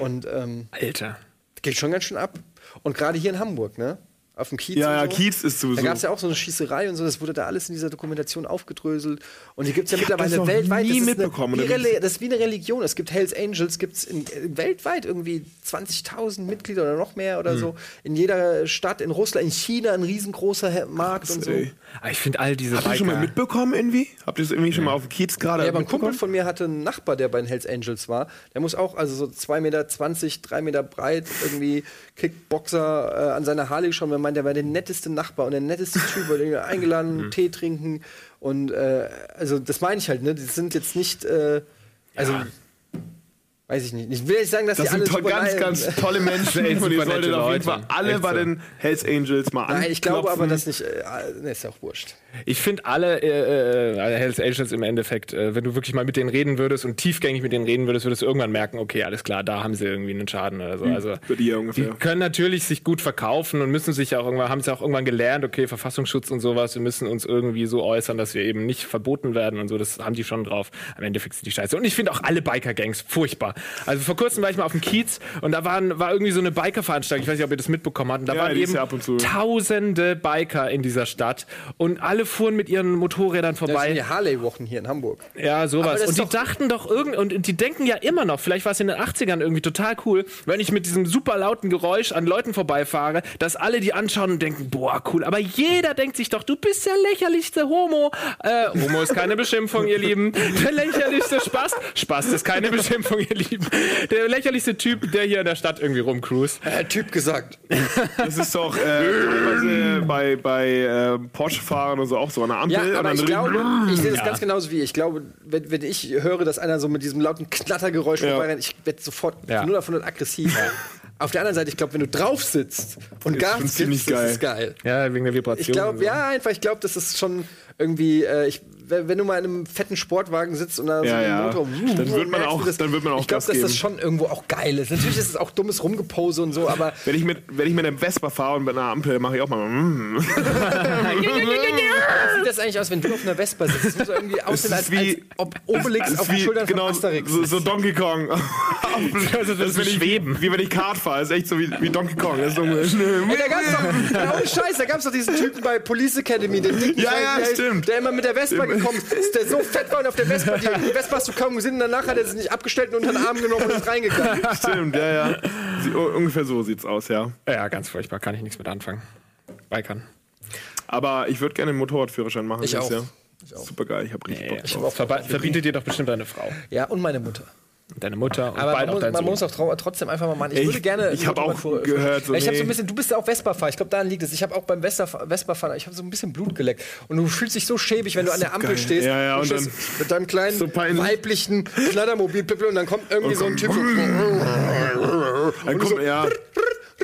und 0.00 0.26
ähm, 0.30 0.68
Alter. 0.70 1.18
geht 1.62 1.76
schon 1.76 1.90
ganz 1.90 2.04
schön 2.04 2.16
ab. 2.16 2.38
Und 2.82 2.96
gerade 2.96 3.18
hier 3.18 3.30
in 3.30 3.38
Hamburg, 3.38 3.78
ne? 3.78 3.98
Auf 4.38 4.50
dem 4.50 4.58
Kiez. 4.58 4.76
Ja, 4.76 4.92
ja, 5.04 5.10
so. 5.10 5.16
Kiez 5.16 5.42
ist 5.42 5.60
sowieso- 5.60 5.82
Da 5.82 5.88
gab 5.88 5.96
es 5.96 6.02
ja 6.02 6.10
auch 6.10 6.18
so 6.18 6.26
eine 6.28 6.36
Schießerei 6.36 6.88
und 6.88 6.94
so, 6.96 7.04
das 7.04 7.20
wurde 7.20 7.32
da 7.32 7.46
alles 7.46 7.68
in 7.68 7.74
dieser 7.74 7.90
Dokumentation 7.90 8.46
aufgedröselt. 8.46 9.20
Und 9.56 9.66
die 9.66 9.72
gibt 9.72 9.86
es 9.86 9.90
ja 9.90 9.96
Ich 9.96 10.02
mittlerweile 10.02 10.30
das 10.30 10.38
noch 10.38 10.46
weltweit. 10.46 10.84
nie 10.84 10.90
das, 10.90 10.98
ist 10.98 11.06
mitbekommen, 11.06 11.54
Eine, 11.58 11.68
wie? 11.68 11.72
Reli- 11.72 11.98
das 12.00 12.12
ist 12.12 12.20
wie 12.20 12.26
eine 12.26 12.38
Religion. 12.38 12.82
Es 12.84 12.94
gibt 12.94 13.10
Hells 13.10 13.34
Angels, 13.34 13.78
gibt 13.80 13.96
es 13.96 14.04
äh, 14.06 14.14
weltweit 14.56 15.04
irgendwie 15.06 15.44
20.000 15.66 16.42
Mitglieder 16.46 16.82
oder 16.82 16.96
noch 16.96 17.16
mehr 17.16 17.34
Hm. 17.34 17.40
oder 17.40 17.58
so. 17.58 17.74
In 18.04 18.14
jeder 18.16 18.66
Stadt, 18.68 19.00
in 19.00 19.10
Russland, 19.10 19.44
in 19.46 19.50
China 19.52 19.92
ein 19.92 20.02
riesengroßer 20.04 20.86
Markt 20.86 21.30
und 21.30 21.44
so. 21.44 21.50
Ey. 21.50 21.72
Aber 22.00 22.10
ich 22.10 22.18
finde 22.18 22.38
all 22.40 22.54
diese 22.54 22.76
Habt 22.76 22.86
ihr 22.86 22.94
schon 22.94 23.06
mal 23.08 23.16
mitbekommen 23.20 23.74
irgendwie? 23.74 24.06
Habt 24.24 24.38
ihr 24.38 24.44
es 24.44 24.50
irgendwie 24.52 24.72
schon 24.72 24.84
mal 24.84 24.92
auf 24.92 25.02
dem 25.02 25.08
Kiez 25.08 25.38
gerade 25.38 25.64
Ja, 25.64 25.70
aber 25.70 25.80
ein 25.80 25.86
Kumpel 25.86 26.12
von 26.12 26.30
mir 26.30 26.44
hatte 26.44 26.64
einen 26.64 26.82
Nachbar, 26.84 27.16
der 27.16 27.28
bei 27.28 27.40
den 27.40 27.48
Hells 27.48 27.66
Angels 27.66 28.08
war. 28.08 28.28
Der 28.54 28.60
muss 28.60 28.74
auch, 28.74 28.94
also 28.96 29.14
so 29.14 29.24
2,20 29.26 29.60
Meter, 29.60 29.84
3 29.84 30.62
Meter 30.62 30.82
breit, 30.82 31.26
irgendwie 31.44 31.82
Kickboxer 32.18 33.12
äh, 33.14 33.30
an 33.32 33.44
seiner 33.44 33.70
Harley 33.70 33.92
schon. 33.92 34.10
Er 34.12 34.18
meint, 34.18 34.36
der 34.36 34.44
war 34.44 34.52
der 34.52 34.64
netteste 34.64 35.10
Nachbar 35.10 35.46
und 35.46 35.52
der 35.52 35.60
netteste 35.60 36.00
Typ, 36.00 36.28
wurde 36.28 36.64
eingeladen, 36.64 37.30
Tee 37.30 37.48
trinken. 37.48 38.02
Und 38.40 38.70
äh, 38.70 39.08
also 39.36 39.58
das 39.58 39.80
meine 39.80 39.98
ich 39.98 40.08
halt, 40.08 40.22
ne? 40.22 40.34
Die 40.34 40.42
sind 40.42 40.74
jetzt 40.74 40.96
nicht, 40.96 41.24
äh, 41.24 41.62
also 42.14 42.34
weiß 43.68 43.84
ich 43.84 43.92
nicht. 43.92 44.10
Ich 44.10 44.26
will 44.26 44.40
nicht 44.40 44.50
sagen, 44.50 44.66
dass 44.66 44.78
Das 44.78 44.86
die 44.86 44.92
alle 44.92 45.06
sind 45.06 45.12
to 45.12 45.18
super 45.18 45.30
ganz, 45.30 45.56
ganz 45.56 45.96
tolle 45.96 46.20
Menschen 46.20 46.64
Ey, 46.64 46.76
und 46.80 46.90
ihr 46.90 47.04
solltet 47.04 47.32
auf 47.32 47.52
jeden 47.52 47.64
Fall 47.64 47.84
alle 47.88 48.12
Echt 48.12 48.22
bei 48.22 48.30
so. 48.30 48.36
den 48.36 48.60
Hells 48.78 49.04
Angels 49.04 49.52
mal 49.52 49.64
an. 49.66 49.80
Nein, 49.80 49.92
ich 49.92 50.02
glaube 50.02 50.30
aber, 50.30 50.46
dass 50.46 50.66
nicht. 50.66 50.80
Äh, 50.80 51.02
ne, 51.40 51.52
ist 51.52 51.62
ja 51.62 51.70
auch 51.70 51.80
wurscht. 51.82 52.14
Ich 52.44 52.60
finde 52.60 52.84
alle 52.84 53.22
äh, 53.22 53.96
äh, 53.96 54.18
Hells 54.18 54.38
Angels 54.38 54.70
im 54.72 54.82
Endeffekt, 54.82 55.32
äh, 55.32 55.54
wenn 55.54 55.64
du 55.64 55.74
wirklich 55.74 55.94
mal 55.94 56.04
mit 56.04 56.16
denen 56.16 56.28
reden 56.28 56.58
würdest 56.58 56.84
und 56.84 56.98
tiefgängig 56.98 57.42
mit 57.42 57.52
denen 57.52 57.64
reden 57.64 57.86
würdest, 57.86 58.04
würdest 58.04 58.20
du 58.22 58.26
irgendwann 58.26 58.52
merken, 58.52 58.78
okay, 58.78 59.02
alles 59.04 59.24
klar, 59.24 59.42
da 59.42 59.62
haben 59.64 59.74
sie 59.74 59.86
irgendwie 59.86 60.10
einen 60.12 60.28
Schaden 60.28 60.60
oder 60.60 60.76
so. 60.76 60.84
Also 60.84 61.14
Für 61.26 61.36
die 61.36 61.44
die 61.44 61.52
ungefähr. 61.54 61.88
können 61.94 62.18
natürlich 62.20 62.64
sich 62.64 62.84
gut 62.84 63.00
verkaufen 63.00 63.62
und 63.62 63.70
müssen 63.70 63.94
sich 63.94 64.10
ja 64.10 64.20
auch 64.20 64.26
irgendwann, 64.26 64.50
haben 64.50 64.60
sie 64.60 64.70
auch 64.72 64.82
irgendwann 64.82 65.06
gelernt, 65.06 65.42
okay, 65.44 65.66
Verfassungsschutz 65.66 66.30
und 66.30 66.40
sowas, 66.40 66.74
wir 66.74 66.82
müssen 66.82 67.08
uns 67.08 67.24
irgendwie 67.24 67.64
so 67.66 67.82
äußern, 67.82 68.18
dass 68.18 68.34
wir 68.34 68.42
eben 68.42 68.66
nicht 68.66 68.84
verboten 68.84 69.34
werden 69.34 69.58
und 69.58 69.68
so, 69.68 69.78
das 69.78 69.98
haben 69.98 70.14
die 70.14 70.24
schon 70.24 70.44
drauf. 70.44 70.70
Am 70.96 71.04
Endeffekt 71.04 71.34
sind 71.34 71.46
die 71.46 71.50
scheiße. 71.50 71.76
Und 71.78 71.84
ich 71.84 71.94
finde 71.94 72.12
auch 72.12 72.22
alle 72.22 72.42
Biker-Gangs 72.42 73.00
furchtbar. 73.08 73.54
Also 73.86 74.02
vor 74.02 74.16
kurzem 74.16 74.42
war 74.42 74.50
ich 74.50 74.58
mal 74.58 74.64
auf 74.64 74.72
dem 74.72 74.82
Kiez 74.82 75.18
und 75.40 75.52
da 75.52 75.64
waren, 75.64 75.98
war 75.98 76.12
irgendwie 76.12 76.32
so 76.32 76.40
eine 76.40 76.50
Biker-Veranstaltung, 76.52 77.22
ich 77.22 77.28
weiß 77.28 77.38
nicht, 77.38 77.44
ob 77.46 77.50
ihr 77.50 77.56
das 77.56 77.68
mitbekommen 77.68 78.12
habt, 78.12 78.20
und 78.20 78.26
da 78.28 78.34
Ja, 78.34 78.42
waren 78.42 78.54
die 78.54 78.62
eben 78.62 78.74
ja 78.74 78.82
ab 78.82 78.92
und 78.92 79.02
zu. 79.02 79.16
tausende 79.16 80.14
Biker 80.14 80.70
in 80.70 80.82
dieser 80.82 81.06
Stadt 81.06 81.46
und 81.78 82.02
alle 82.02 82.17
fuhren 82.26 82.56
mit 82.56 82.68
ihren 82.68 82.94
Motorrädern 82.94 83.52
Das 83.52 83.58
sind 83.60 83.68
vorbei. 83.70 83.92
die 83.92 84.02
Harley-Wochen 84.02 84.66
hier 84.66 84.78
in 84.80 84.88
Hamburg. 84.88 85.20
Ja, 85.36 85.68
sowas. 85.68 86.02
Und 86.06 86.16
die 86.16 86.20
doch- 86.22 86.28
dachten 86.28 86.68
doch 86.68 86.88
irgend 86.90 87.16
und 87.16 87.46
die 87.46 87.56
denken 87.56 87.86
ja 87.86 87.96
immer 87.96 88.24
noch, 88.24 88.40
vielleicht 88.40 88.64
war 88.64 88.72
es 88.72 88.80
in 88.80 88.88
den 88.88 88.96
80ern 88.96 89.40
irgendwie 89.40 89.60
total 89.62 89.96
cool, 90.06 90.24
wenn 90.46 90.60
ich 90.60 90.72
mit 90.72 90.86
diesem 90.86 91.06
super 91.06 91.36
lauten 91.38 91.70
Geräusch 91.70 92.12
an 92.12 92.26
Leuten 92.26 92.54
vorbeifahre, 92.54 93.22
dass 93.38 93.56
alle 93.56 93.80
die 93.80 93.92
anschauen 93.92 94.32
und 94.32 94.42
denken, 94.42 94.70
boah, 94.70 95.02
cool. 95.12 95.24
Aber 95.24 95.38
jeder 95.38 95.94
denkt 95.94 96.16
sich 96.16 96.28
doch, 96.28 96.42
du 96.42 96.56
bist 96.56 96.86
der 96.86 96.94
lächerlichste 97.10 97.68
Homo. 97.68 98.10
Äh, 98.42 98.68
Homo 98.80 99.02
ist 99.02 99.14
keine 99.14 99.36
Beschimpfung, 99.36 99.86
ihr 99.86 99.98
Lieben. 99.98 100.32
Der 100.32 100.72
lächerlichste 100.72 101.40
Spaß. 101.40 101.72
Spaß 101.94 102.26
ist 102.32 102.44
keine 102.44 102.70
Beschimpfung, 102.70 103.18
ihr 103.20 103.36
Lieben. 103.36 103.66
Der 104.10 104.28
lächerlichste 104.28 104.76
Typ, 104.76 105.10
der 105.12 105.24
hier 105.24 105.40
in 105.40 105.44
der 105.46 105.56
Stadt 105.56 105.80
irgendwie 105.80 106.00
rumcruist. 106.00 106.60
Äh, 106.64 106.84
typ 106.84 107.12
gesagt. 107.12 107.58
Das 108.16 108.36
ist 108.38 108.54
doch 108.54 108.76
äh, 108.76 110.00
bei, 110.06 110.36
bei 110.36 110.68
äh, 110.68 111.18
Porsche-Fahrern 111.32 112.00
und 112.00 112.06
so 112.08 112.18
auch 112.18 112.30
so 112.30 112.42
an 112.42 112.48
der 112.48 112.58
Ampel. 112.58 112.92
Ja, 112.92 112.98
aber 112.98 113.12
ich 113.12 113.24
glaube, 113.24 113.64
ich 113.92 114.00
sehe 114.00 114.10
das 114.12 114.24
ganz 114.24 114.40
genauso 114.40 114.70
wie 114.70 114.78
ihr. 114.78 114.84
ich 114.84 114.92
glaube, 114.94 115.22
wenn, 115.44 115.70
wenn 115.70 115.82
ich 115.82 116.10
höre, 116.20 116.44
dass 116.44 116.58
einer 116.58 116.80
so 116.80 116.88
mit 116.88 117.02
diesem 117.02 117.20
lauten 117.20 117.48
Knattergeräusch 117.50 118.22
Ja. 118.22 118.30
vorbeirennt, 118.30 118.60
ich 118.60 118.74
werde 118.84 119.00
sofort 119.02 119.36
Ja. 119.48 119.60
von 119.60 119.68
0 119.68 119.76
auf 119.78 119.84
100 119.88 120.04
aggressiv. 120.06 120.56
Auf 121.20 121.30
der 121.32 121.40
anderen 121.40 121.54
Seite, 121.56 121.68
ich 121.70 121.76
glaube, 121.76 121.92
wenn 121.94 122.00
du 122.00 122.08
drauf 122.08 122.42
sitzt 122.44 122.98
und 123.24 123.34
Ist 123.36 123.42
Gas 123.42 123.58
gibst, 123.58 123.76
ziemlich 123.76 124.04
das 124.06 124.32
ist 124.32 124.40
geil. 124.40 124.74
Ja, 124.84 125.12
wegen 125.12 125.24
der 125.24 125.34
Vibration. 125.34 125.60
Ich 125.66 125.72
glaube, 125.72 126.04
ja, 126.04 126.28
einfach, 126.28 126.50
ich 126.52 126.60
glaube, 126.60 126.78
das 126.80 126.96
ist 126.96 127.18
schon 127.18 127.44
irgendwie, 127.76 128.22
äh, 128.24 128.46
ich, 128.46 128.60
wenn 128.88 129.08
wenn 129.08 129.18
du 129.18 129.24
mal 129.24 129.38
in 129.38 129.44
einem 129.44 129.66
fetten 129.66 129.96
Sportwagen 129.96 130.54
sitzt 130.56 130.78
und 130.80 130.86
da 130.86 131.00
so 131.00 131.06
Ja, 131.06 131.16
einen 131.18 131.28
ja. 131.28 131.42
Motor, 131.46 131.66
Dann 131.96 132.12
wird 132.12 132.28
man 132.30 132.42
auch- 132.44 132.64
dann 132.78 132.92
wird 132.92 133.04
man 133.04 133.12
auch 133.14 133.20
Ich 133.20 133.26
glaube, 133.28 133.38
Gas 133.44 133.46
dass 133.46 133.60
das 133.60 133.70
geben. 133.72 133.78
schon 133.78 133.98
irgendwo 133.98 134.26
auch 134.26 134.46
geil 134.48 134.78
ist. 134.78 134.90
Natürlich 134.90 135.18
ist 135.18 135.28
es 135.30 135.36
auch 135.36 135.50
dummes 135.50 135.82
Rumgepose 135.82 136.42
und 136.42 136.52
so, 136.52 136.68
aber 136.68 136.92
Wenn 137.04 137.14
ich 137.14 137.24
mit, 137.24 137.38
wenn 137.50 137.66
ich 137.68 137.74
mit 137.74 137.86
einem 137.86 137.98
Vespa 137.98 138.30
fahre 138.30 138.56
und 138.56 138.64
mit 138.64 138.76
einer 138.76 138.86
Ampel, 138.90 139.18
mache 139.18 139.36
ich 139.36 139.42
auch 139.42 139.48
mal. 139.48 139.68
Mm. 139.68 140.18
wie 140.18 141.24
sieht 142.38 142.46
das 142.46 142.58
eigentlich 142.58 142.78
aus, 142.80 142.90
wenn 142.90 143.00
du 143.00 143.12
auf 143.12 143.22
einer 143.24 143.34
Vespa 143.34 143.66
sitzt? 143.66 143.84
Das 143.84 143.96
muss 143.98 144.08
irgendwie 144.08 144.42
aussehen, 144.42 144.72
als, 144.72 144.82
ist 144.82 144.90
wie- 144.92 144.98
als 144.98 145.16
ob 145.36 145.54
Obelix 145.66 146.04
Das 146.06 146.14
ist 146.14 146.20
auf 146.20 146.26
den 146.28 146.36
wie- 146.36 146.40
Schultern 146.42 146.66
genau, 146.66 146.86
von 146.86 146.90
Asterix 146.94 147.30
so, 147.30 147.44
so 147.44 147.60
Donkey 147.60 147.92
Kong. 147.92 148.28
also 149.38 149.54
das 149.54 149.68
ist 149.70 149.74
so 149.76 149.82
schweben. 149.84 150.36
Wie 150.40 150.50
wenn 150.50 150.60
ich 150.60 150.70
Kart 150.70 150.96
fahre, 150.98 151.22
ist 151.22 151.30
echt 151.30 151.46
so 151.48 151.58
wie, 151.58 151.70
wie 151.80 151.90
Donkey 151.90 152.14
Kong. 152.16 152.38
Das 152.38 152.48
ist 152.48 152.56
so, 152.56 152.62
Ey, 152.62 152.68
da 153.38 153.48
gab's 153.48 153.72
doch, 153.72 154.34
ohne 154.34 154.46
Scheiß, 154.46 154.78
da 154.78 154.84
gab's 154.84 155.04
doch 155.04 155.12
diesen 155.12 155.36
Typen 155.36 155.60
bei 155.62 155.78
Police 155.78 156.16
Academy, 156.18 156.60
den 156.60 156.78
dicken, 156.78 157.00
Ja, 157.00 157.12
ja, 157.22 157.38
der, 157.38 157.46
stimmt. 157.54 157.88
der 157.88 157.98
immer 157.98 158.12
mit 158.12 158.24
der 158.24 158.34
Vespa 158.34 158.64
gekommen 158.78 158.98
ist, 159.18 159.34
der 159.34 159.46
so 159.46 159.58
fett 159.60 159.90
war 159.92 160.00
und 160.00 160.06
auf 160.06 160.16
der 160.16 160.26
Vespa, 160.26 160.56
die, 160.58 160.66
die 160.86 160.92
Vespa 160.92 161.16
hast 161.16 161.28
du 161.28 161.32
kaum 161.32 161.56
gesehen, 161.56 161.74
und 161.74 161.80
danach 161.80 162.06
hat 162.06 162.16
er 162.16 162.24
sie 162.24 162.36
nicht 162.36 162.50
abgestellt 162.52 162.90
und 162.90 162.96
unter 162.96 163.12
den 163.12 163.26
Arm 163.26 163.36
genommen 163.36 163.64
und 163.64 163.72
ist 163.72 163.86
reingegangen. 163.86 164.40
Stimmt, 164.56 164.96
ja, 164.96 165.28
ja. 165.30 165.36
Sie, 165.82 165.90
u- 165.90 166.08
ungefähr 166.16 166.44
so 166.44 166.62
sieht's 166.62 166.84
aus, 166.84 167.08
ja. 167.08 167.32
Ja, 167.48 167.68
ganz 167.68 167.88
furchtbar, 167.88 168.18
kann 168.20 168.34
ich 168.34 168.42
nichts 168.42 168.58
mit 168.58 168.68
anfangen. 168.68 169.02
Bikern. 169.70 170.02
Aber 170.86 171.28
ich 171.28 171.40
würde 171.40 171.54
gerne 171.54 171.70
einen 171.70 171.78
Motorradführerschein 171.78 172.46
machen. 172.46 172.62
Ich 172.62 172.76
auch. 172.76 172.90
Jahr. 172.90 173.04
Super 173.44 173.84
geil, 173.84 174.06
ich 174.06 174.12
habe 174.12 174.26
richtig 174.28 174.48
Bock 174.48 174.58
Ich 174.64 174.72
drauf. 174.72 174.94
Verba 174.94 175.22
verbietet 175.22 175.64
dir 175.64 175.72
doch 175.72 175.82
bestimmt 175.82 176.08
deine 176.08 176.24
Frau. 176.26 176.50
Ja, 176.70 176.84
und 176.86 177.00
meine 177.00 177.20
Mutter. 177.20 177.44
Deine 177.96 178.16
Mutter 178.16 178.52
und 178.52 178.58
Aber 178.60 178.72
bald 178.72 178.86
man, 178.86 178.88
auch 178.90 178.92
muss, 178.94 179.00
dein 179.02 179.12
man 179.12 179.24
Sohn. 179.24 179.30
muss 179.30 179.42
auch 179.42 179.76
trotzdem 179.76 180.08
einfach 180.10 180.26
mal 180.26 180.34
machen. 180.36 180.52
Ich, 180.52 180.58
Ich- 180.60 180.66
würde 180.66 180.80
gerne. 180.82 181.10
ich 181.12 181.26
hab 181.26 181.38
auch 181.38 181.54
Motorrad- 181.54 181.84
gehört, 181.84 182.26
so, 182.26 182.34
ich 182.34 182.46
habe 182.46 182.54
so 182.56 182.60
ein 182.62 182.66
nee. 182.66 182.68
bisschen. 182.68 182.86
Du 182.86 182.94
bist 182.94 183.10
ja 183.10 183.16
auch 183.16 183.24
Vespa-Fahrer. 183.24 183.70
Ich 183.70 183.76
glaube, 183.76 183.88
daran 183.90 184.08
liegt 184.08 184.22
es. 184.22 184.32
Ich 184.34 184.42
habe 184.42 184.54
auch 184.54 184.64
beim 184.64 184.82
Vespa- 184.82 185.26
Vespa-Fahren. 185.26 185.74
Ich 185.76 185.86
habe 185.86 185.96
so 185.96 186.02
ein 186.02 186.10
bisschen 186.10 186.34
Blut 186.34 186.54
geleckt. 186.54 186.82
Und 187.08 187.16
du 187.16 187.26
fühlst 187.26 187.56
dich 187.56 187.66
so 187.66 187.78
schäbig, 187.78 188.14
wenn 188.16 188.26
du 188.26 188.32
an 188.32 188.40
der 188.40 188.52
Ampel 188.54 188.68
geil. 188.70 188.78
stehst. 188.78 189.06
Ja, 189.06 189.18
ja, 189.20 189.36
und 189.38 189.50
dann- 189.50 189.68
mit 189.98 190.10
deinem 190.10 190.26
kleinen 190.26 190.58
so 190.58 190.68
weiblichen 190.76 191.64
Knattermobil 191.64 192.44
und 192.68 192.74
dann 192.74 192.86
kommt 192.86 193.10
irgendwie 193.10 193.34
so 193.34 193.46
ein 193.46 193.56
Typ. 193.56 193.72
so- 193.72 193.80
Dann 195.64 195.78
kommt, 195.78 196.02
ja, 196.02 196.26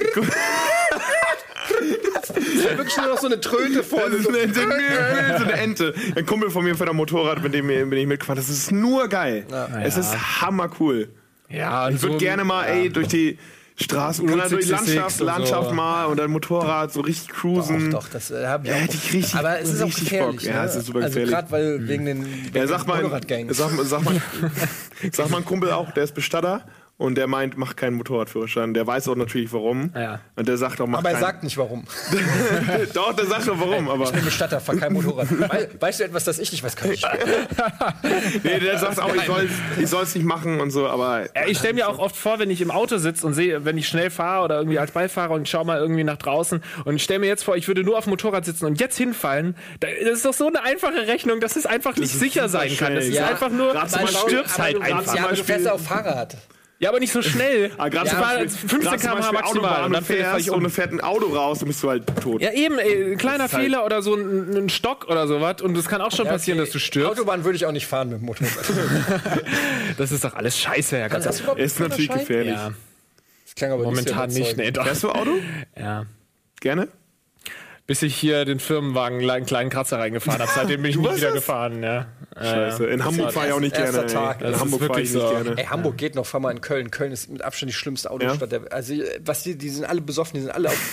wirklich 2.35 2.97
nur 2.97 3.07
noch 3.09 3.19
so 3.19 3.27
eine 3.27 3.41
Tröte 3.41 3.79
das 3.79 3.87
vorne. 3.87 4.17
ist 4.17 4.25
So. 4.25 4.29
eine, 4.31 4.39
Ente, 4.41 4.61
so 5.39 5.45
eine 5.45 5.53
Ente. 5.53 5.95
Ein 6.17 6.27
Kumpel 6.27 6.51
von 6.51 6.65
mir 6.65 6.75
fährt 6.75 6.89
am 6.91 6.97
Motorrad, 6.97 7.43
mit 7.43 7.55
dem 7.55 7.67
bin 7.67 7.93
ich 7.93 8.07
mitgefahren. 8.07 8.37
Das 8.39 8.49
ist 8.49 8.71
nur 8.73 9.09
geil. 9.09 9.47
Es 9.83 9.97
ist 9.97 10.41
hammercool. 10.43 11.09
Ja, 11.49 11.89
Ich 11.89 12.01
würde 12.03 12.15
so- 12.15 12.19
gerne 12.19 12.45
mal, 12.45 12.65
ey, 12.65 12.89
durch 12.91 13.09
die 13.09 13.39
Straßen, 13.77 14.27
kann 14.27 14.39
durch 14.39 14.67
66 14.67 14.95
Landschaft, 14.95 15.21
Landschaft 15.21 15.69
so. 15.71 15.75
mal 15.75 16.05
und 16.07 16.17
dann 16.19 16.31
Motorrad 16.31 16.93
so 16.93 17.01
richtig 17.01 17.29
cruisen. 17.31 17.91
Doch, 17.91 18.09
das 18.09 18.31
äh, 18.31 18.47
habe 18.47 18.65
ich 18.67 18.71
Ja, 18.71 18.77
auch. 18.77 18.81
hätte 18.83 18.95
ich 18.97 19.13
richtig- 19.13 19.35
Aber 19.35 19.59
es 19.59 19.69
ist 19.73 19.83
auch 19.83 19.87
gefährlich. 19.87 20.37
Bock. 20.37 20.43
Ja, 20.45 20.63
ne? 20.63 20.69
es 20.69 20.77
ist 20.77 20.87
super 20.87 20.99
Also 21.01 21.09
gefährlich. 21.09 21.35
gerade 21.35 21.51
weil 21.51 21.89
wegen 21.89 22.07
den, 22.07 22.25
wegen 22.25 22.57
Ja, 22.57 22.67
sag 22.69 22.83
den 22.83 22.87
mal, 22.89 22.97
Motorradgangs. 23.03 23.57
sag, 23.57 23.73
mal- 23.77 23.85
sag, 23.85 24.03
mal, 24.05 24.21
sag 25.13 25.29
mal 25.31 25.39
ein 25.39 25.45
Kumpel 25.45 25.73
auch, 25.73 25.91
der 25.91 26.05
ist 26.05 26.15
Bestatter 26.15 26.65
und 26.97 27.17
der 27.17 27.27
meint, 27.27 27.57
mach 27.59 27.75
keinen 27.77 27.95
Motorradführerschein. 27.97 28.73
Der 28.73 28.87
weiß 28.87 29.09
auch 29.09 29.17
natürlich 29.17 29.53
warum. 29.53 29.91
Ja. 29.97 30.21
Und 30.37 30.47
der 30.49 30.57
sagt 30.57 30.81
auch, 30.81 30.87
mach 30.87 31.01
Aber 31.01 31.09
er 31.09 31.15
keinen. 31.15 31.23
sagt 31.23 31.43
nicht 31.43 31.57
warum. 31.59 31.85
Doch, 32.95 33.13
der 33.15 33.27
sagt 33.27 33.45
schon 33.45 33.59
warum, 33.61 33.89
aber. 33.91 34.05
Ich 34.05 34.13
bin 34.13 34.25
Bestatter, 34.25 34.61
fahr 34.61 34.77
kein 34.77 34.93
Motorrad. 34.93 35.27
Wei- 35.51 35.69
weißt 35.81 36.01
du 36.01 36.05
etwas, 36.05 36.25
das 36.25 36.39
ich 36.39 36.53
nicht 36.53 36.63
weiß? 36.63 36.77
Kann 36.77 36.93
ich. 36.93 37.05
Nee, 38.45 38.61
der 38.61 38.79
sagt 38.79 39.01
auch, 39.01 39.15
ich 39.15 39.25
soll 39.25 39.49
ich 39.81 39.89
soll's 39.89 40.15
nicht 40.15 40.25
machen 40.25 40.61
und 40.61 40.71
so, 40.71 40.87
aber. 40.89 41.23
Ja, 41.35 41.47
ich 41.47 41.59
stelle 41.59 41.75
mir 41.75 41.89
auch 41.89 41.99
oft 41.99 42.17
vor, 42.17 42.39
wenn 42.39 42.51
ich 42.51 42.61
im 42.61 42.71
Auto 42.71 42.97
sitze 42.99 43.27
und 43.27 43.35
sehe, 43.35 43.65
wenn 43.65 43.77
ich 43.79 43.89
schnell 43.89 44.11
fahre 44.11 44.45
oder 44.45 44.57
irgendwie 44.59 44.79
als 44.79 44.91
Beifahrer 44.93 45.33
und 45.35 45.49
schaue 45.49 45.65
mal 45.65 45.79
irgendwie 45.79 46.05
nach 46.05 46.17
draußen 46.17 46.63
und 46.85 46.97
ich 46.97 47.03
stelle 47.03 47.21
mir 47.21 47.27
jetzt 47.27 47.45
vor, 47.45 47.57
ich 47.57 47.67
würde 47.69 47.83
nur 47.83 47.99
auf 47.99 48.05
dem 48.05 48.11
Motorrad 48.11 48.45
sitzen 48.45 48.67
und 48.67 48.81
jetzt 48.81 48.97
hinfallen, 48.97 49.57
da- 49.81 49.89
das 50.05 50.15
ist 50.19 50.25
doch 50.27 50.35
so 50.35 50.47
eine 50.47 50.63
einfache 50.63 51.07
Rechnung, 51.07 51.41
dass 51.41 51.57
es 51.57 51.67
einfach 51.67 51.97
nicht 51.97 52.13
sicher 52.13 52.49
sein 52.49 52.77
kann. 52.77 52.95
Das 52.95 53.07
ist 53.07 53.15
Ja. 53.15 53.27
einfach 53.29 53.51
nur, 53.51 53.75
man 53.75 53.89
stirbst 53.89 54.59
halt 54.59 54.81
einfach. 54.81 55.15
Ja, 55.15 55.25
aber 55.27 55.35
du 55.37 55.45
fährst 55.45 55.69
auf 55.69 55.83
Fahrrad. 55.83 56.37
Ja, 56.85 56.91
aber 56.91 57.01
nicht 57.01 57.13
so 57.15 57.23
schnell. 57.23 57.71
Ah, 57.79 57.89
gerade 57.89 58.11
fahre 58.11 58.45
Beispiel- 58.45 58.69
15 58.69 58.81
gerade 58.83 59.01
zum 59.01 59.11
km/h 59.11 59.33
maximal 59.33 59.45
Autobahn 59.71 59.85
und 59.87 59.93
dann 59.95 60.05
fährst 60.05 60.39
ich 60.41 60.51
und 60.51 60.57
um. 60.59 60.63
dann 60.65 60.71
fährt 60.71 60.93
ein 60.93 61.01
Auto 61.01 61.27
raus 61.35 61.63
und 61.63 61.69
bist 61.69 61.83
du 61.83 61.89
halt 61.89 62.05
tot. 62.21 62.43
Ja, 62.43 62.53
eben, 62.53 62.79
ey, 62.79 63.13
ein 63.13 63.17
kleiner 63.17 63.45
halt- 63.45 63.51
Fehler 63.53 63.87
oder 63.87 64.03
so 64.03 64.15
ein, 64.15 64.55
ein 64.55 64.69
Stock 64.69 65.07
oder 65.09 65.27
sowas 65.27 65.63
und 65.63 65.75
es 65.79 65.89
kann 65.89 66.03
auch 66.03 66.13
schon 66.13 66.27
passieren, 66.27 66.59
dass 66.59 66.71
du 66.71 66.79
stirbst. 66.79 67.11
Autobahn 67.13 67.45
würde 67.45 67.57
ich 67.57 67.65
auch 67.65 67.73
nicht 67.73 67.87
fahren 67.87 68.11
mit 68.11 68.19
dem 68.21 68.27
Motorrad. 68.27 68.53
Das 69.97 70.13
ist 70.13 70.25
doch 70.25 70.35
alles 70.35 70.59
scheiße, 70.59 70.99
Herr 70.99 71.09
überhaupt 71.41 71.59
Ist 71.61 71.81
natürlich 71.81 72.11
gefährlich. 72.11 72.53
Ja, 72.53 72.73
Das 73.47 73.55
klang 73.55 73.73
aber 73.73 73.85
momentan 73.85 74.29
nicht. 74.29 74.39
nicht, 74.39 74.57
nee, 74.59 74.71
doch. 74.71 74.85
Fährst 74.85 75.05
du 75.05 75.09
Auto? 75.11 75.31
Ja. 75.79 76.05
Gerne? 76.61 76.89
Bis 77.87 78.01
ich 78.03 78.17
hier 78.17 78.47
den 78.47 78.61
Firmenwagen 78.61 79.29
einen 79.31 79.45
kleinen 79.45 79.69
Kratzer 79.69 79.99
reingefahren 79.99 80.41
habe. 80.41 80.51
Seitdem 80.55 80.81
bin 80.83 80.91
ich 80.91 80.97
nicht 80.97 81.17
wieder 81.17 81.27
das? 81.27 81.35
gefahren. 81.35 81.83
Ja. 81.83 82.07
Scheiße. 82.35 82.87
In 82.87 83.05
Hamburg 83.05 83.33
fahre 83.33 83.49
ich 83.49 83.53
auch 83.53 83.61
nicht 83.61 83.77
gerne. 83.77 84.07
Tag. 84.07 84.39
Das 84.41 84.55
In 84.55 84.61
Hamburg 84.61 84.85
fahre 84.85 85.03
ich 85.03 85.13
nicht 85.13 85.23
so. 85.23 85.29
gerne. 85.31 85.55
Ey, 85.57 85.65
Hamburg 85.67 85.99
geht 85.99 86.15
noch, 86.15 86.25
fahr 86.25 86.41
mal 86.41 86.51
in 86.51 86.63
Köln. 86.63 86.91
Köln 86.91 87.13
ist 87.13 87.29
mit 87.29 87.43
Abstand 87.43 87.71
die 87.71 87.75
schlimmste 87.75 88.11
Autostadt. 88.11 88.53
Der, 88.53 88.73
also, 88.73 88.95
was 89.25 89.43
die, 89.43 89.57
die 89.59 89.69
sind 89.69 89.85
alle 89.85 90.01
besoffen, 90.01 90.35
die 90.37 90.41
sind 90.41 90.51
alle 90.51 90.69
auf, 90.69 90.93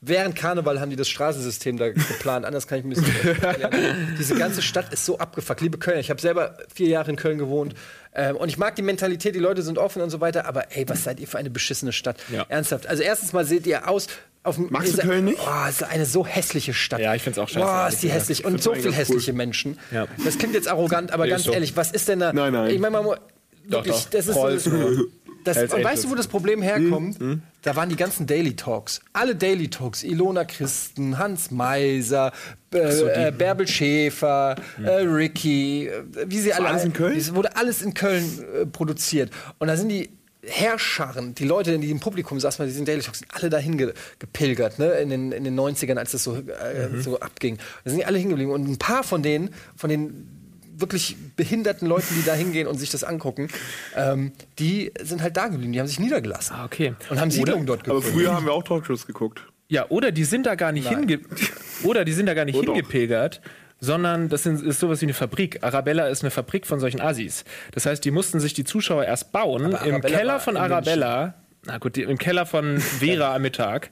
während 0.00 0.34
Karneval 0.34 0.80
haben 0.80 0.90
die 0.90 0.96
das 0.96 1.08
Straßensystem 1.08 1.76
da 1.76 1.90
geplant. 1.90 2.44
Anders 2.44 2.66
kann 2.66 2.78
ich 2.80 2.84
ein 2.84 2.90
bisschen 2.90 3.40
erklären. 3.40 4.16
Diese 4.18 4.34
ganze 4.34 4.62
Stadt 4.62 4.92
ist 4.92 5.06
so 5.06 5.18
abgefuckt. 5.18 5.60
Liebe 5.60 5.78
Köln, 5.78 6.00
ich 6.00 6.10
habe 6.10 6.20
selber 6.20 6.58
vier 6.74 6.88
Jahre 6.88 7.10
in 7.10 7.16
Köln 7.16 7.38
gewohnt. 7.38 7.74
Ähm, 8.14 8.36
und 8.36 8.48
ich 8.48 8.58
mag 8.58 8.76
die 8.76 8.82
Mentalität, 8.82 9.34
die 9.34 9.38
Leute 9.38 9.62
sind 9.62 9.78
offen 9.78 10.02
und 10.02 10.10
so 10.10 10.20
weiter. 10.20 10.46
Aber 10.46 10.76
ey, 10.76 10.88
was 10.88 11.04
seid 11.04 11.18
ihr 11.20 11.26
für 11.26 11.38
eine 11.38 11.50
beschissene 11.50 11.92
Stadt? 11.92 12.16
Ja. 12.30 12.44
Ernsthaft. 12.48 12.86
Also 12.86 13.02
erstens 13.02 13.32
mal 13.32 13.44
seht 13.44 13.66
ihr 13.66 13.88
aus. 13.88 14.06
Auf 14.44 14.56
dem, 14.56 14.66
Magst 14.70 14.98
du 14.98 15.02
Köln 15.02 15.24
nicht? 15.26 15.38
Oh, 15.40 15.50
es 15.68 15.76
ist 15.76 15.84
eine 15.84 16.04
so 16.04 16.26
hässliche 16.26 16.74
Stadt. 16.74 16.98
Ja, 17.00 17.14
ich 17.14 17.22
find's 17.22 17.38
auch 17.38 17.48
scheiße, 17.48 17.64
Boah, 17.64 17.88
ist 17.88 18.02
die 18.02 18.10
hässlich. 18.10 18.44
Und 18.44 18.60
so 18.60 18.72
viele 18.72 18.84
ganz 18.86 18.94
cool. 18.94 19.00
hässliche 19.00 19.32
Menschen. 19.32 19.78
Ja. 19.92 20.08
Das 20.24 20.36
klingt 20.36 20.54
jetzt 20.54 20.66
arrogant, 20.66 21.12
aber 21.12 21.24
Nee, 21.24 21.30
ganz 21.30 21.44
so. 21.44 21.52
ehrlich, 21.52 21.76
was 21.76 21.92
ist 21.92 22.08
denn 22.08 22.18
da? 22.18 22.32
Nein, 22.32 22.52
nein. 22.52 22.70
Ich 22.70 22.80
meine, 22.80 22.90
man, 23.00 23.16
wirklich, 23.68 23.94
doch. 23.94 24.10
das 24.10 24.26
ist. 24.26 24.68
Das, 25.44 25.56
und 25.58 25.70
weißt 25.70 25.74
Angels. 25.84 26.02
du, 26.02 26.10
wo 26.10 26.14
das 26.14 26.26
Problem 26.28 26.62
herkommt? 26.62 27.18
Hm, 27.18 27.42
Da 27.62 27.74
waren 27.76 27.88
die 27.88 27.96
ganzen 27.96 28.26
Daily 28.26 28.54
Talks. 28.56 29.00
Alle 29.12 29.34
Daily 29.36 29.68
Talks. 29.68 30.02
Ilona 30.02 30.44
Christen, 30.44 31.18
Hans 31.18 31.50
Meiser, 31.50 32.32
äh, 32.74 33.28
äh, 33.28 33.30
Bärbel 33.32 33.66
Schäfer, 33.68 34.56
äh, 34.82 34.88
Ricky, 34.90 35.88
äh, 35.88 36.02
wie 36.26 36.38
sie 36.38 36.52
alle. 36.52 36.68
alles 36.68 36.84
in 36.84 36.92
Köln? 36.92 37.16
Es 37.16 37.34
wurde 37.34 37.56
alles 37.56 37.82
in 37.82 37.94
Köln 37.94 38.24
äh, 38.62 38.66
produziert. 38.66 39.30
Und 39.58 39.68
da 39.68 39.76
sind 39.76 39.88
die 39.88 40.10
Herrscharen, 40.44 41.34
die 41.36 41.44
Leute, 41.44 41.78
die 41.78 41.90
im 41.90 42.00
Publikum 42.00 42.40
saßen 42.40 42.58
bei 42.64 42.66
diesen 42.66 42.84
Daily 42.84 43.00
Talks, 43.00 43.20
sind 43.20 43.30
alle 43.32 43.48
dahin 43.48 43.78
ge 43.78 43.92
gepilgert, 44.18 44.78
ne? 44.78 44.90
in, 44.94 45.08
den, 45.10 45.30
in 45.32 45.44
den 45.44 45.58
90ern, 45.58 45.96
als 45.96 46.10
das 46.12 46.24
so, 46.24 46.34
äh, 46.36 46.88
Mhm. 46.88 47.00
so 47.02 47.20
abging. 47.20 47.58
Da 47.84 47.90
sind 47.90 47.98
die 48.00 48.04
alle 48.06 48.18
hingeblieben. 48.18 48.52
Und 48.52 48.68
ein 48.68 48.76
paar 48.78 49.04
von 49.04 49.22
denen, 49.22 49.50
von 49.76 49.88
den 49.88 50.28
wirklich 50.82 51.16
behinderten 51.36 51.88
Leuten, 51.88 52.14
die 52.14 52.24
da 52.26 52.34
hingehen 52.34 52.66
und 52.66 52.76
sich 52.78 52.90
das 52.90 53.02
angucken, 53.04 53.48
ähm, 53.96 54.32
die 54.58 54.92
sind 55.00 55.22
halt 55.22 55.38
da 55.38 55.48
geblieben, 55.48 55.72
die 55.72 55.80
haben 55.80 55.86
sich 55.86 55.98
niedergelassen. 56.00 56.54
Ah, 56.54 56.66
okay. 56.66 56.94
Und 57.08 57.18
haben 57.18 57.30
Siedlungen 57.30 57.64
dort 57.64 57.88
Aber 57.88 58.00
gegründet. 58.00 58.12
früher 58.12 58.34
haben 58.34 58.44
wir 58.44 58.52
auch 58.52 58.62
Talkshows 58.64 59.06
geguckt. 59.06 59.42
Ja, 59.68 59.86
oder 59.88 60.12
die 60.12 60.24
sind 60.24 60.44
da 60.44 60.54
gar 60.54 60.72
nicht 60.72 60.86
hinge 60.90 61.20
oder 61.84 62.04
die 62.04 62.12
sind 62.12 62.26
da 62.26 62.34
gar 62.34 62.44
nicht 62.44 62.56
Oh, 62.58 62.60
doch. 62.62 62.74
hingepilgert, 62.74 63.40
sondern 63.80 64.28
das 64.28 64.42
sind, 64.42 64.62
ist 64.62 64.80
sowas 64.80 65.00
wie 65.00 65.06
eine 65.06 65.14
Fabrik. 65.14 65.64
Arabella 65.64 66.08
ist 66.08 66.22
eine 66.22 66.30
Fabrik 66.30 66.66
von 66.66 66.78
solchen 66.78 67.00
Assis. 67.00 67.44
Das 67.72 67.86
heißt, 67.86 68.04
die 68.04 68.10
mussten 68.10 68.38
sich 68.38 68.52
die 68.52 68.64
Zuschauer 68.64 69.04
erst 69.06 69.32
bauen 69.32 69.74
Aber 69.74 69.86
im 69.86 70.00
Keller 70.02 70.40
von 70.40 70.58
Arabella. 70.58 71.34
Na 71.64 71.78
gut, 71.78 71.96
im 71.96 72.18
Keller 72.18 72.44
von 72.44 72.78
Vera 72.80 73.34
am 73.34 73.42
Mittag 73.42 73.90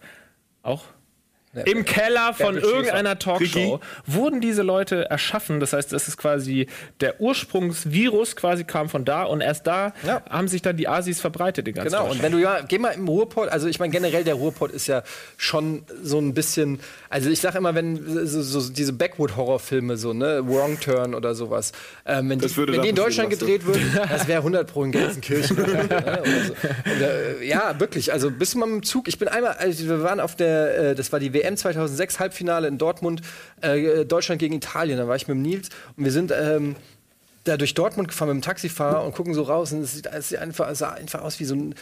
auch. 0.63 0.85
Im 1.65 1.85
Keller 1.85 2.33
von 2.33 2.57
irgendeiner 2.57 3.19
Talkshow 3.19 3.81
wurden 4.07 4.41
diese 4.41 4.63
Leute 4.63 5.11
erschaffen. 5.11 5.59
Das 5.59 5.73
heißt, 5.73 5.93
das 5.93 6.07
ist 6.07 6.17
quasi 6.17 6.69
der 7.01 7.21
Ursprungsvirus 7.21 8.37
quasi 8.37 8.63
kam 8.65 8.89
von 8.89 9.05
da 9.05 9.25
und 9.25 9.41
erst 9.41 9.67
da 9.67 9.93
Ja. 10.07 10.23
haben 10.31 10.47
sich 10.47 10.63
dann 10.63 10.77
die 10.77 10.87
Asis 10.87 11.21
verbreitet 11.21 11.67
in 11.67 11.75
ganz 11.75 11.91
Genau, 11.91 12.09
und 12.09 12.23
wenn 12.23 12.31
du 12.31 12.39
ja, 12.39 12.61
geh 12.61 12.79
mal 12.79 12.91
im 12.91 13.09
Ruhrpott, 13.09 13.49
also 13.49 13.67
ich 13.67 13.81
meine 13.81 13.91
generell 13.93 14.23
der 14.23 14.35
Ruhrpott 14.35 14.71
ist 14.71 14.87
ja 14.87 15.03
schon 15.37 15.83
so 16.03 16.19
ein 16.21 16.35
bisschen, 16.35 16.79
also 17.09 17.31
ich 17.31 17.41
sag 17.41 17.57
immer, 17.57 17.75
wenn 17.75 18.27
so, 18.27 18.43
so 18.43 18.71
diese 18.73 18.93
Backwood-Horrorfilme, 18.93 19.97
so, 19.97 20.13
ne, 20.13 20.43
Wrong 20.47 20.79
Turn 20.79 21.15
oder 21.17 21.35
sowas, 21.35 21.73
ähm, 22.07 22.31
wenn, 22.31 22.39
die, 22.39 22.57
wenn 22.57 22.83
die 22.83 22.89
in 22.91 22.95
Deutschland 22.95 23.31
gedreht 23.31 23.67
würden, 23.67 23.83
das 24.09 24.29
wäre 24.29 24.39
100 24.39 24.71
pro 24.71 24.85
in 24.85 24.93
Gelsenkirchen. 24.93 25.57
ne, 25.57 25.65
oder 25.65 26.45
so. 26.47 26.53
Und, 26.53 27.03
äh, 27.03 27.45
ja, 27.45 27.79
wirklich, 27.81 28.13
also 28.13 28.31
bist 28.31 28.55
du 28.55 28.59
mal 28.59 28.67
mit 28.67 28.77
dem 28.77 28.83
Zug, 28.85 29.09
ich 29.09 29.19
bin 29.19 29.27
einmal, 29.27 29.55
also 29.55 29.85
wir 29.89 30.03
waren 30.05 30.21
auf 30.21 30.37
der, 30.37 30.91
äh, 30.91 30.95
das 30.95 31.11
war 31.13 31.19
die 31.19 31.40
WM 31.43 31.57
2006, 31.57 32.21
Halbfinale 32.21 32.69
in 32.69 32.79
Dortmund, 32.79 33.23
äh, 33.61 34.05
Deutschland 34.05 34.39
gegen 34.39 34.55
Italien, 34.55 34.99
da 34.99 35.09
war 35.09 35.17
ich 35.17 35.29
mit 35.29 35.37
dem 35.37 35.43
Nils 35.43 35.69
und 35.97 36.05
wir 36.05 36.13
sind, 36.13 36.33
ähm, 36.33 36.77
da 37.45 37.57
durch 37.57 37.75
Dortmund 37.75 38.09
gefahren 38.09 38.29
mit 38.29 38.37
dem 38.37 38.43
Taxifahrer 38.43 39.05
und 39.05 39.15
gucken 39.15 39.35
so 39.35 39.43
raus 39.43 39.73
und 39.73 39.83
es 39.83 39.95
sieht, 39.95 40.07
es 40.07 40.29
sieht 40.29 40.39
einfach, 40.39 40.75
sah 40.75 40.91
einfach 40.91 41.23
aus 41.23 41.41
wie 41.41 41.45
so 41.45 41.55
ein 41.55 41.75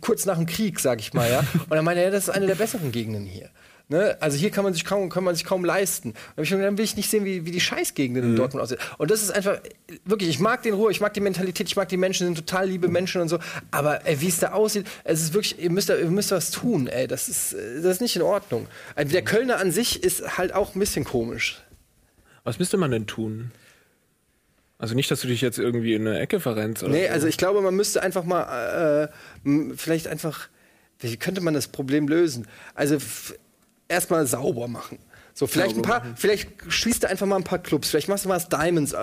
kurz 0.00 0.26
nach 0.26 0.36
dem 0.36 0.46
Krieg, 0.46 0.80
sag 0.80 1.00
ich 1.00 1.14
mal, 1.14 1.30
ja. 1.30 1.40
Und 1.54 1.70
dann 1.70 1.84
meinte 1.84 2.00
er, 2.00 2.06
ja, 2.08 2.12
das 2.12 2.24
ist 2.24 2.30
eine 2.30 2.46
der 2.46 2.56
besseren 2.56 2.92
Gegenden 2.92 3.24
hier. 3.24 3.48
Ne? 3.90 4.18
Also 4.20 4.36
hier 4.36 4.50
kann 4.50 4.64
man 4.64 4.74
sich 4.74 4.84
kaum, 4.84 5.08
kann 5.08 5.24
man 5.24 5.34
sich 5.34 5.44
kaum 5.46 5.64
leisten. 5.64 6.12
Gedacht, 6.36 6.52
dann 6.52 6.76
will 6.76 6.84
ich 6.84 6.96
nicht 6.96 7.08
sehen, 7.08 7.24
wie, 7.24 7.46
wie 7.46 7.50
die 7.50 7.60
Scheißgegenden 7.60 8.22
in 8.22 8.36
Dortmund 8.36 8.62
aussehen. 8.62 8.78
Und 8.98 9.10
das 9.10 9.22
ist 9.22 9.30
einfach, 9.30 9.60
wirklich, 10.04 10.28
ich 10.28 10.40
mag 10.40 10.62
den 10.62 10.74
Ruhe, 10.74 10.90
ich 10.90 11.00
mag 11.00 11.14
die 11.14 11.20
Mentalität, 11.20 11.68
ich 11.68 11.76
mag 11.76 11.88
die 11.88 11.96
Menschen, 11.96 12.26
sind 12.26 12.36
total 12.36 12.68
liebe 12.68 12.88
Menschen 12.88 13.22
und 13.22 13.30
so. 13.30 13.38
Aber 13.70 14.00
wie 14.18 14.28
es 14.28 14.40
da 14.40 14.52
aussieht, 14.52 14.86
es 15.04 15.22
ist 15.22 15.32
wirklich, 15.32 15.58
ihr 15.58 15.70
müsst, 15.70 15.88
da, 15.88 15.96
ihr 15.96 16.10
müsst 16.10 16.32
was 16.32 16.50
tun, 16.50 16.86
ey. 16.86 17.06
Das 17.06 17.30
ist, 17.30 17.54
das 17.54 17.84
ist 17.84 18.00
nicht 18.02 18.14
in 18.14 18.20
Ordnung. 18.22 18.66
Also 18.94 19.10
der 19.10 19.22
Kölner 19.22 19.56
an 19.58 19.72
sich 19.72 20.02
ist 20.02 20.36
halt 20.36 20.52
auch 20.52 20.74
ein 20.74 20.80
bisschen 20.80 21.04
komisch. 21.04 21.62
Was 22.44 22.58
müsste 22.58 22.76
man 22.76 22.90
denn 22.90 23.06
tun? 23.06 23.52
Also 24.76 24.94
nicht, 24.94 25.10
dass 25.10 25.22
du 25.22 25.28
dich 25.28 25.40
jetzt 25.40 25.58
irgendwie 25.58 25.94
in 25.94 26.06
eine 26.06 26.18
Ecke 26.20 26.40
verrennst. 26.40 26.82
Oder 26.82 26.92
Nee, 26.92 27.06
so. 27.06 27.12
also 27.14 27.26
ich 27.26 27.38
glaube, 27.38 27.62
man 27.62 27.74
müsste 27.74 28.02
einfach 28.02 28.24
mal, 28.24 29.10
äh, 29.44 29.74
vielleicht 29.76 30.06
einfach, 30.08 30.48
wie 31.00 31.16
könnte 31.16 31.40
man 31.40 31.54
das 31.54 31.68
Problem 31.68 32.06
lösen? 32.06 32.46
Also 32.74 32.98
erstmal 33.88 34.26
sauber 34.26 34.68
machen. 34.68 34.98
So, 35.38 35.46
vielleicht 35.46 35.76
ein 35.76 35.82
paar, 35.82 36.02
vielleicht 36.16 36.48
schließt 36.66 37.04
du 37.04 37.08
einfach 37.08 37.24
mal 37.24 37.36
ein 37.36 37.44
paar 37.44 37.60
Clubs, 37.60 37.90
vielleicht 37.90 38.08
machst 38.08 38.24
du 38.24 38.28
mal 38.28 38.34
das 38.34 38.48
Diamonds 38.48 38.92
äh, 38.92 38.96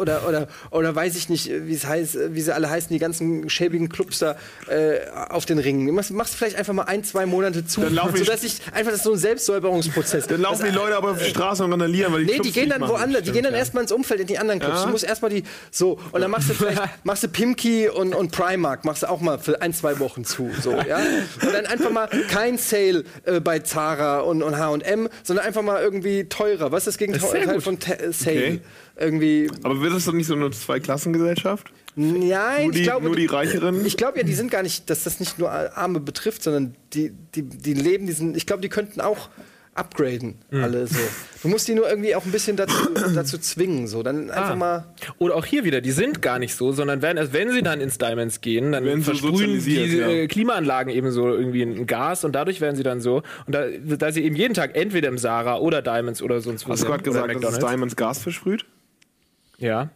oder, 0.00 0.26
oder, 0.26 0.48
oder 0.72 0.92
weiß 0.92 1.14
ich 1.14 1.28
nicht, 1.28 1.48
wie 1.48 1.72
es 1.72 1.86
heißt, 1.86 2.16
äh, 2.16 2.34
wie 2.34 2.40
sie 2.40 2.52
alle 2.52 2.68
heißen, 2.68 2.88
die 2.90 2.98
ganzen 2.98 3.48
schäbigen 3.48 3.88
Clubs 3.88 4.18
da 4.18 4.34
äh, 4.68 4.98
auf 5.28 5.46
den 5.46 5.60
Ringen. 5.60 5.94
Machst, 5.94 6.10
machst 6.10 6.34
vielleicht 6.34 6.56
einfach 6.56 6.72
mal 6.74 6.82
ein, 6.82 7.04
zwei 7.04 7.26
Monate 7.26 7.64
zu, 7.64 7.80
Dann 7.82 7.94
laufen 7.94 8.14
die- 8.14 8.24
sodass 8.24 8.42
ich 8.42 8.60
einfach 8.72 8.90
das 8.90 9.02
ist 9.02 9.04
so 9.04 9.12
ein 9.12 9.18
Selbstsäuberungsprozess. 9.18 10.26
Dann 10.26 10.40
laufen 10.40 10.64
die 10.64 10.72
Leute 10.74 10.96
aber 10.96 11.12
auf 11.12 11.18
die 11.22 11.30
Straße 11.30 11.62
und 11.62 11.70
randalieren, 11.70 12.12
weil 12.12 12.24
die 12.24 12.26
Nee, 12.26 12.32
die 12.32 12.38
Clubs 12.40 12.54
gehen 12.54 12.68
nicht 12.70 12.80
dann 12.80 12.88
woanders, 12.88 13.22
die 13.22 13.30
gehen 13.30 13.44
dann 13.44 13.54
erstmal 13.54 13.84
ins 13.84 13.92
Umfeld, 13.92 14.20
in 14.20 14.26
die 14.26 14.38
anderen 14.38 14.58
Clubs. 14.58 14.78
Ja. 14.80 14.84
Du 14.86 14.90
musst 14.90 15.04
erstmal 15.04 15.30
die, 15.30 15.44
so, 15.70 16.00
und 16.10 16.20
dann 16.20 16.30
machst 16.32 16.50
du 16.50 16.54
vielleicht, 16.54 16.82
machst 17.04 17.22
du 17.22 17.28
Pimki 17.28 17.88
und, 17.88 18.16
und 18.16 18.32
Primark, 18.32 18.84
machst 18.84 19.04
du 19.04 19.08
auch 19.08 19.20
mal 19.20 19.38
für 19.38 19.62
ein, 19.62 19.72
zwei 19.72 20.00
Wochen 20.00 20.24
zu, 20.24 20.50
so, 20.60 20.72
ja. 20.72 20.98
Und 21.40 21.54
dann 21.54 21.66
einfach 21.66 21.90
mal 21.92 22.08
kein 22.32 22.58
Sale 22.58 23.04
äh, 23.24 23.38
bei 23.38 23.60
Zara 23.60 24.20
und, 24.20 24.42
und 24.42 24.58
H&M, 24.58 25.08
sondern 25.22 25.46
einfach 25.46 25.62
mal 25.62 25.67
irgendwie 25.76 26.24
teurer. 26.24 26.72
Was 26.72 26.82
ist 26.86 26.86
das 26.94 26.98
Gegenteil 26.98 27.46
gut. 27.54 27.62
von 27.62 27.78
Te 27.78 27.98
äh, 27.98 28.12
Sale? 28.12 28.36
Okay. 28.36 28.60
Irgendwie, 28.98 29.48
Aber 29.62 29.80
wird 29.80 29.94
das 29.94 30.06
doch 30.06 30.12
nicht 30.12 30.26
so 30.26 30.34
eine 30.34 30.50
Zweiklassengesellschaft? 30.50 31.70
nein, 31.94 32.64
Nur 32.64 32.72
die- 32.72 32.78
ich 32.78 32.84
glaube, 32.84 33.06
nur 33.06 33.16
die 33.16 33.26
Reicheren? 33.26 33.84
Ich 33.86 33.96
glaube 33.96 34.18
ja, 34.18 34.24
die 34.24 34.34
sind 34.34 34.50
gar 34.50 34.62
nicht, 34.62 34.88
dass 34.90 35.04
das 35.04 35.20
nicht 35.20 35.38
nur 35.38 35.50
Arme 35.50 36.00
betrifft, 36.00 36.42
sondern 36.42 36.74
die, 36.94 37.12
die, 37.34 37.42
die 37.42 37.74
leben 37.74 38.06
diesen, 38.06 38.34
ich 38.36 38.46
glaube, 38.46 38.62
die 38.62 38.68
könnten 38.68 39.00
auch 39.00 39.28
upgraden, 39.78 40.34
Hm. 40.50 40.62
alle 40.64 40.86
so. 40.86 40.98
Du 41.42 41.48
musst 41.48 41.68
die 41.68 41.74
nur 41.74 41.88
irgendwie 41.88 42.14
auch 42.16 42.24
ein 42.24 42.32
bisschen 42.32 42.56
dazu, 42.56 42.74
dazu 43.14 43.38
zwingen, 43.38 43.86
so. 43.86 44.02
Dann 44.02 44.30
einfach 44.30 44.50
Ah. 44.50 44.56
mal. 44.56 44.84
Oder 45.18 45.36
auch 45.36 45.44
hier 45.44 45.64
wieder, 45.64 45.80
die 45.80 45.92
sind 45.92 46.20
gar 46.20 46.38
nicht 46.38 46.54
so, 46.54 46.72
sondern 46.72 47.00
werden 47.00 47.16
erst, 47.16 47.32
wenn 47.32 47.50
sie 47.52 47.62
dann 47.62 47.80
ins 47.80 47.96
Diamonds 47.98 48.40
gehen, 48.40 48.72
dann 48.72 48.84
Werden 48.84 49.02
so 49.02 49.12
versprühen 49.12 49.52
die 49.52 49.58
sozialisiert, 49.60 50.00
ja. 50.00 50.08
äh, 50.08 50.26
Klimaanlagen 50.26 50.92
eben 50.92 51.10
so 51.12 51.28
irgendwie 51.28 51.62
ein 51.62 51.86
Gas 51.86 52.24
und 52.24 52.32
dadurch 52.32 52.60
werden 52.60 52.76
sie 52.76 52.82
dann 52.82 53.00
so. 53.00 53.22
Und 53.46 53.54
da, 53.54 53.66
da 53.70 54.10
sie 54.12 54.24
eben 54.24 54.34
jeden 54.36 54.54
Tag 54.54 54.74
entweder 54.76 55.08
im 55.08 55.18
Sarah 55.18 55.58
oder 55.58 55.80
Diamonds 55.80 56.20
oder 56.22 56.40
sonst 56.40 56.66
wo 56.66 56.72
Hast 56.72 56.82
du 56.82 56.86
gerade 56.86 57.04
gesagt, 57.04 57.42
dass 57.44 57.52
es. 57.54 57.58
Diamonds 57.60 57.94
Gas 57.96 58.18
versprüht? 58.22 58.64
Ja. 59.58 59.90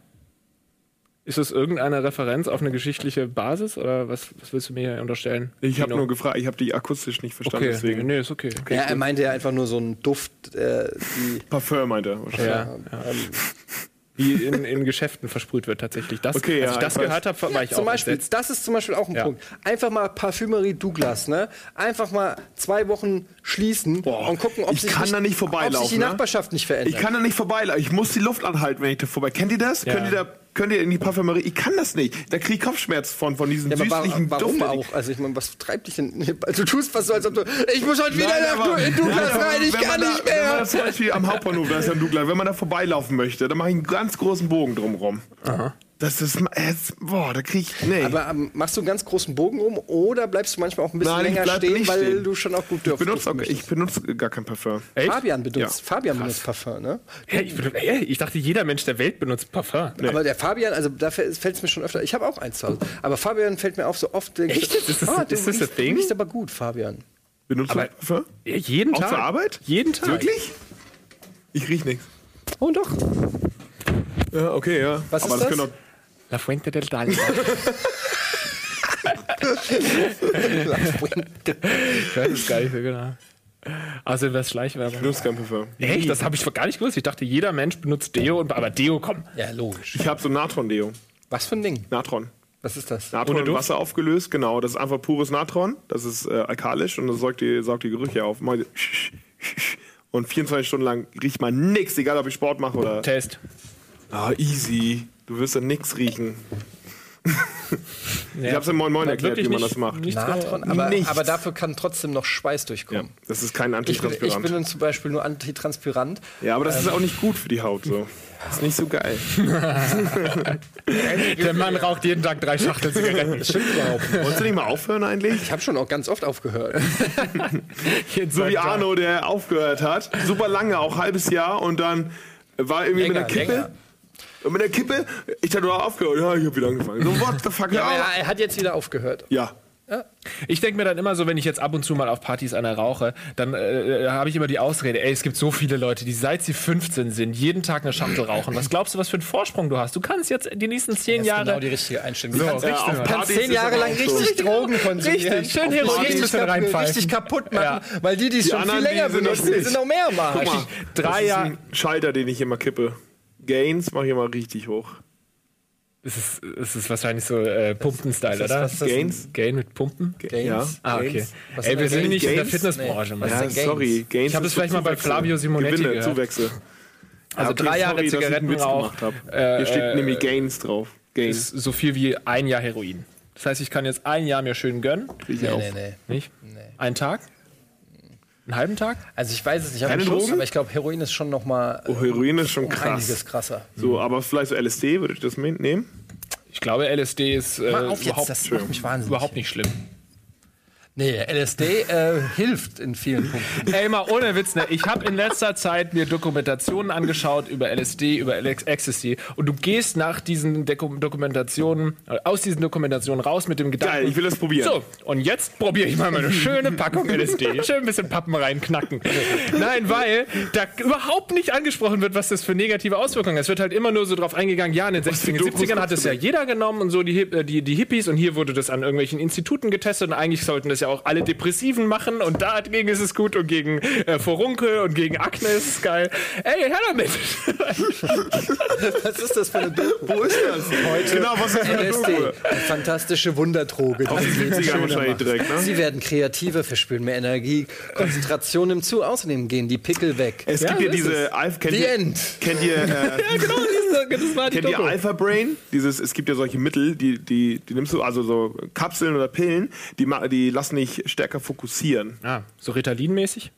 Ist 1.25 1.37
das 1.37 1.51
irgendeine 1.51 2.03
Referenz 2.03 2.49
auf 2.49 2.59
eine 2.59 2.69
geschichte 2.71 3.27
Basis 3.27 3.77
oder 3.77 4.09
was, 4.09 4.29
was 4.41 4.51
willst 4.51 4.67
du 4.69 4.73
mir 4.73 4.93
hier 4.93 5.01
unterstellen? 5.01 5.53
Ich 5.61 5.79
habe 5.79 5.95
nur 5.95 6.05
gefragt, 6.07 6.37
ich 6.37 6.47
habe 6.47 6.57
die 6.57 6.73
akustisch 6.73 7.21
nicht 7.21 7.33
verstanden, 7.33 7.65
Okay, 7.65 7.73
deswegen. 7.73 8.05
nee, 8.07 8.19
ist 8.19 8.29
okay. 8.29 8.49
okay. 8.59 8.75
Ja, 8.75 8.81
er 8.81 8.95
meinte 8.97 9.21
ja 9.21 9.31
einfach 9.31 9.53
nur 9.53 9.65
so 9.65 9.77
einen 9.77 10.01
Duft, 10.01 10.53
äh, 10.53 10.89
die. 11.17 11.39
Parfum 11.49 11.87
meinte 11.87 12.09
er 12.11 12.25
wahrscheinlich. 12.25 12.47
Ja, 12.49 12.77
ja. 12.91 13.03
Wie 14.15 14.33
in, 14.33 14.63
in 14.63 14.85
Geschäften 14.85 15.27
versprüht 15.27 15.65
wird 15.65 15.81
tatsächlich. 15.81 16.21
Das, 16.21 16.35
Okay, 16.35 16.61
als 16.61 16.71
ja, 16.71 16.73
ich 16.73 16.77
das 16.79 16.95
ich 16.97 17.01
gehört 17.01 17.25
habe, 17.25 17.53
war 17.53 17.63
ich 17.63 17.71
Zum 17.71 17.79
auch 17.79 17.85
Beispiel, 17.85 18.13
entsetzt. 18.13 18.33
das 18.33 18.49
ist 18.51 18.63
zum 18.63 18.75
Beispiel 18.75 18.93
auch 18.93 19.09
ein 19.09 19.15
Ja. 19.15 19.23
Punkt. 19.23 19.41
Einfach 19.63 19.89
mal 19.89 20.07
Parfümerie 20.09 20.75
Douglas, 20.75 21.27
ne? 21.27 21.49
Einfach 21.73 22.11
mal 22.11 22.35
zwei 22.55 22.87
Wochen 22.89 23.25
schließen 23.41 24.03
Boah, 24.03 24.29
und 24.29 24.39
gucken, 24.39 24.65
ob 24.65 24.73
ich 24.73 24.81
sich 24.81 24.91
kann 24.91 25.09
da 25.11 25.19
nicht 25.19 25.41
ob 25.41 25.51
sich 25.73 25.89
die 25.89 25.97
ne? 25.97 26.05
Nachbarschaft 26.05 26.51
nicht 26.53 26.67
verändert. 26.67 26.93
Ich 26.93 27.01
kann 27.01 27.13
da 27.13 27.21
nicht 27.21 27.33
vorbeilaufen. 27.35 27.81
Ich 27.81 27.91
muss 27.91 28.11
die 28.11 28.19
Luft 28.19 28.43
anhalten, 28.43 28.83
wenn 28.83 28.91
ich 28.91 28.97
da 28.99 29.07
vorbei. 29.07 29.31
Kennt 29.31 29.51
ihr 29.51 29.57
das? 29.57 29.83
Ja. 29.85 29.93
Könnt 29.95 30.11
ihr 30.11 30.25
da 30.25 30.33
könnt 30.53 30.71
ihr 30.73 30.81
in 30.81 30.89
die 30.89 30.97
Parfümerie? 30.97 31.39
Ich 31.41 31.55
kann 31.55 31.73
das 31.75 31.95
nicht. 31.95 32.31
Da 32.31 32.37
kriege 32.39 32.53
ich 32.55 32.59
Kopfschmerz 32.61 33.11
von 33.13 33.35
von 33.37 33.49
diesen 33.49 33.71
Ja, 33.71 33.77
aber 33.77 33.85
süßlichen 34.03 34.29
wa 34.31 34.37
warum 34.39 34.59
Duft. 34.59 34.69
auch? 34.69 34.93
Also 34.93 35.11
ich 35.11 35.19
meine, 35.19 35.35
was 35.35 35.57
treibt 35.57 35.87
dich 35.87 35.95
denn? 35.95 36.13
Also, 36.45 36.63
du 36.63 36.71
tust 36.71 36.91
fast 36.91 37.07
so, 37.07 37.13
als 37.13 37.25
ob 37.25 37.33
du. 37.35 37.43
Ich 37.75 37.85
muss 37.85 38.01
heute 38.01 38.15
wieder 38.15 38.27
Nein, 38.27 38.43
nach 38.43 38.59
aber- 38.65 38.75
Du- 38.77 38.83
in 38.83 38.95
Douglas 38.95 39.35
rein, 39.35 39.61
ich 39.63 39.71
kann 39.73 39.99
nicht 39.99 40.19
da, 40.19 40.25
Wenn 40.25 40.35
man 40.37 40.45
mehr. 40.49 40.57
da 40.59 40.65
zum 40.65 40.79
Beispiel 40.81 41.11
am 41.11 41.27
Hauptbahnhof, 41.27 41.69
da 41.69 41.79
ist 41.79 41.87
ja 41.87 41.93
ein 41.93 41.99
Douglas, 41.99 42.27
wenn 42.27 42.37
man 42.37 42.45
da 42.47 42.53
vorbeilaufen 42.53 43.15
möchte, 43.15 43.47
dann 43.47 43.57
mache 43.57 43.69
ich 43.69 43.75
einen 43.75 43.83
ganz 43.83 44.17
großen 44.17 44.47
Bogen 44.49 44.75
drumrum. 44.75 45.21
Das 46.03 46.21
ist, 46.21 46.35
äh, 46.35 46.73
boah, 46.99 47.33
da 47.33 47.41
krieg 47.41 47.61
ich, 47.61 47.87
nee. 47.87 48.03
Aber 48.03 48.27
ähm, 48.29 48.51
machst 48.53 48.75
du 48.75 48.81
einen 48.81 48.87
ganz 48.87 49.05
großen 49.05 49.33
Bogen 49.35 49.59
rum 49.61 49.77
oder 49.87 50.27
bleibst 50.27 50.57
du 50.57 50.59
manchmal 50.59 50.85
auch 50.85 50.93
ein 50.93 50.99
bisschen 50.99 51.15
Nein, 51.15 51.33
länger 51.33 51.47
stehen, 51.55 51.87
weil 51.87 51.99
stehen. 52.05 52.23
du 52.25 52.35
schon 52.35 52.53
auch 52.55 52.67
gut 52.67 52.79
ich 52.79 52.83
dürfen 52.83 53.05
benutze, 53.05 53.31
auch, 53.31 53.35
ich 53.39 53.65
benutze 53.65 54.01
gar 54.15 54.29
kein 54.29 54.43
Parfum. 54.43 54.81
Echt? 54.95 55.07
Fabian 55.13 55.43
benutzt, 55.43 55.79
Ja. 55.79 55.85
Fabian 55.95 56.17
benutzt 56.19 56.43
Parfum, 56.43 56.81
ne? 56.81 56.99
Hä, 57.27 57.41
ich, 57.43 57.55
bin- 57.55 57.71
hä, 57.73 57.99
ich 57.99 58.17
dachte, 58.17 58.37
jeder 58.37 58.65
Mensch 58.65 58.83
der 58.83 58.97
Welt 58.97 59.21
benutzt 59.21 59.49
Parfum. 59.53 59.93
Aber 60.05 60.23
der 60.23 60.35
Fabian, 60.35 60.73
also 60.73 60.89
da 60.89 61.09
fällt 61.09 61.37
es 61.45 61.61
mir 61.61 61.69
schon 61.69 61.83
öfter. 61.83 62.03
Ich 62.03 62.13
habe 62.13 62.27
auch 62.27 62.37
eins 62.37 62.59
zu 62.59 62.67
Hause. 62.67 62.79
Aber 63.01 63.15
Fabian 63.15 63.57
fällt 63.57 63.77
mir 63.77 63.87
auf 63.87 63.97
so 63.97 64.13
oft. 64.13 64.37
Echt? 64.39 64.75
Ist 64.75 65.01
das- 65.03 65.07
ah, 65.07 65.23
du 65.23 65.33
ist 65.35 65.47
das 65.47 65.57
thing? 65.71 65.93
Du 65.93 65.99
riechst 66.01 66.11
aber 66.11 66.25
gut, 66.25 66.51
Fabian. 66.51 66.97
Benutzt 67.47 67.71
Aber- 67.71 67.85
du 67.85 67.93
Parfum? 67.95 68.25
Ja, 68.43 68.57
jeden 68.57 68.93
Auch 68.93 68.99
Tag. 68.99 69.09
zur 69.09 69.19
Arbeit? 69.19 69.59
Jeden 69.63 69.93
Tag. 69.93 70.09
Wirklich? 70.09 70.51
Ich 71.53 71.69
riech 71.69 71.85
nichts. 71.85 72.03
Oh 72.59 72.71
doch. 72.71 72.89
Ja, 74.33 74.53
okay, 74.53 74.81
ja. 74.81 75.01
Was 75.11 75.23
Aber 75.23 75.35
ist 75.35 75.43
das 75.49 75.57
das? 75.57 75.69
La 76.33 76.39
Fuente 76.39 76.71
del 76.71 76.87
Dalma. 76.87 77.13
ich 77.13 77.19
weiß 82.17 82.31
es 82.31 82.47
gar 82.47 82.59
nicht 82.59 82.71
so 82.71 82.81
genau. 82.81 83.13
Also 84.03 84.29
das 84.29 84.49
Schleichwerbung. 84.49 84.99
Parfum. 85.13 85.67
Echt? 85.77 86.09
Das 86.09 86.23
habe 86.23 86.35
ich 86.35 86.53
gar 86.55 86.65
nicht 86.65 86.79
gewusst. 86.79 86.97
Ich 86.97 87.03
dachte, 87.03 87.23
jeder 87.23 87.51
Mensch 87.51 87.77
benutzt 87.77 88.15
Deo, 88.15 88.39
und, 88.39 88.51
aber 88.51 88.71
Deo, 88.71 88.99
komm. 88.99 89.25
Ja, 89.35 89.51
logisch. 89.51 89.93
Ich 89.93 90.07
habe 90.07 90.19
so 90.19 90.27
Natron-Deo. 90.27 90.91
Was 91.29 91.45
für 91.45 91.55
ein 91.55 91.61
Ding? 91.61 91.85
Natron. 91.91 92.31
Was 92.63 92.77
ist 92.77 92.89
das? 92.89 93.11
Natron 93.11 93.35
Ohne 93.35 93.45
in? 93.45 93.53
Wasser 93.53 93.77
aufgelöst, 93.77 94.31
genau. 94.31 94.59
Das 94.59 94.71
ist 94.71 94.77
einfach 94.77 94.99
pures 94.99 95.29
Natron. 95.29 95.77
Das 95.87 96.03
ist 96.03 96.25
äh, 96.25 96.33
alkalisch 96.33 96.97
und 96.97 97.05
das 97.05 97.19
saugt 97.19 97.41
die, 97.41 97.61
saugt 97.61 97.83
die 97.83 97.91
Gerüche 97.91 98.25
auf. 98.25 98.39
Und 100.09 100.27
24 100.27 100.67
Stunden 100.67 100.85
lang 100.85 101.05
riecht 101.21 101.41
man 101.41 101.71
nix, 101.71 101.95
egal 101.99 102.17
ob 102.17 102.25
ich 102.25 102.33
Sport 102.33 102.59
mache 102.59 102.79
oder. 102.79 103.03
Test. 103.03 103.39
Ah, 104.09 104.31
easy. 104.37 105.07
Du 105.25 105.39
wirst 105.39 105.55
dann 105.55 105.67
nix 105.67 105.97
riechen. 105.97 106.35
Ich 108.41 108.53
hab's 108.53 108.67
im 108.67 108.75
Moin 108.75 108.91
Moin 108.91 109.07
erklärt, 109.07 109.37
wie 109.37 109.43
man 109.43 109.51
nicht- 109.53 109.63
das 109.71 109.77
macht. 109.77 110.01
nicht 110.01 110.15
Natron, 110.15 110.63
aber, 110.63 110.89
Nichts. 110.89 111.07
aber 111.09 111.23
dafür 111.23 111.53
kann 111.53 111.75
trotzdem 111.75 112.11
noch 112.11 112.25
Schweiß 112.25 112.63
Ja, 112.63 112.67
durchkommen. 112.67 113.09
das 113.27 113.41
ist 113.43 113.53
kein 113.53 113.71
Ich, 113.73 113.77
bin, 113.77 113.83
ich 113.93 113.99
Antitranspirant. 114.01 114.43
bin 114.43 114.53
dann 114.53 114.65
zum 114.65 114.79
Beispiel 114.79 115.11
nur 115.11 115.23
antitranspirant. 115.23 116.19
ja, 116.41 116.55
aber 116.55 116.65
das 116.65 116.79
ist 116.79 116.87
auch 116.89 116.99
nicht 116.99 117.19
gut 117.21 117.35
für 117.37 117.47
die 117.49 117.61
Haut 117.61 117.85
so. 117.85 118.07
Das 118.45 118.55
ist 118.57 118.61
nicht 118.63 118.75
so 118.75 118.87
geil. 118.87 119.17
Der 121.37 121.53
Mann 121.53 121.75
raucht 121.75 122.03
jeden 122.05 122.21
Tag 122.23 122.41
drei 122.41 122.57
Schachteln 122.57 122.93
Zigaretten. 122.93 123.39
Das 123.39 123.47
stimmt 123.49 123.65
überhaupt 123.73 124.01
nicht. 124.11 124.13
Wolltest 124.23 124.39
du 124.39 124.43
nicht 124.43 124.55
mal 124.55 124.65
aufhören 124.65 125.03
eigentlich? 125.03 125.41
Ich 125.41 125.51
habe 125.51 125.61
schon 125.61 125.77
auch 125.77 125.87
ganz 125.87 126.09
oft 126.09 126.25
aufgehört. 126.25 126.75
So 128.29 128.47
wie 128.47 128.57
Arno, 128.57 128.95
der 128.95 129.27
aufgehört 129.27 129.81
hat. 129.81 130.09
Super 130.27 130.47
lange, 130.47 130.77
auch 130.79 130.97
halbes 130.97 131.29
Jahr 131.29 131.61
und 131.61 131.79
dann 131.79 132.11
war 132.57 132.85
irgendwie 132.85 133.07
mit 133.07 133.13
Länger, 133.13 133.27
der 133.27 133.37
Kippe. 133.37 133.51
länger. 133.53 133.69
Und 134.43 134.51
mit 134.53 134.61
der 134.61 134.69
Kippe, 134.69 135.05
ich 135.41 135.49
dachte, 135.49 135.65
du 135.67 135.73
hast 135.73 135.81
aufgehört. 135.83 136.17
Ja, 136.19 136.35
ich 136.35 136.45
hab 136.45 136.55
wieder 136.55 136.67
angefangen. 136.67 137.01
So, 137.03 137.19
what 137.19 137.35
the 137.43 137.49
fuck? 137.49 137.71
Ja, 137.71 137.91
Ja, 137.91 138.05
er, 138.19 138.27
hat 138.27 138.39
jetzt 138.39 138.59
wieder 138.59 138.73
aufgehört. 138.75 139.25
ja. 139.29 139.51
Ich 140.47 140.59
denke 140.61 140.77
mir 140.77 140.85
dann 140.85 140.97
immer 140.97 141.13
so, 141.15 141.27
wenn 141.27 141.37
ich 141.37 141.43
jetzt 141.45 141.59
ab 141.59 141.73
und 141.75 141.83
zu 141.83 141.93
mal 141.93 142.07
auf 142.09 142.19
Partys 142.21 142.53
einer 142.55 142.73
rauche, 142.73 143.13
dann 143.35 143.53
äh, 143.53 144.07
habe 144.09 144.27
ich 144.29 144.35
immer 144.35 144.47
die 144.47 144.57
Ausrede, 144.57 144.99
ey, 145.03 145.11
es 145.11 145.21
gibt 145.21 145.35
so 145.35 145.51
viele 145.51 145.75
Leute, 145.77 146.03
die 146.05 146.13
seit 146.13 146.41
sie 146.41 146.53
15 146.53 147.11
sind, 147.11 147.33
jeden 147.35 147.61
Tag 147.61 147.83
eine 147.83 147.91
Schachtel 147.93 148.23
rauchen. 148.23 148.55
Was 148.55 148.69
glaubst 148.69 148.95
du, 148.95 148.97
was 148.97 149.09
für 149.09 149.17
einen 149.17 149.21
Vorsprung 149.23 149.69
du 149.69 149.77
hast? 149.77 149.95
Du 149.95 149.99
kannst 149.99 150.29
jetzt 150.31 150.49
die 150.55 150.67
nächsten 150.69 150.95
zehn 150.95 151.17
Das 151.17 151.21
ist 151.23 151.27
Jahre 151.27 151.45
genau 151.45 151.59
die 151.59 151.67
richtige 151.67 152.01
Einstellung. 152.01 152.37
Du 152.39 152.43
So, 152.45 152.49
kannst, 152.49 152.65
ja, 152.65 152.71
richtig, 152.75 152.87
auf 152.87 152.95
kannst 152.95 153.11
Partys 153.11 153.35
zehn 153.35 153.45
ist 153.49 153.51
Jahre 153.53 153.71
das 153.71 153.79
lang 153.81 153.95
so. 154.07 154.17
richtig 154.17 154.35
Drogen 154.37 154.79
konsumieren. 154.81 155.33
Richtig, 155.33 155.51
schön 155.51 155.71
Heroin 155.71 155.99
richtig, 155.99 156.15
ein 156.15 156.21
bisschen 156.21 156.39
kap 156.39 156.49
reinpfeifen. 156.49 156.85
richtig 156.87 157.07
kaputt 157.09 157.53
machen, 157.53 157.63
Ja. 157.63 157.81
weil 158.01 158.17
die, 158.17 158.29
die 158.29 158.39
es 158.39 158.49
schon 158.49 158.63
viel 158.63 158.79
länger 158.79 159.09
sind 159.09 159.23
benutzen, 159.23 159.63
sind 159.63 159.73
noch 159.73 159.85
mehr 159.85 160.07
am 160.07 160.19
Arsch. 160.19 160.39
Guck 160.39 160.45
mal, 160.45 160.63
drei 160.95 161.03
das 161.11 161.21
ist 161.21 161.27
Jahre. 161.27 161.43
ein 161.45 161.57
Schalter, 161.73 162.13
den 162.13 162.27
ich 162.29 162.39
immer 162.41 162.57
kippe. 162.57 162.95
Gains 163.45 163.91
mache 163.91 164.05
ich 164.05 164.11
immer 164.11 164.33
richtig 164.33 164.67
hoch. 164.67 164.95
Es 166.05 166.17
ist, 166.17 166.43
es 166.43 166.75
ist 166.75 166.89
wahrscheinlich 166.89 167.23
so 167.23 167.39
äh, 167.39 167.75
Pumpen-Style, 167.75 168.33
ist- 168.35 168.41
oder? 168.41 168.61
was 168.63 168.73
ist 168.73 168.81
das? 168.81 168.89
Gains? 168.89 169.29
Gain 169.31 169.55
mit 169.55 169.73
Pumpen? 169.73 170.15
Gains? 170.19 170.45
Ja. 170.45 170.67
Ah, 170.83 170.97
okay. 170.97 171.13
Gains. 171.13 171.33
Was 171.55 171.65
Ey, 171.65 171.79
wir 171.79 171.87
sind 171.89 172.09
nicht 172.09 172.23
in 172.25 172.29
der 172.31 172.37
Gains? 172.39 172.49
Fitnessbranche, 172.51 173.15
Nee. 173.15 173.27
Ja, 173.27 173.41
ist 173.41 173.55
sorry. 173.63 173.87
Gains? 173.87 174.09
Gains 174.09 174.29
Ich 174.31 174.35
habe 174.35 174.45
ist 174.45 174.51
es 174.51 174.53
vielleicht 174.53 174.73
mal 174.73 174.81
bei. 174.81 174.97
Flavio 174.97 175.37
Simonetti 175.37 175.75
Gewinne, 175.77 175.89
gehört. 175.99 176.03
Zuwächse. 176.03 176.51
Also 177.35 177.51
okay, 177.51 177.63
drei 177.63 177.79
Jahre 177.79 177.95
sorry, 177.95 178.09
dass 178.09 178.19
ich 178.19 178.35
einen 178.35 178.49
Witz 178.49 178.61
Zigarettenrauch 178.61 179.31
äh, 179.31 179.57
Hier 179.57 179.65
steht 179.65 179.81
äh, 179.81 179.95
nämlich 179.95 180.19
Gains 180.19 180.59
drauf. 180.59 180.89
ist 180.89 181.13
Gains. 181.15 181.47
so 181.49 181.71
viel 181.71 181.95
wie 181.95 182.17
ein 182.17 182.47
Jahr 182.47 182.61
Heroin. 182.61 183.05
Das 183.35 183.45
heißt, 183.45 183.61
ich 183.61 183.69
kann 183.69 183.85
jetzt 183.85 184.05
ein 184.05 184.27
Jahr 184.27 184.41
mir 184.41 184.55
schön 184.55 184.81
gönnen. 184.81 185.09
Nee, 185.29 185.37
nee, 185.41 185.71
nee. 185.73 185.93
Nicht? 186.13 186.31
Einen 186.77 186.95
Tag? 186.95 187.21
Einen 188.45 188.55
halben 188.57 188.75
Tag? 188.75 188.97
Also 189.15 189.33
ich 189.33 189.45
weiß 189.45 189.63
es 189.63 189.67
nicht, 189.71 189.77
ich 189.77 189.83
habe 189.83 189.93
Keine 189.93 190.03
Drogen? 190.05 190.33
aber 190.33 190.43
ich 190.43 190.51
glaube, 190.51 190.69
Heroin 190.73 190.99
ist 191.01 191.13
schon 191.13 191.29
noch 191.29 191.45
mal 191.45 191.81
Oh, 191.87 191.95
Heroin 192.01 192.39
ist 192.39 192.51
schon 192.51 192.65
um 192.65 192.71
einiges 192.71 193.07
krass. 193.07 193.25
krasser. 193.25 193.61
So, 193.77 193.99
aber 193.99 194.21
vielleicht 194.21 194.49
so 194.49 194.55
LSD, 194.55 194.99
würde 194.99 195.13
ich 195.13 195.19
das 195.21 195.37
nehmen? 195.37 195.85
Ich 196.51 196.59
glaube, 196.59 196.87
LSD 196.93 197.35
ist 197.35 197.59
äh, 197.59 197.71
Mal 197.71 197.87
auf 197.87 197.99
jetzt, 197.99 198.07
überhaupt, 198.07 198.29
das 198.29 198.51
macht 198.51 198.67
mich 198.67 198.83
wahnsinnig. 198.83 199.07
überhaupt 199.07 199.35
nicht 199.35 199.47
schlimm. 199.49 199.71
Nee, 200.95 201.23
LSD 201.23 201.63
äh, 201.63 202.21
hilft 202.35 202.79
in 202.79 202.93
vielen 202.93 203.27
Punkten. 203.31 203.73
Ey, 203.73 203.89
mal 203.89 204.05
ohne 204.11 204.35
Witz, 204.35 204.53
ne? 204.53 204.67
Ich 204.69 204.83
habe 204.83 205.03
in 205.07 205.15
letzter 205.15 205.55
Zeit 205.55 205.95
mir 205.95 206.05
Dokumentationen 206.05 206.91
angeschaut 206.91 207.47
über 207.49 207.75
LSD, 207.75 208.17
über 208.17 208.37
Ecstasy 208.37 209.17
und 209.35 209.47
du 209.47 209.53
gehst 209.53 209.97
nach 209.97 210.19
diesen 210.19 210.65
Deku 210.65 210.95
Dokumentationen, 210.97 211.97
äh, 212.07 212.17
aus 212.25 212.41
diesen 212.41 212.61
Dokumentationen 212.61 213.21
raus 213.21 213.47
mit 213.47 213.59
dem 213.59 213.71
Gedanken. 213.71 214.01
Geil, 214.01 214.07
ich 214.07 214.15
will 214.15 214.23
das 214.23 214.35
probieren. 214.35 214.69
So, 214.71 214.83
und 215.05 215.21
jetzt 215.21 215.57
probiere 215.57 215.89
ich 215.89 215.97
mal 215.97 216.11
meine 216.11 216.31
schöne 216.31 216.71
Packung 216.71 217.09
LSD. 217.09 217.63
Schön 217.63 217.77
ein 217.77 217.85
bisschen 217.85 218.07
Pappen 218.07 218.35
reinknacken. 218.35 219.01
Nein, 219.57 219.89
weil 219.89 220.27
da 220.51 220.67
überhaupt 220.77 221.31
nicht 221.31 221.53
angesprochen 221.53 222.01
wird, 222.01 222.13
was 222.13 222.29
das 222.29 222.43
für 222.43 222.53
negative 222.53 222.99
Auswirkungen 222.99 223.37
hat. 223.37 223.41
Es 223.41 223.49
wird 223.49 223.61
halt 223.61 223.73
immer 223.73 223.91
nur 223.91 224.05
so 224.05 224.13
drauf 224.13 224.35
eingegangen, 224.35 224.75
ja, 224.75 224.89
in 224.89 224.93
den 224.93 225.03
60er, 225.03 225.39
Dokus 225.39 225.59
70ern 225.59 225.79
hat 225.79 225.91
es 225.91 226.03
ja 226.03 226.11
jeder 226.11 226.45
genommen 226.45 226.81
und 226.81 226.91
so 226.91 227.01
die, 227.01 227.21
äh, 227.21 227.43
die, 227.43 227.63
die 227.63 227.73
Hippies 227.73 228.07
und 228.07 228.15
hier 228.15 228.35
wurde 228.35 228.53
das 228.53 228.69
an 228.69 228.83
irgendwelchen 228.83 229.19
Instituten 229.19 229.71
getestet 229.71 230.09
und 230.09 230.13
eigentlich 230.13 230.45
sollten 230.45 230.69
das 230.69 230.82
ja 230.83 230.89
auch 230.89 231.05
alle 231.05 231.23
Depressiven 231.23 231.87
machen 231.87 232.21
und 232.21 232.41
dagegen 232.41 232.87
ist 232.89 232.99
es 232.99 233.15
gut 233.15 233.35
und 233.35 233.47
gegen 233.47 233.79
äh, 233.79 234.19
Furunkel 234.19 234.79
und 234.79 234.93
gegen 234.93 235.17
Akne 235.17 235.47
ist 235.49 235.67
es 235.67 235.81
geil. 235.81 236.09
Ey, 236.43 236.69
her 236.69 236.77
damit! 236.89 237.09
Was 239.03 239.19
ist 239.19 239.35
das 239.37 239.49
für 239.49 239.59
eine 239.59 239.71
Doku? 239.71 240.07
Wo 240.07 240.23
ist 240.23 240.37
das? 240.47 240.63
Heute 240.91 241.15
Genau, 241.15 241.33
was 241.37 241.53
ist 241.53 241.59
das 241.59 241.67
für 241.67 241.77
eine 241.77 241.89
LSD. 241.89 242.11
Doku? 242.11 242.23
Eine 242.43 242.59
fantastische 242.61 243.37
Wunderdroge. 243.37 244.09
Auf 244.09 244.19
die 244.19 244.25
die 244.25 244.31
das 244.31 244.37
Leben 244.39 244.53
70er 244.55 244.63
schöner 244.71 244.81
wahrscheinlich 244.81 245.17
direkt, 245.17 245.49
ne? 245.49 245.59
Sie 245.59 245.77
werden 245.77 245.99
kreativer, 245.99 246.63
verspüren 246.63 247.03
mehr 247.03 247.15
Energie, 247.17 247.67
Konzentration 247.95 248.67
nimmt 248.67 248.85
zu. 248.85 249.03
Außerdem 249.03 249.47
gehen 249.47 249.67
die 249.67 249.77
Pickel 249.77 250.17
weg. 250.17 250.43
Es 250.45 250.61
Ja, 250.61 250.69
gibt 250.73 250.81
ja 250.81 250.89
diese 250.91 251.33
Alpha, 251.33 251.57
kennt 251.59 251.75
The 251.75 251.81
ihr, 251.81 251.91
End. 251.93 252.19
kennt 252.41 252.63
ihr, 252.63 252.75
äh, 252.77 253.37
genau, 253.39 253.55
das 254.09 254.35
war 254.35 254.49
die 254.49 254.59
kennt 254.59 254.69
ihr. 254.69 254.79
Alpha 254.79 255.11
Brain? 255.13 255.55
Dieses, 255.71 255.99
es 255.99 256.13
gibt 256.13 256.29
ja 256.29 256.35
solche 256.35 256.57
Mittel, 256.57 256.95
die, 256.95 257.19
die, 257.19 257.59
die 257.59 257.73
nimmst 257.73 257.93
du, 257.93 258.01
also 258.01 258.23
so 258.23 258.55
Kapseln 258.73 259.15
oder 259.15 259.27
Pillen, 259.27 259.71
die, 259.99 260.07
die 260.29 260.49
lassen 260.49 260.72
dich 260.75 261.03
stärker 261.05 261.39
fokussieren. 261.39 262.17
Ah, 262.23 262.41
so 262.59 262.71
Ritalin-mäßig? 262.73 263.51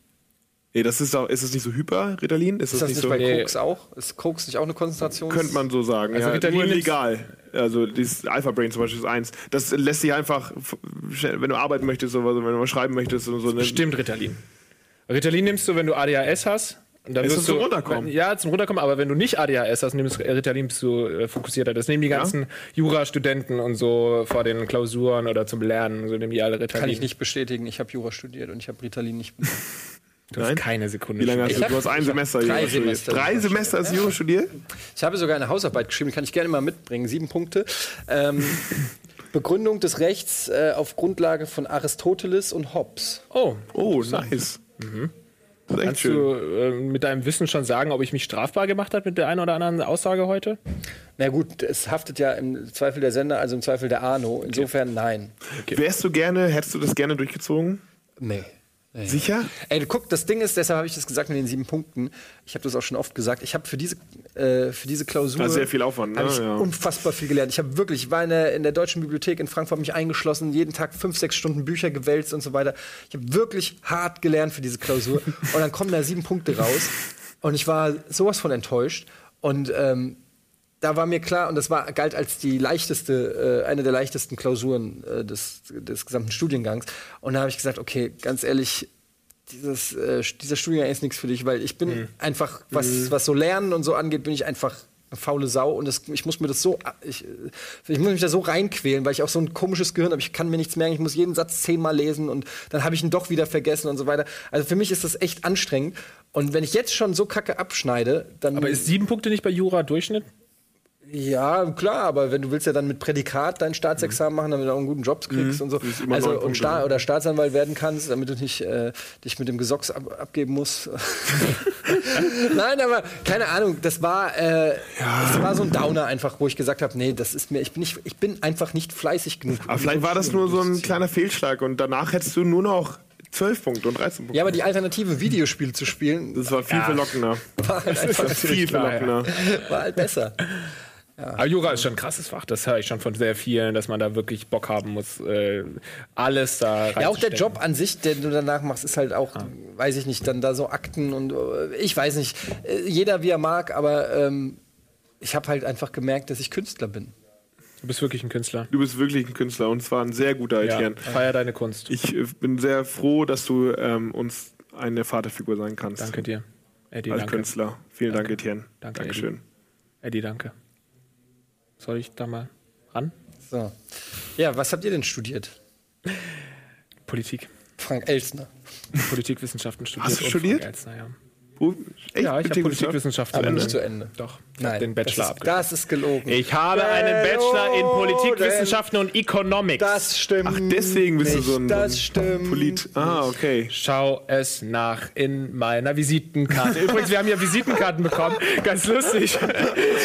Nee, 0.73 0.83
das 0.83 0.99
ist 0.99 1.13
doch, 1.13 1.29
ist 1.29 1.41
das 1.41 1.53
nicht 1.53 1.63
so 1.63 1.71
Hyper, 1.71 2.17
Ritalin? 2.21 2.59
Ist, 2.59 2.73
Ist 2.73 2.81
das 2.81 2.89
nicht 2.89 2.97
nicht 2.97 3.03
so? 3.03 3.07
bei 3.09 3.17
Nee. 3.17 3.39
Koks 3.39 3.55
auch? 3.55 3.95
Ist 3.95 4.17
Koks 4.17 4.47
nicht 4.47 4.57
auch 4.57 4.63
eine 4.63 4.73
Konzentration? 4.73 5.29
Könnte 5.29 5.53
man 5.53 5.69
so 5.69 5.83
sagen. 5.83 6.13
Also 6.15 6.27
ja, 6.27 6.33
Ritalin 6.33 6.55
nur 6.57 6.65
legal. 6.65 7.23
Also 7.53 7.85
dieses 7.85 8.27
Alpha 8.27 8.51
Brain 8.51 8.71
zum 8.71 8.81
Beispiel 8.81 8.99
ist 8.99 9.05
eins. 9.05 9.31
Das 9.51 9.71
lässt 9.71 10.01
sich 10.01 10.11
einfach, 10.11 10.51
wenn 10.53 11.49
du 11.49 11.55
arbeiten 11.55 11.85
möchtest 11.85 12.13
oder 12.13 12.35
wenn 12.35 12.51
du 12.51 12.57
mal 12.57 12.67
schreiben 12.67 12.93
möchtest 12.93 13.29
und 13.29 13.39
so. 13.39 13.51
ne- 13.51 13.63
Stimmt, 13.63 13.97
Ritalin. 13.97 14.35
Ritalin 15.07 15.45
nimmst 15.45 15.65
du, 15.69 15.75
wenn 15.77 15.85
du 15.87 15.93
ADHS 15.93 16.45
hast. 16.45 16.81
Und 17.07 17.13
dann 17.13 17.25
wirst 17.25 17.47
du, 17.47 17.53
Runterkommen? 17.53 18.07
Ja, 18.11 18.35
zum 18.37 18.49
Runterkommen, 18.49 18.81
aber 18.81 18.97
wenn 18.97 19.07
du 19.07 19.15
nicht 19.15 19.37
ADHS 19.39 19.83
hast, 19.83 19.93
nimmst 19.93 20.19
Ritalin, 20.19 20.67
bist 20.67 20.81
du 20.81 21.05
äh, 21.07 21.27
fokussierter. 21.27 21.73
Das 21.73 21.87
nehmen 21.87 22.01
die 22.01 22.09
ganzen 22.09 22.47
Jurastudenten 22.73 23.59
und 23.59 23.75
so 23.75 24.25
vor 24.27 24.43
den 24.43 24.65
Klausuren 24.67 25.27
oder 25.27 25.45
zum 25.45 25.61
Lernen, 25.61 26.07
so 26.07 26.17
nehmen 26.17 26.31
die 26.31 26.41
alle 26.41 26.59
Ritalin. 26.59 26.81
Kann 26.81 26.89
ich 26.89 26.99
nicht 27.01 27.17
bestätigen. 27.17 27.67
Ich 27.67 27.79
habe 27.79 27.91
Jura 27.91 28.11
studiert 28.11 28.49
und 28.49 28.57
ich 28.57 28.67
habe 28.67 28.81
Ritalin 28.81 29.17
nicht 29.17 29.35
benutzt. 29.37 29.55
Du 30.31 30.41
hast 30.41 30.47
Nein? 30.47 30.55
keine 30.55 30.89
Sekunde. 30.89 31.21
Wie 31.21 31.25
lange 31.27 31.43
hast 31.43 31.55
du? 31.55 31.61
hab- 31.61 31.69
Du 31.69 31.75
hast 31.75 31.85
ein 31.85 32.01
Semester 32.03 32.39
drei 32.39 32.61
Jura 32.61 32.67
studiert. 32.67 32.83
Semester 32.97 33.11
Drei 33.13 33.37
Semester 33.39 33.77
als 33.77 33.91
Jura 33.95 34.11
studiert? 34.11 34.49
Ich 34.95 35.03
habe 35.03 35.17
sogar 35.17 35.35
eine 35.35 35.49
Hausarbeit 35.49 35.87
geschrieben, 35.89 36.09
die 36.09 36.15
kann 36.15 36.23
ich 36.23 36.33
gerne 36.33 36.49
mal 36.49 36.61
mitbringen. 36.61 37.07
Sieben 37.07 37.27
Punkte. 37.27 37.63
Ähm, 38.07 38.43
Begründung 39.33 39.79
des 39.81 39.99
Rechts 39.99 40.47
äh, 40.49 40.73
auf 40.75 40.95
Grundlage 40.95 41.45
von 41.45 41.67
Aristoteles 41.67 42.53
und 42.53 42.73
Hobbes. 42.73 43.21
Oh, 43.29 43.55
Oh, 43.73 44.01
nice. 44.01 44.59
Echt 44.79 44.99
kannst 45.67 46.01
schön. 46.01 46.13
du 46.13 46.33
äh, 46.35 46.71
mit 46.71 47.03
deinem 47.03 47.25
Wissen 47.25 47.47
schon 47.47 47.63
sagen, 47.63 47.91
ob 47.91 48.01
ich 48.01 48.13
mich 48.13 48.23
strafbar 48.23 48.67
gemacht 48.67 48.93
habe 48.93 49.09
mit 49.09 49.17
der 49.17 49.27
einen 49.27 49.39
oder 49.39 49.53
anderen 49.53 49.81
Aussage 49.81 50.27
heute? 50.27 50.57
Na 51.17 51.29
gut, 51.29 51.63
es 51.63 51.89
haftet 51.89 52.19
ja 52.19 52.33
im 52.33 52.71
Zweifel 52.73 53.01
der 53.01 53.11
Sender, 53.11 53.39
also 53.39 53.55
im 53.55 53.61
Zweifel 53.61 53.89
der 53.89 54.01
Arno. 54.01 54.43
Insofern 54.45 54.93
nein. 54.93 55.31
Wärst 55.67 56.03
du 56.03 56.11
gerne, 56.11 56.47
hättest 56.47 56.75
du 56.75 56.79
das 56.79 56.95
gerne 56.95 57.15
durchgezogen? 57.15 57.81
Nee. 58.19 58.43
Sicher? 59.03 59.43
Ey, 59.67 59.79
du 59.79 59.87
guck, 59.87 60.07
das 60.09 60.25
Ding 60.25 60.39
ist, 60.39 60.55
deshalb 60.55 60.77
habe 60.77 60.87
ich 60.87 60.95
das 60.95 61.05
gesagt 61.05 61.27
mit 61.27 61.37
den 61.37 61.47
sieben 61.47 61.65
Punkten. 61.65 62.11
Ich 62.45 62.55
habe 62.55 62.63
das 62.63 62.75
auch 62.77 62.81
schon 62.81 62.95
oft 62.95 63.13
gesagt. 63.13 63.43
Ich 63.43 63.53
habe 63.53 63.67
für 63.67 63.75
diese, 63.75 63.97
äh, 64.35 64.71
für 64.71 64.87
diese 64.87 65.03
Klausur 65.03 65.41
War 65.41 65.49
sehr 65.49 65.67
viel 65.67 65.81
Aufwand, 65.81 66.15
ne? 66.15 66.25
ich 66.29 66.37
Ja. 66.37 66.55
unfassbar 66.55 67.11
viel 67.11 67.27
gelernt. 67.27 67.51
Ich 67.51 67.59
habe 67.59 67.75
wirklich, 67.77 68.03
ich 68.03 68.11
war 68.11 68.23
in 68.23 68.29
der, 68.29 68.55
in 68.55 68.63
der 68.63 68.71
Deutschen 68.71 69.01
Bibliothek 69.01 69.41
in 69.41 69.47
Frankfurt, 69.47 69.79
mich 69.79 69.93
eingeschlossen, 69.93 70.53
jeden 70.53 70.71
Tag 70.71 70.93
fünf, 70.93 71.17
sechs 71.17 71.35
Stunden 71.35 71.65
Bücher 71.65 71.91
gewälzt 71.91 72.33
und 72.33 72.41
so 72.41 72.53
weiter. 72.53 72.73
Ich 73.09 73.15
habe 73.15 73.33
wirklich 73.33 73.77
hart 73.83 74.21
gelernt 74.21 74.53
für 74.53 74.61
diese 74.61 74.77
Klausur. 74.77 75.21
und 75.25 75.59
dann 75.59 75.71
kommen 75.73 75.91
da 75.91 76.01
sieben 76.01 76.23
Punkte 76.23 76.57
raus. 76.57 76.89
Und 77.41 77.53
ich 77.53 77.67
war 77.67 77.93
sowas 78.09 78.39
von 78.39 78.51
enttäuscht. 78.51 79.07
Und 79.41 79.71
ähm, 79.75 80.17
da 80.85 80.95
war 80.95 81.07
mir 81.07 81.19
klar, 81.19 81.49
und 81.49 81.55
das 81.55 81.71
war, 81.71 81.91
galt 81.93 82.13
als 82.13 82.37
die 82.37 82.59
leichteste, 82.59 83.63
äh, 83.63 83.67
eine 83.67 83.81
der 83.81 83.91
leichtesten 83.91 84.35
Klausuren 84.35 85.03
äh, 85.03 85.25
des, 85.25 85.63
des 85.71 86.05
gesamten 86.05 86.31
Studiengangs. 86.31 86.85
Und 87.21 87.33
da 87.33 87.39
habe 87.39 87.49
ich 87.49 87.57
gesagt, 87.57 87.79
okay, 87.79 88.13
ganz 88.21 88.43
ehrlich, 88.43 88.87
dieses, 89.51 89.93
äh, 89.93 90.21
dieser 90.39 90.55
Studiengang 90.55 90.91
ist 90.91 91.01
nichts 91.01 91.17
für 91.17 91.25
dich, 91.25 91.43
weil 91.43 91.63
ich 91.63 91.79
bin 91.79 92.07
einfach, 92.19 92.61
was, 92.69 93.09
was 93.09 93.25
so 93.25 93.33
Lernen 93.33 93.73
und 93.73 93.81
so 93.81 93.95
angeht, 93.95 94.21
bin 94.21 94.33
ich 94.33 94.45
einfach 94.45 94.75
eine 95.09 95.19
faule 95.19 95.47
Sau 95.47 95.71
und 95.71 95.85
das, 95.87 96.03
ich 96.07 96.27
muss 96.27 96.39
mir 96.39 96.47
das 96.47 96.61
so, 96.61 96.77
ich, 97.01 97.25
ich 97.87 97.97
muss 97.97 98.11
mich 98.11 98.21
da 98.21 98.27
so 98.27 98.41
reinquälen, 98.41 99.05
weil 99.05 99.13
ich 99.13 99.23
auch 99.23 99.29
so 99.29 99.39
ein 99.39 99.55
komisches 99.55 99.95
Gehirn 99.95 100.11
habe. 100.11 100.21
Ich 100.21 100.33
kann 100.33 100.49
mir 100.49 100.57
nichts 100.57 100.75
merken, 100.75 100.93
ich 100.93 100.99
muss 100.99 101.15
jeden 101.15 101.33
Satz 101.33 101.63
zehnmal 101.63 101.95
lesen 101.95 102.29
und 102.29 102.45
dann 102.69 102.83
habe 102.83 102.93
ich 102.93 103.01
ihn 103.01 103.09
doch 103.09 103.31
wieder 103.31 103.47
vergessen 103.47 103.87
und 103.87 103.97
so 103.97 104.05
weiter. 104.05 104.25
Also 104.51 104.67
für 104.67 104.75
mich 104.75 104.91
ist 104.91 105.03
das 105.03 105.19
echt 105.19 105.45
anstrengend. 105.45 105.97
Und 106.31 106.53
wenn 106.53 106.63
ich 106.63 106.75
jetzt 106.75 106.93
schon 106.93 107.15
so 107.15 107.25
kacke 107.25 107.57
abschneide, 107.57 108.27
dann. 108.39 108.55
Aber 108.55 108.69
ist 108.69 108.85
sieben 108.85 109.07
Punkte 109.07 109.31
nicht 109.31 109.41
bei 109.41 109.49
Jura 109.49 109.81
Durchschnitt? 109.81 110.25
Ja, 111.11 111.65
klar, 111.71 112.03
aber 112.03 112.31
wenn 112.31 112.41
du 112.41 112.51
willst 112.51 112.65
ja 112.65 112.73
dann 112.73 112.87
mit 112.87 112.99
Prädikat 112.99 113.61
dein 113.61 113.73
Staatsexamen 113.73 114.35
machen, 114.35 114.51
damit 114.51 114.67
du 114.67 114.71
auch 114.73 114.77
einen 114.77 114.87
guten 114.87 115.03
Job 115.03 115.27
kriegst 115.29 115.61
und 115.61 115.69
so. 115.69 115.79
Also 116.09 116.31
und 116.31 116.39
Punkte, 116.39 116.55
Sta 116.55 116.79
ne? 116.79 116.85
oder 116.85 116.99
Staatsanwalt 116.99 117.53
werden 117.53 117.75
kannst, 117.75 118.09
damit 118.09 118.29
du 118.29 118.33
nicht 118.33 118.61
äh, 118.61 118.91
dich 119.23 119.37
mit 119.37 119.47
dem 119.47 119.57
Gesocks 119.57 119.91
ab 119.91 120.19
abgeben 120.19 120.53
musst. 120.53 120.89
Nein, 122.55 122.81
aber 122.81 123.03
keine 123.23 123.47
Ahnung, 123.49 123.77
das 123.81 124.01
war 124.01 124.35
äh, 124.37 124.75
das 124.99 125.41
war 125.41 125.55
so 125.55 125.63
ein 125.63 125.71
Downer 125.71 126.05
einfach, 126.05 126.39
wo 126.39 126.47
ich 126.47 126.55
gesagt 126.55 126.81
habe, 126.81 126.97
nee, 126.97 127.13
das 127.13 127.35
ist 127.35 127.51
mir 127.51 127.61
ich 127.61 127.71
bin 127.71 127.81
nicht 127.81 127.99
ich 128.03 128.17
bin 128.17 128.41
einfach 128.41 128.73
nicht 128.73 128.91
fleißig 128.91 129.39
genug. 129.39 129.59
Aber 129.67 129.77
vielleicht 129.77 130.01
war 130.01 130.15
das 130.15 130.31
nur 130.31 130.49
so 130.49 130.61
ein 130.61 130.81
kleiner 130.81 131.07
Fehlschlag 131.07 131.61
und 131.61 131.77
danach 131.77 132.13
hättest 132.13 132.35
du 132.35 132.43
nur 132.43 132.63
noch 132.63 132.97
12 133.31 133.63
Punkte 133.63 133.87
und 133.89 133.99
13 133.99 134.25
Punkte. 134.25 134.37
Ja, 134.37 134.43
aber 134.43 134.51
die 134.51 134.63
Alternative 134.63 135.19
Videospiele 135.19 135.73
zu 135.73 135.85
spielen 135.85 136.33
das 136.33 136.51
war 136.51 136.63
viel 136.63 136.81
verlockender. 136.81 137.37
war 137.57 137.85
halt 137.85 137.99
einfach 137.99 138.29
Viel 138.29 138.65
klar, 138.65 138.93
ja. 138.93 138.97
verlockender. 138.97 139.33
war 139.69 139.81
halt 139.81 139.95
besser. 139.95 140.33
Aber 141.17 141.45
Jura 141.45 141.71
ist 141.71 141.81
schon 141.81 141.93
ein 141.93 141.95
krasses 141.95 142.27
Fach, 142.27 142.43
das 142.43 142.67
höre 142.67 142.77
ich 142.79 142.87
schon 142.87 142.99
von 142.99 143.13
sehr 143.15 143.35
vielen, 143.35 143.73
dass 143.73 143.87
man 143.87 143.99
da 144.01 144.15
wirklich 144.15 144.47
Bock 144.47 144.67
haben 144.67 144.91
muss, 144.91 145.21
äh, 145.21 145.63
alles 146.13 146.57
da 146.59 146.89
Ja, 146.91 147.07
auch 147.07 147.17
der. 147.17 147.31
Job 147.31 147.57
an 147.61 147.73
sich, 147.73 147.99
den 148.01 148.21
du 148.21 148.29
danach 148.29 148.61
machst, 148.61 148.83
ist 148.83 148.97
halt 148.97 149.13
auch, 149.13 149.33
weiß 149.77 149.95
ich 149.95 150.05
nicht, 150.05 150.27
dann 150.27 150.41
da 150.41 150.53
so 150.53 150.69
Akten 150.69 151.13
und 151.13 151.31
äh, 151.31 151.75
ich 151.77 151.95
weiß 151.95 152.17
nicht, 152.17 152.35
äh, 152.63 152.81
jeder 152.87 153.23
wie 153.23 153.29
er 153.29 153.37
mag, 153.37 153.73
aber 153.73 154.13
ähm, 154.13 154.57
ich 155.21 155.35
habe 155.35 155.47
halt 155.47 155.63
einfach 155.63 155.93
gemerkt, 155.93 156.29
dass 156.29 156.39
ich 156.41 156.51
Künstler 156.51 156.89
bin. 156.89 157.13
Du 157.81 157.87
bist 157.87 158.01
wirklich 158.01 158.23
ein 158.23 158.29
Künstler. 158.29 158.67
Du 158.71 158.79
bist 158.79 158.97
wirklich 158.97 159.25
ein 159.27 159.33
Künstler 159.33 159.69
und 159.69 159.81
zwar 159.83 160.03
ein 160.03 160.11
sehr 160.11 160.35
guter 160.35 160.63
Ja, 160.63 160.75
Etienne. 160.75 160.95
feier 160.97 161.31
deine 161.31 161.53
Kunst. 161.53 161.89
Ich 161.91 162.13
äh, 162.13 162.23
bin 162.41 162.57
sehr 162.57 162.83
froh, 162.83 163.23
dass 163.25 163.45
du 163.45 163.71
ähm, 163.77 164.11
uns 164.11 164.53
eine 164.75 165.05
Vaterfigur 165.05 165.55
sein 165.55 165.77
kannst. 165.77 166.01
Danke 166.01 166.23
dir. 166.23 166.43
Eddie, 166.91 167.11
Als 167.11 167.21
danke. 167.21 167.35
Künstler. 167.37 167.77
Vielen 167.91 168.13
Dank, 168.13 168.29
Etienne. 168.29 168.65
Danke, 168.81 168.99
Dankeschön. 168.99 169.39
Eddie, 170.01 170.19
danke. 170.21 170.51
Soll 171.77 171.97
ich 171.97 172.11
da 172.11 172.27
mal 172.27 172.49
ran? 172.93 173.11
So. 173.49 173.71
Ja, 174.37 174.55
was 174.55 174.73
habt 174.73 174.83
ihr 174.85 174.91
denn 174.91 175.03
studiert? 175.03 175.61
Politik. 177.05 177.49
Frank 177.77 178.09
Elsner. 178.09 178.47
Politikwissenschaften 179.09 179.85
studiert. 179.85 180.11
Hast 180.11 180.21
du 180.21 180.25
studiert? 180.25 180.61
Frank 180.61 180.75
Elstner, 180.75 180.97
ja. 180.97 181.09
Echt? 182.13 182.23
ja, 182.25 182.39
ich 182.39 182.49
habe 182.49 182.61
Politikwissenschaft? 182.61 183.33
Zu 183.35 183.39
nicht 183.41 183.47
Ende. 183.49 183.67
zu 183.67 183.79
Ende. 183.79 184.09
Doch, 184.17 184.39
ich 184.59 184.65
habe 184.65 184.79
den 184.79 184.95
Bachelor 184.95 185.15
das 185.15 185.25
ist, 185.25 185.31
abgeschlossen. 185.31 185.57
das 185.57 185.71
ist 185.71 185.89
gelogen. 185.89 186.29
Ich 186.29 186.53
habe 186.53 186.83
einen 186.85 187.23
Bachelor 187.23 187.75
in 187.79 187.85
Politikwissenschaften 187.85 188.99
und 188.99 189.15
Economics. 189.15 189.79
Das 189.79 190.17
stimmt. 190.19 190.49
Ach, 190.51 190.59
deswegen 190.71 191.17
bist 191.17 191.33
du 191.33 191.37
nicht. 191.37 191.47
so 191.47 191.55
ein, 191.57 191.67
Das 191.67 192.01
stimmt. 192.01 192.49
Polit. 192.49 192.89
Ah, 192.93 193.25
okay. 193.27 193.67
Schau 193.71 194.21
es 194.27 194.61
nach 194.61 195.09
in 195.15 195.55
meiner 195.55 195.95
Visitenkarte. 195.95 196.79
Übrigens, 196.83 197.09
wir 197.09 197.17
haben 197.19 197.27
ja 197.27 197.39
Visitenkarten 197.39 198.03
bekommen. 198.03 198.35
Ganz 198.63 198.85
lustig. 198.87 199.37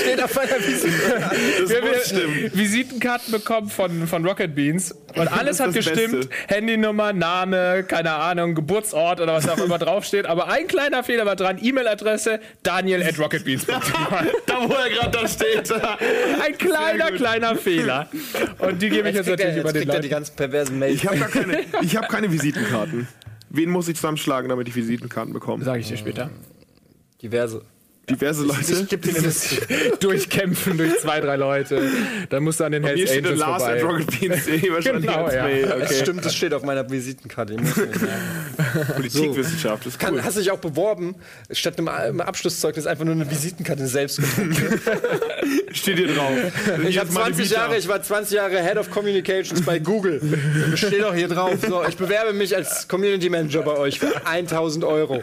Steht 0.00 0.22
auf 0.22 0.34
meiner 0.34 0.58
Visitenkarte. 0.58 1.36
Wir 1.68 1.76
haben 1.80 1.88
muss 1.88 2.06
stimmen. 2.06 2.44
ja 2.44 2.50
Visitenkarten 2.58 3.32
bekommen 3.32 3.68
von, 3.68 4.06
von 4.06 4.26
Rocket 4.26 4.54
Beans. 4.54 4.92
Und 5.16 5.28
alles 5.28 5.58
Das 5.58 5.60
hat 5.60 5.76
das 5.76 5.86
gestimmt. 5.86 6.28
Beste. 6.28 6.54
Handynummer, 6.54 7.12
Name, 7.12 7.84
keine 7.84 8.12
Ahnung, 8.12 8.54
Geburtsort 8.54 9.20
oder 9.20 9.34
was 9.34 9.48
auch 9.48 9.58
immer 9.58 9.78
draufsteht. 9.78 10.26
Aber 10.26 10.48
ein 10.48 10.66
kleiner 10.66 11.02
Fehler 11.04 11.26
war 11.26 11.36
dran. 11.40 11.58
E-Mail-Adresse 11.60 12.40
daniel 12.62 13.02
at 13.02 13.18
rocketbeans.de. 13.18 13.74
Da, 14.46 14.68
wo 14.68 14.72
er 14.74 14.90
gerade 14.90 15.10
da 15.10 15.28
steht. 15.28 15.72
Ein 16.42 16.58
kleiner, 16.58 17.12
kleiner 17.12 17.56
Fehler. 17.56 18.08
Und 18.58 18.80
die 18.82 18.90
gebe 18.90 19.08
ich 19.08 19.14
Jetzt 19.14 19.26
jetzt 19.26 19.38
kriegt, 19.38 19.40
er, 19.40 19.46
natürlich 19.46 19.60
über 19.60 19.84
jetzt 19.84 19.94
den 19.94 20.02
die 20.02 20.08
ganzen 20.08 20.36
perversen 20.36 20.78
Mails. 20.78 20.94
Ich 20.96 21.06
habe 21.06 21.18
keine, 21.18 21.60
ich 21.82 21.96
hab 21.96 22.08
keine 22.08 22.30
Visitenkarten. 22.32 23.08
Wen 23.48 23.70
muss 23.70 23.88
ich 23.88 23.96
zusammenschlagen, 23.96 24.48
damit 24.48 24.68
ich 24.68 24.76
Visitenkarten 24.76 25.32
bekomme? 25.32 25.64
Sage 25.64 25.80
ich 25.80 25.88
dir 25.88 25.96
später. 25.96 26.30
Diverse. 27.22 27.62
Diverse 28.10 28.42
Leute. 28.44 28.72
Ich 28.72 28.88
gebe 28.88 29.08
dir 29.08 29.18
eine. 29.18 29.32
Durchkämpfen 30.00 30.76
durch 30.76 30.98
zwei, 30.98 31.20
drei 31.20 31.36
Leute. 31.36 31.82
Dann 32.28 32.42
musst 32.42 32.60
du 32.60 32.64
an 32.64 32.72
den 32.72 32.84
Hier 32.84 32.96
Hells 32.96 33.10
steht 33.10 33.24
Angels 33.24 33.40
Lars 33.40 33.62
vorbei. 33.62 33.78
at 33.78 33.84
rocketbeans.de 33.84 34.72
wahrscheinlich 34.72 35.06
Genau, 35.06 35.30
ja. 35.30 35.44
Mail. 35.44 35.62
Das 35.66 35.90
Okay. 35.90 36.00
stimmt, 36.02 36.24
das 36.24 36.34
steht 36.34 36.54
auf 36.54 36.62
meiner 36.62 36.88
Visitenkarte. 36.90 37.54
Ich 37.54 37.60
muss 37.60 37.76
nicht 37.76 38.00
sagen. 38.00 38.12
Politikwissenschaft, 38.96 39.86
ist 39.86 39.98
Kann, 39.98 40.14
cool. 40.14 40.24
Hast 40.24 40.36
du 40.36 40.40
dich 40.40 40.50
auch 40.50 40.58
beworben, 40.58 41.14
statt 41.50 41.78
einem, 41.78 42.20
Abschlusszeugnis 42.20 42.86
einfach 42.86 43.04
nur 43.04 43.14
eine 43.14 43.30
Visitenkarte 43.30 43.86
selbst? 43.86 44.20
Steht 45.72 45.98
hier 45.98 46.08
drauf. 46.14 46.32
Ich 46.88 46.98
habe 46.98 47.08
20 47.10 47.50
Jahre, 47.50 47.76
ich 47.76 47.88
war 47.88 48.02
20 48.02 48.36
Jahre 48.36 48.62
Head 48.62 48.76
of 48.76 48.90
Communications 48.90 49.62
bei 49.62 49.78
Google. 49.78 50.20
Das 50.70 50.80
steht 50.80 51.02
auch 51.04 51.14
hier 51.14 51.28
drauf. 51.28 51.54
So, 51.66 51.82
ich 51.88 51.96
bewerbe 51.96 52.32
mich 52.32 52.54
als 52.56 52.88
Community 52.88 53.28
Manager 53.28 53.62
bei 53.62 53.76
euch 53.76 53.98
für 54.00 54.26
1000 54.26 54.84
Euro. 54.84 55.22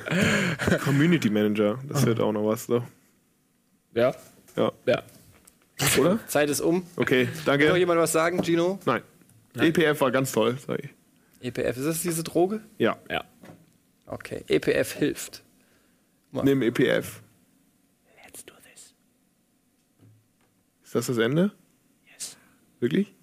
Community 0.84 1.30
Manager, 1.30 1.78
das 1.90 2.06
wird 2.06 2.20
auch 2.20 2.32
noch 2.32 2.46
was. 2.46 2.66
So. 2.66 2.77
Ja, 3.98 4.16
Ja. 4.56 4.72
ja. 4.86 5.04
Oder? 6.00 6.20
Zeit 6.28 6.50
ist 6.50 6.62
um. 6.62 6.86
Okay, 6.96 7.28
Will 7.28 7.34
noch 7.36 7.44
danke. 7.46 7.78
jemand 7.78 8.00
was 8.00 8.12
sagen, 8.12 8.44
Gino? 8.44 8.80
Nein. 8.86 9.02
EPF 9.56 10.00
war 10.02 10.12
ganz 10.12 10.32
toll, 10.32 10.58
sag 10.66 10.80
ich. 10.84 10.90
EPF, 11.42 11.78
ist 11.78 11.86
das 11.86 12.02
diese 12.02 12.24
Droge? 12.24 12.62
Ja, 12.78 12.98
ja. 13.10 13.24
Okay, 14.06 14.44
EPF 14.48 14.94
hilft. 14.94 15.44
nimm 16.32 16.62
EPF. 16.62 17.22
Let's 18.24 18.46
do 18.46 18.54
this. 18.72 18.94
Ist 20.84 20.96
das 20.96 21.08
das 21.08 21.18
Ende? 21.18 21.52
Yes. 22.12 22.38
Wirklich? 22.80 23.14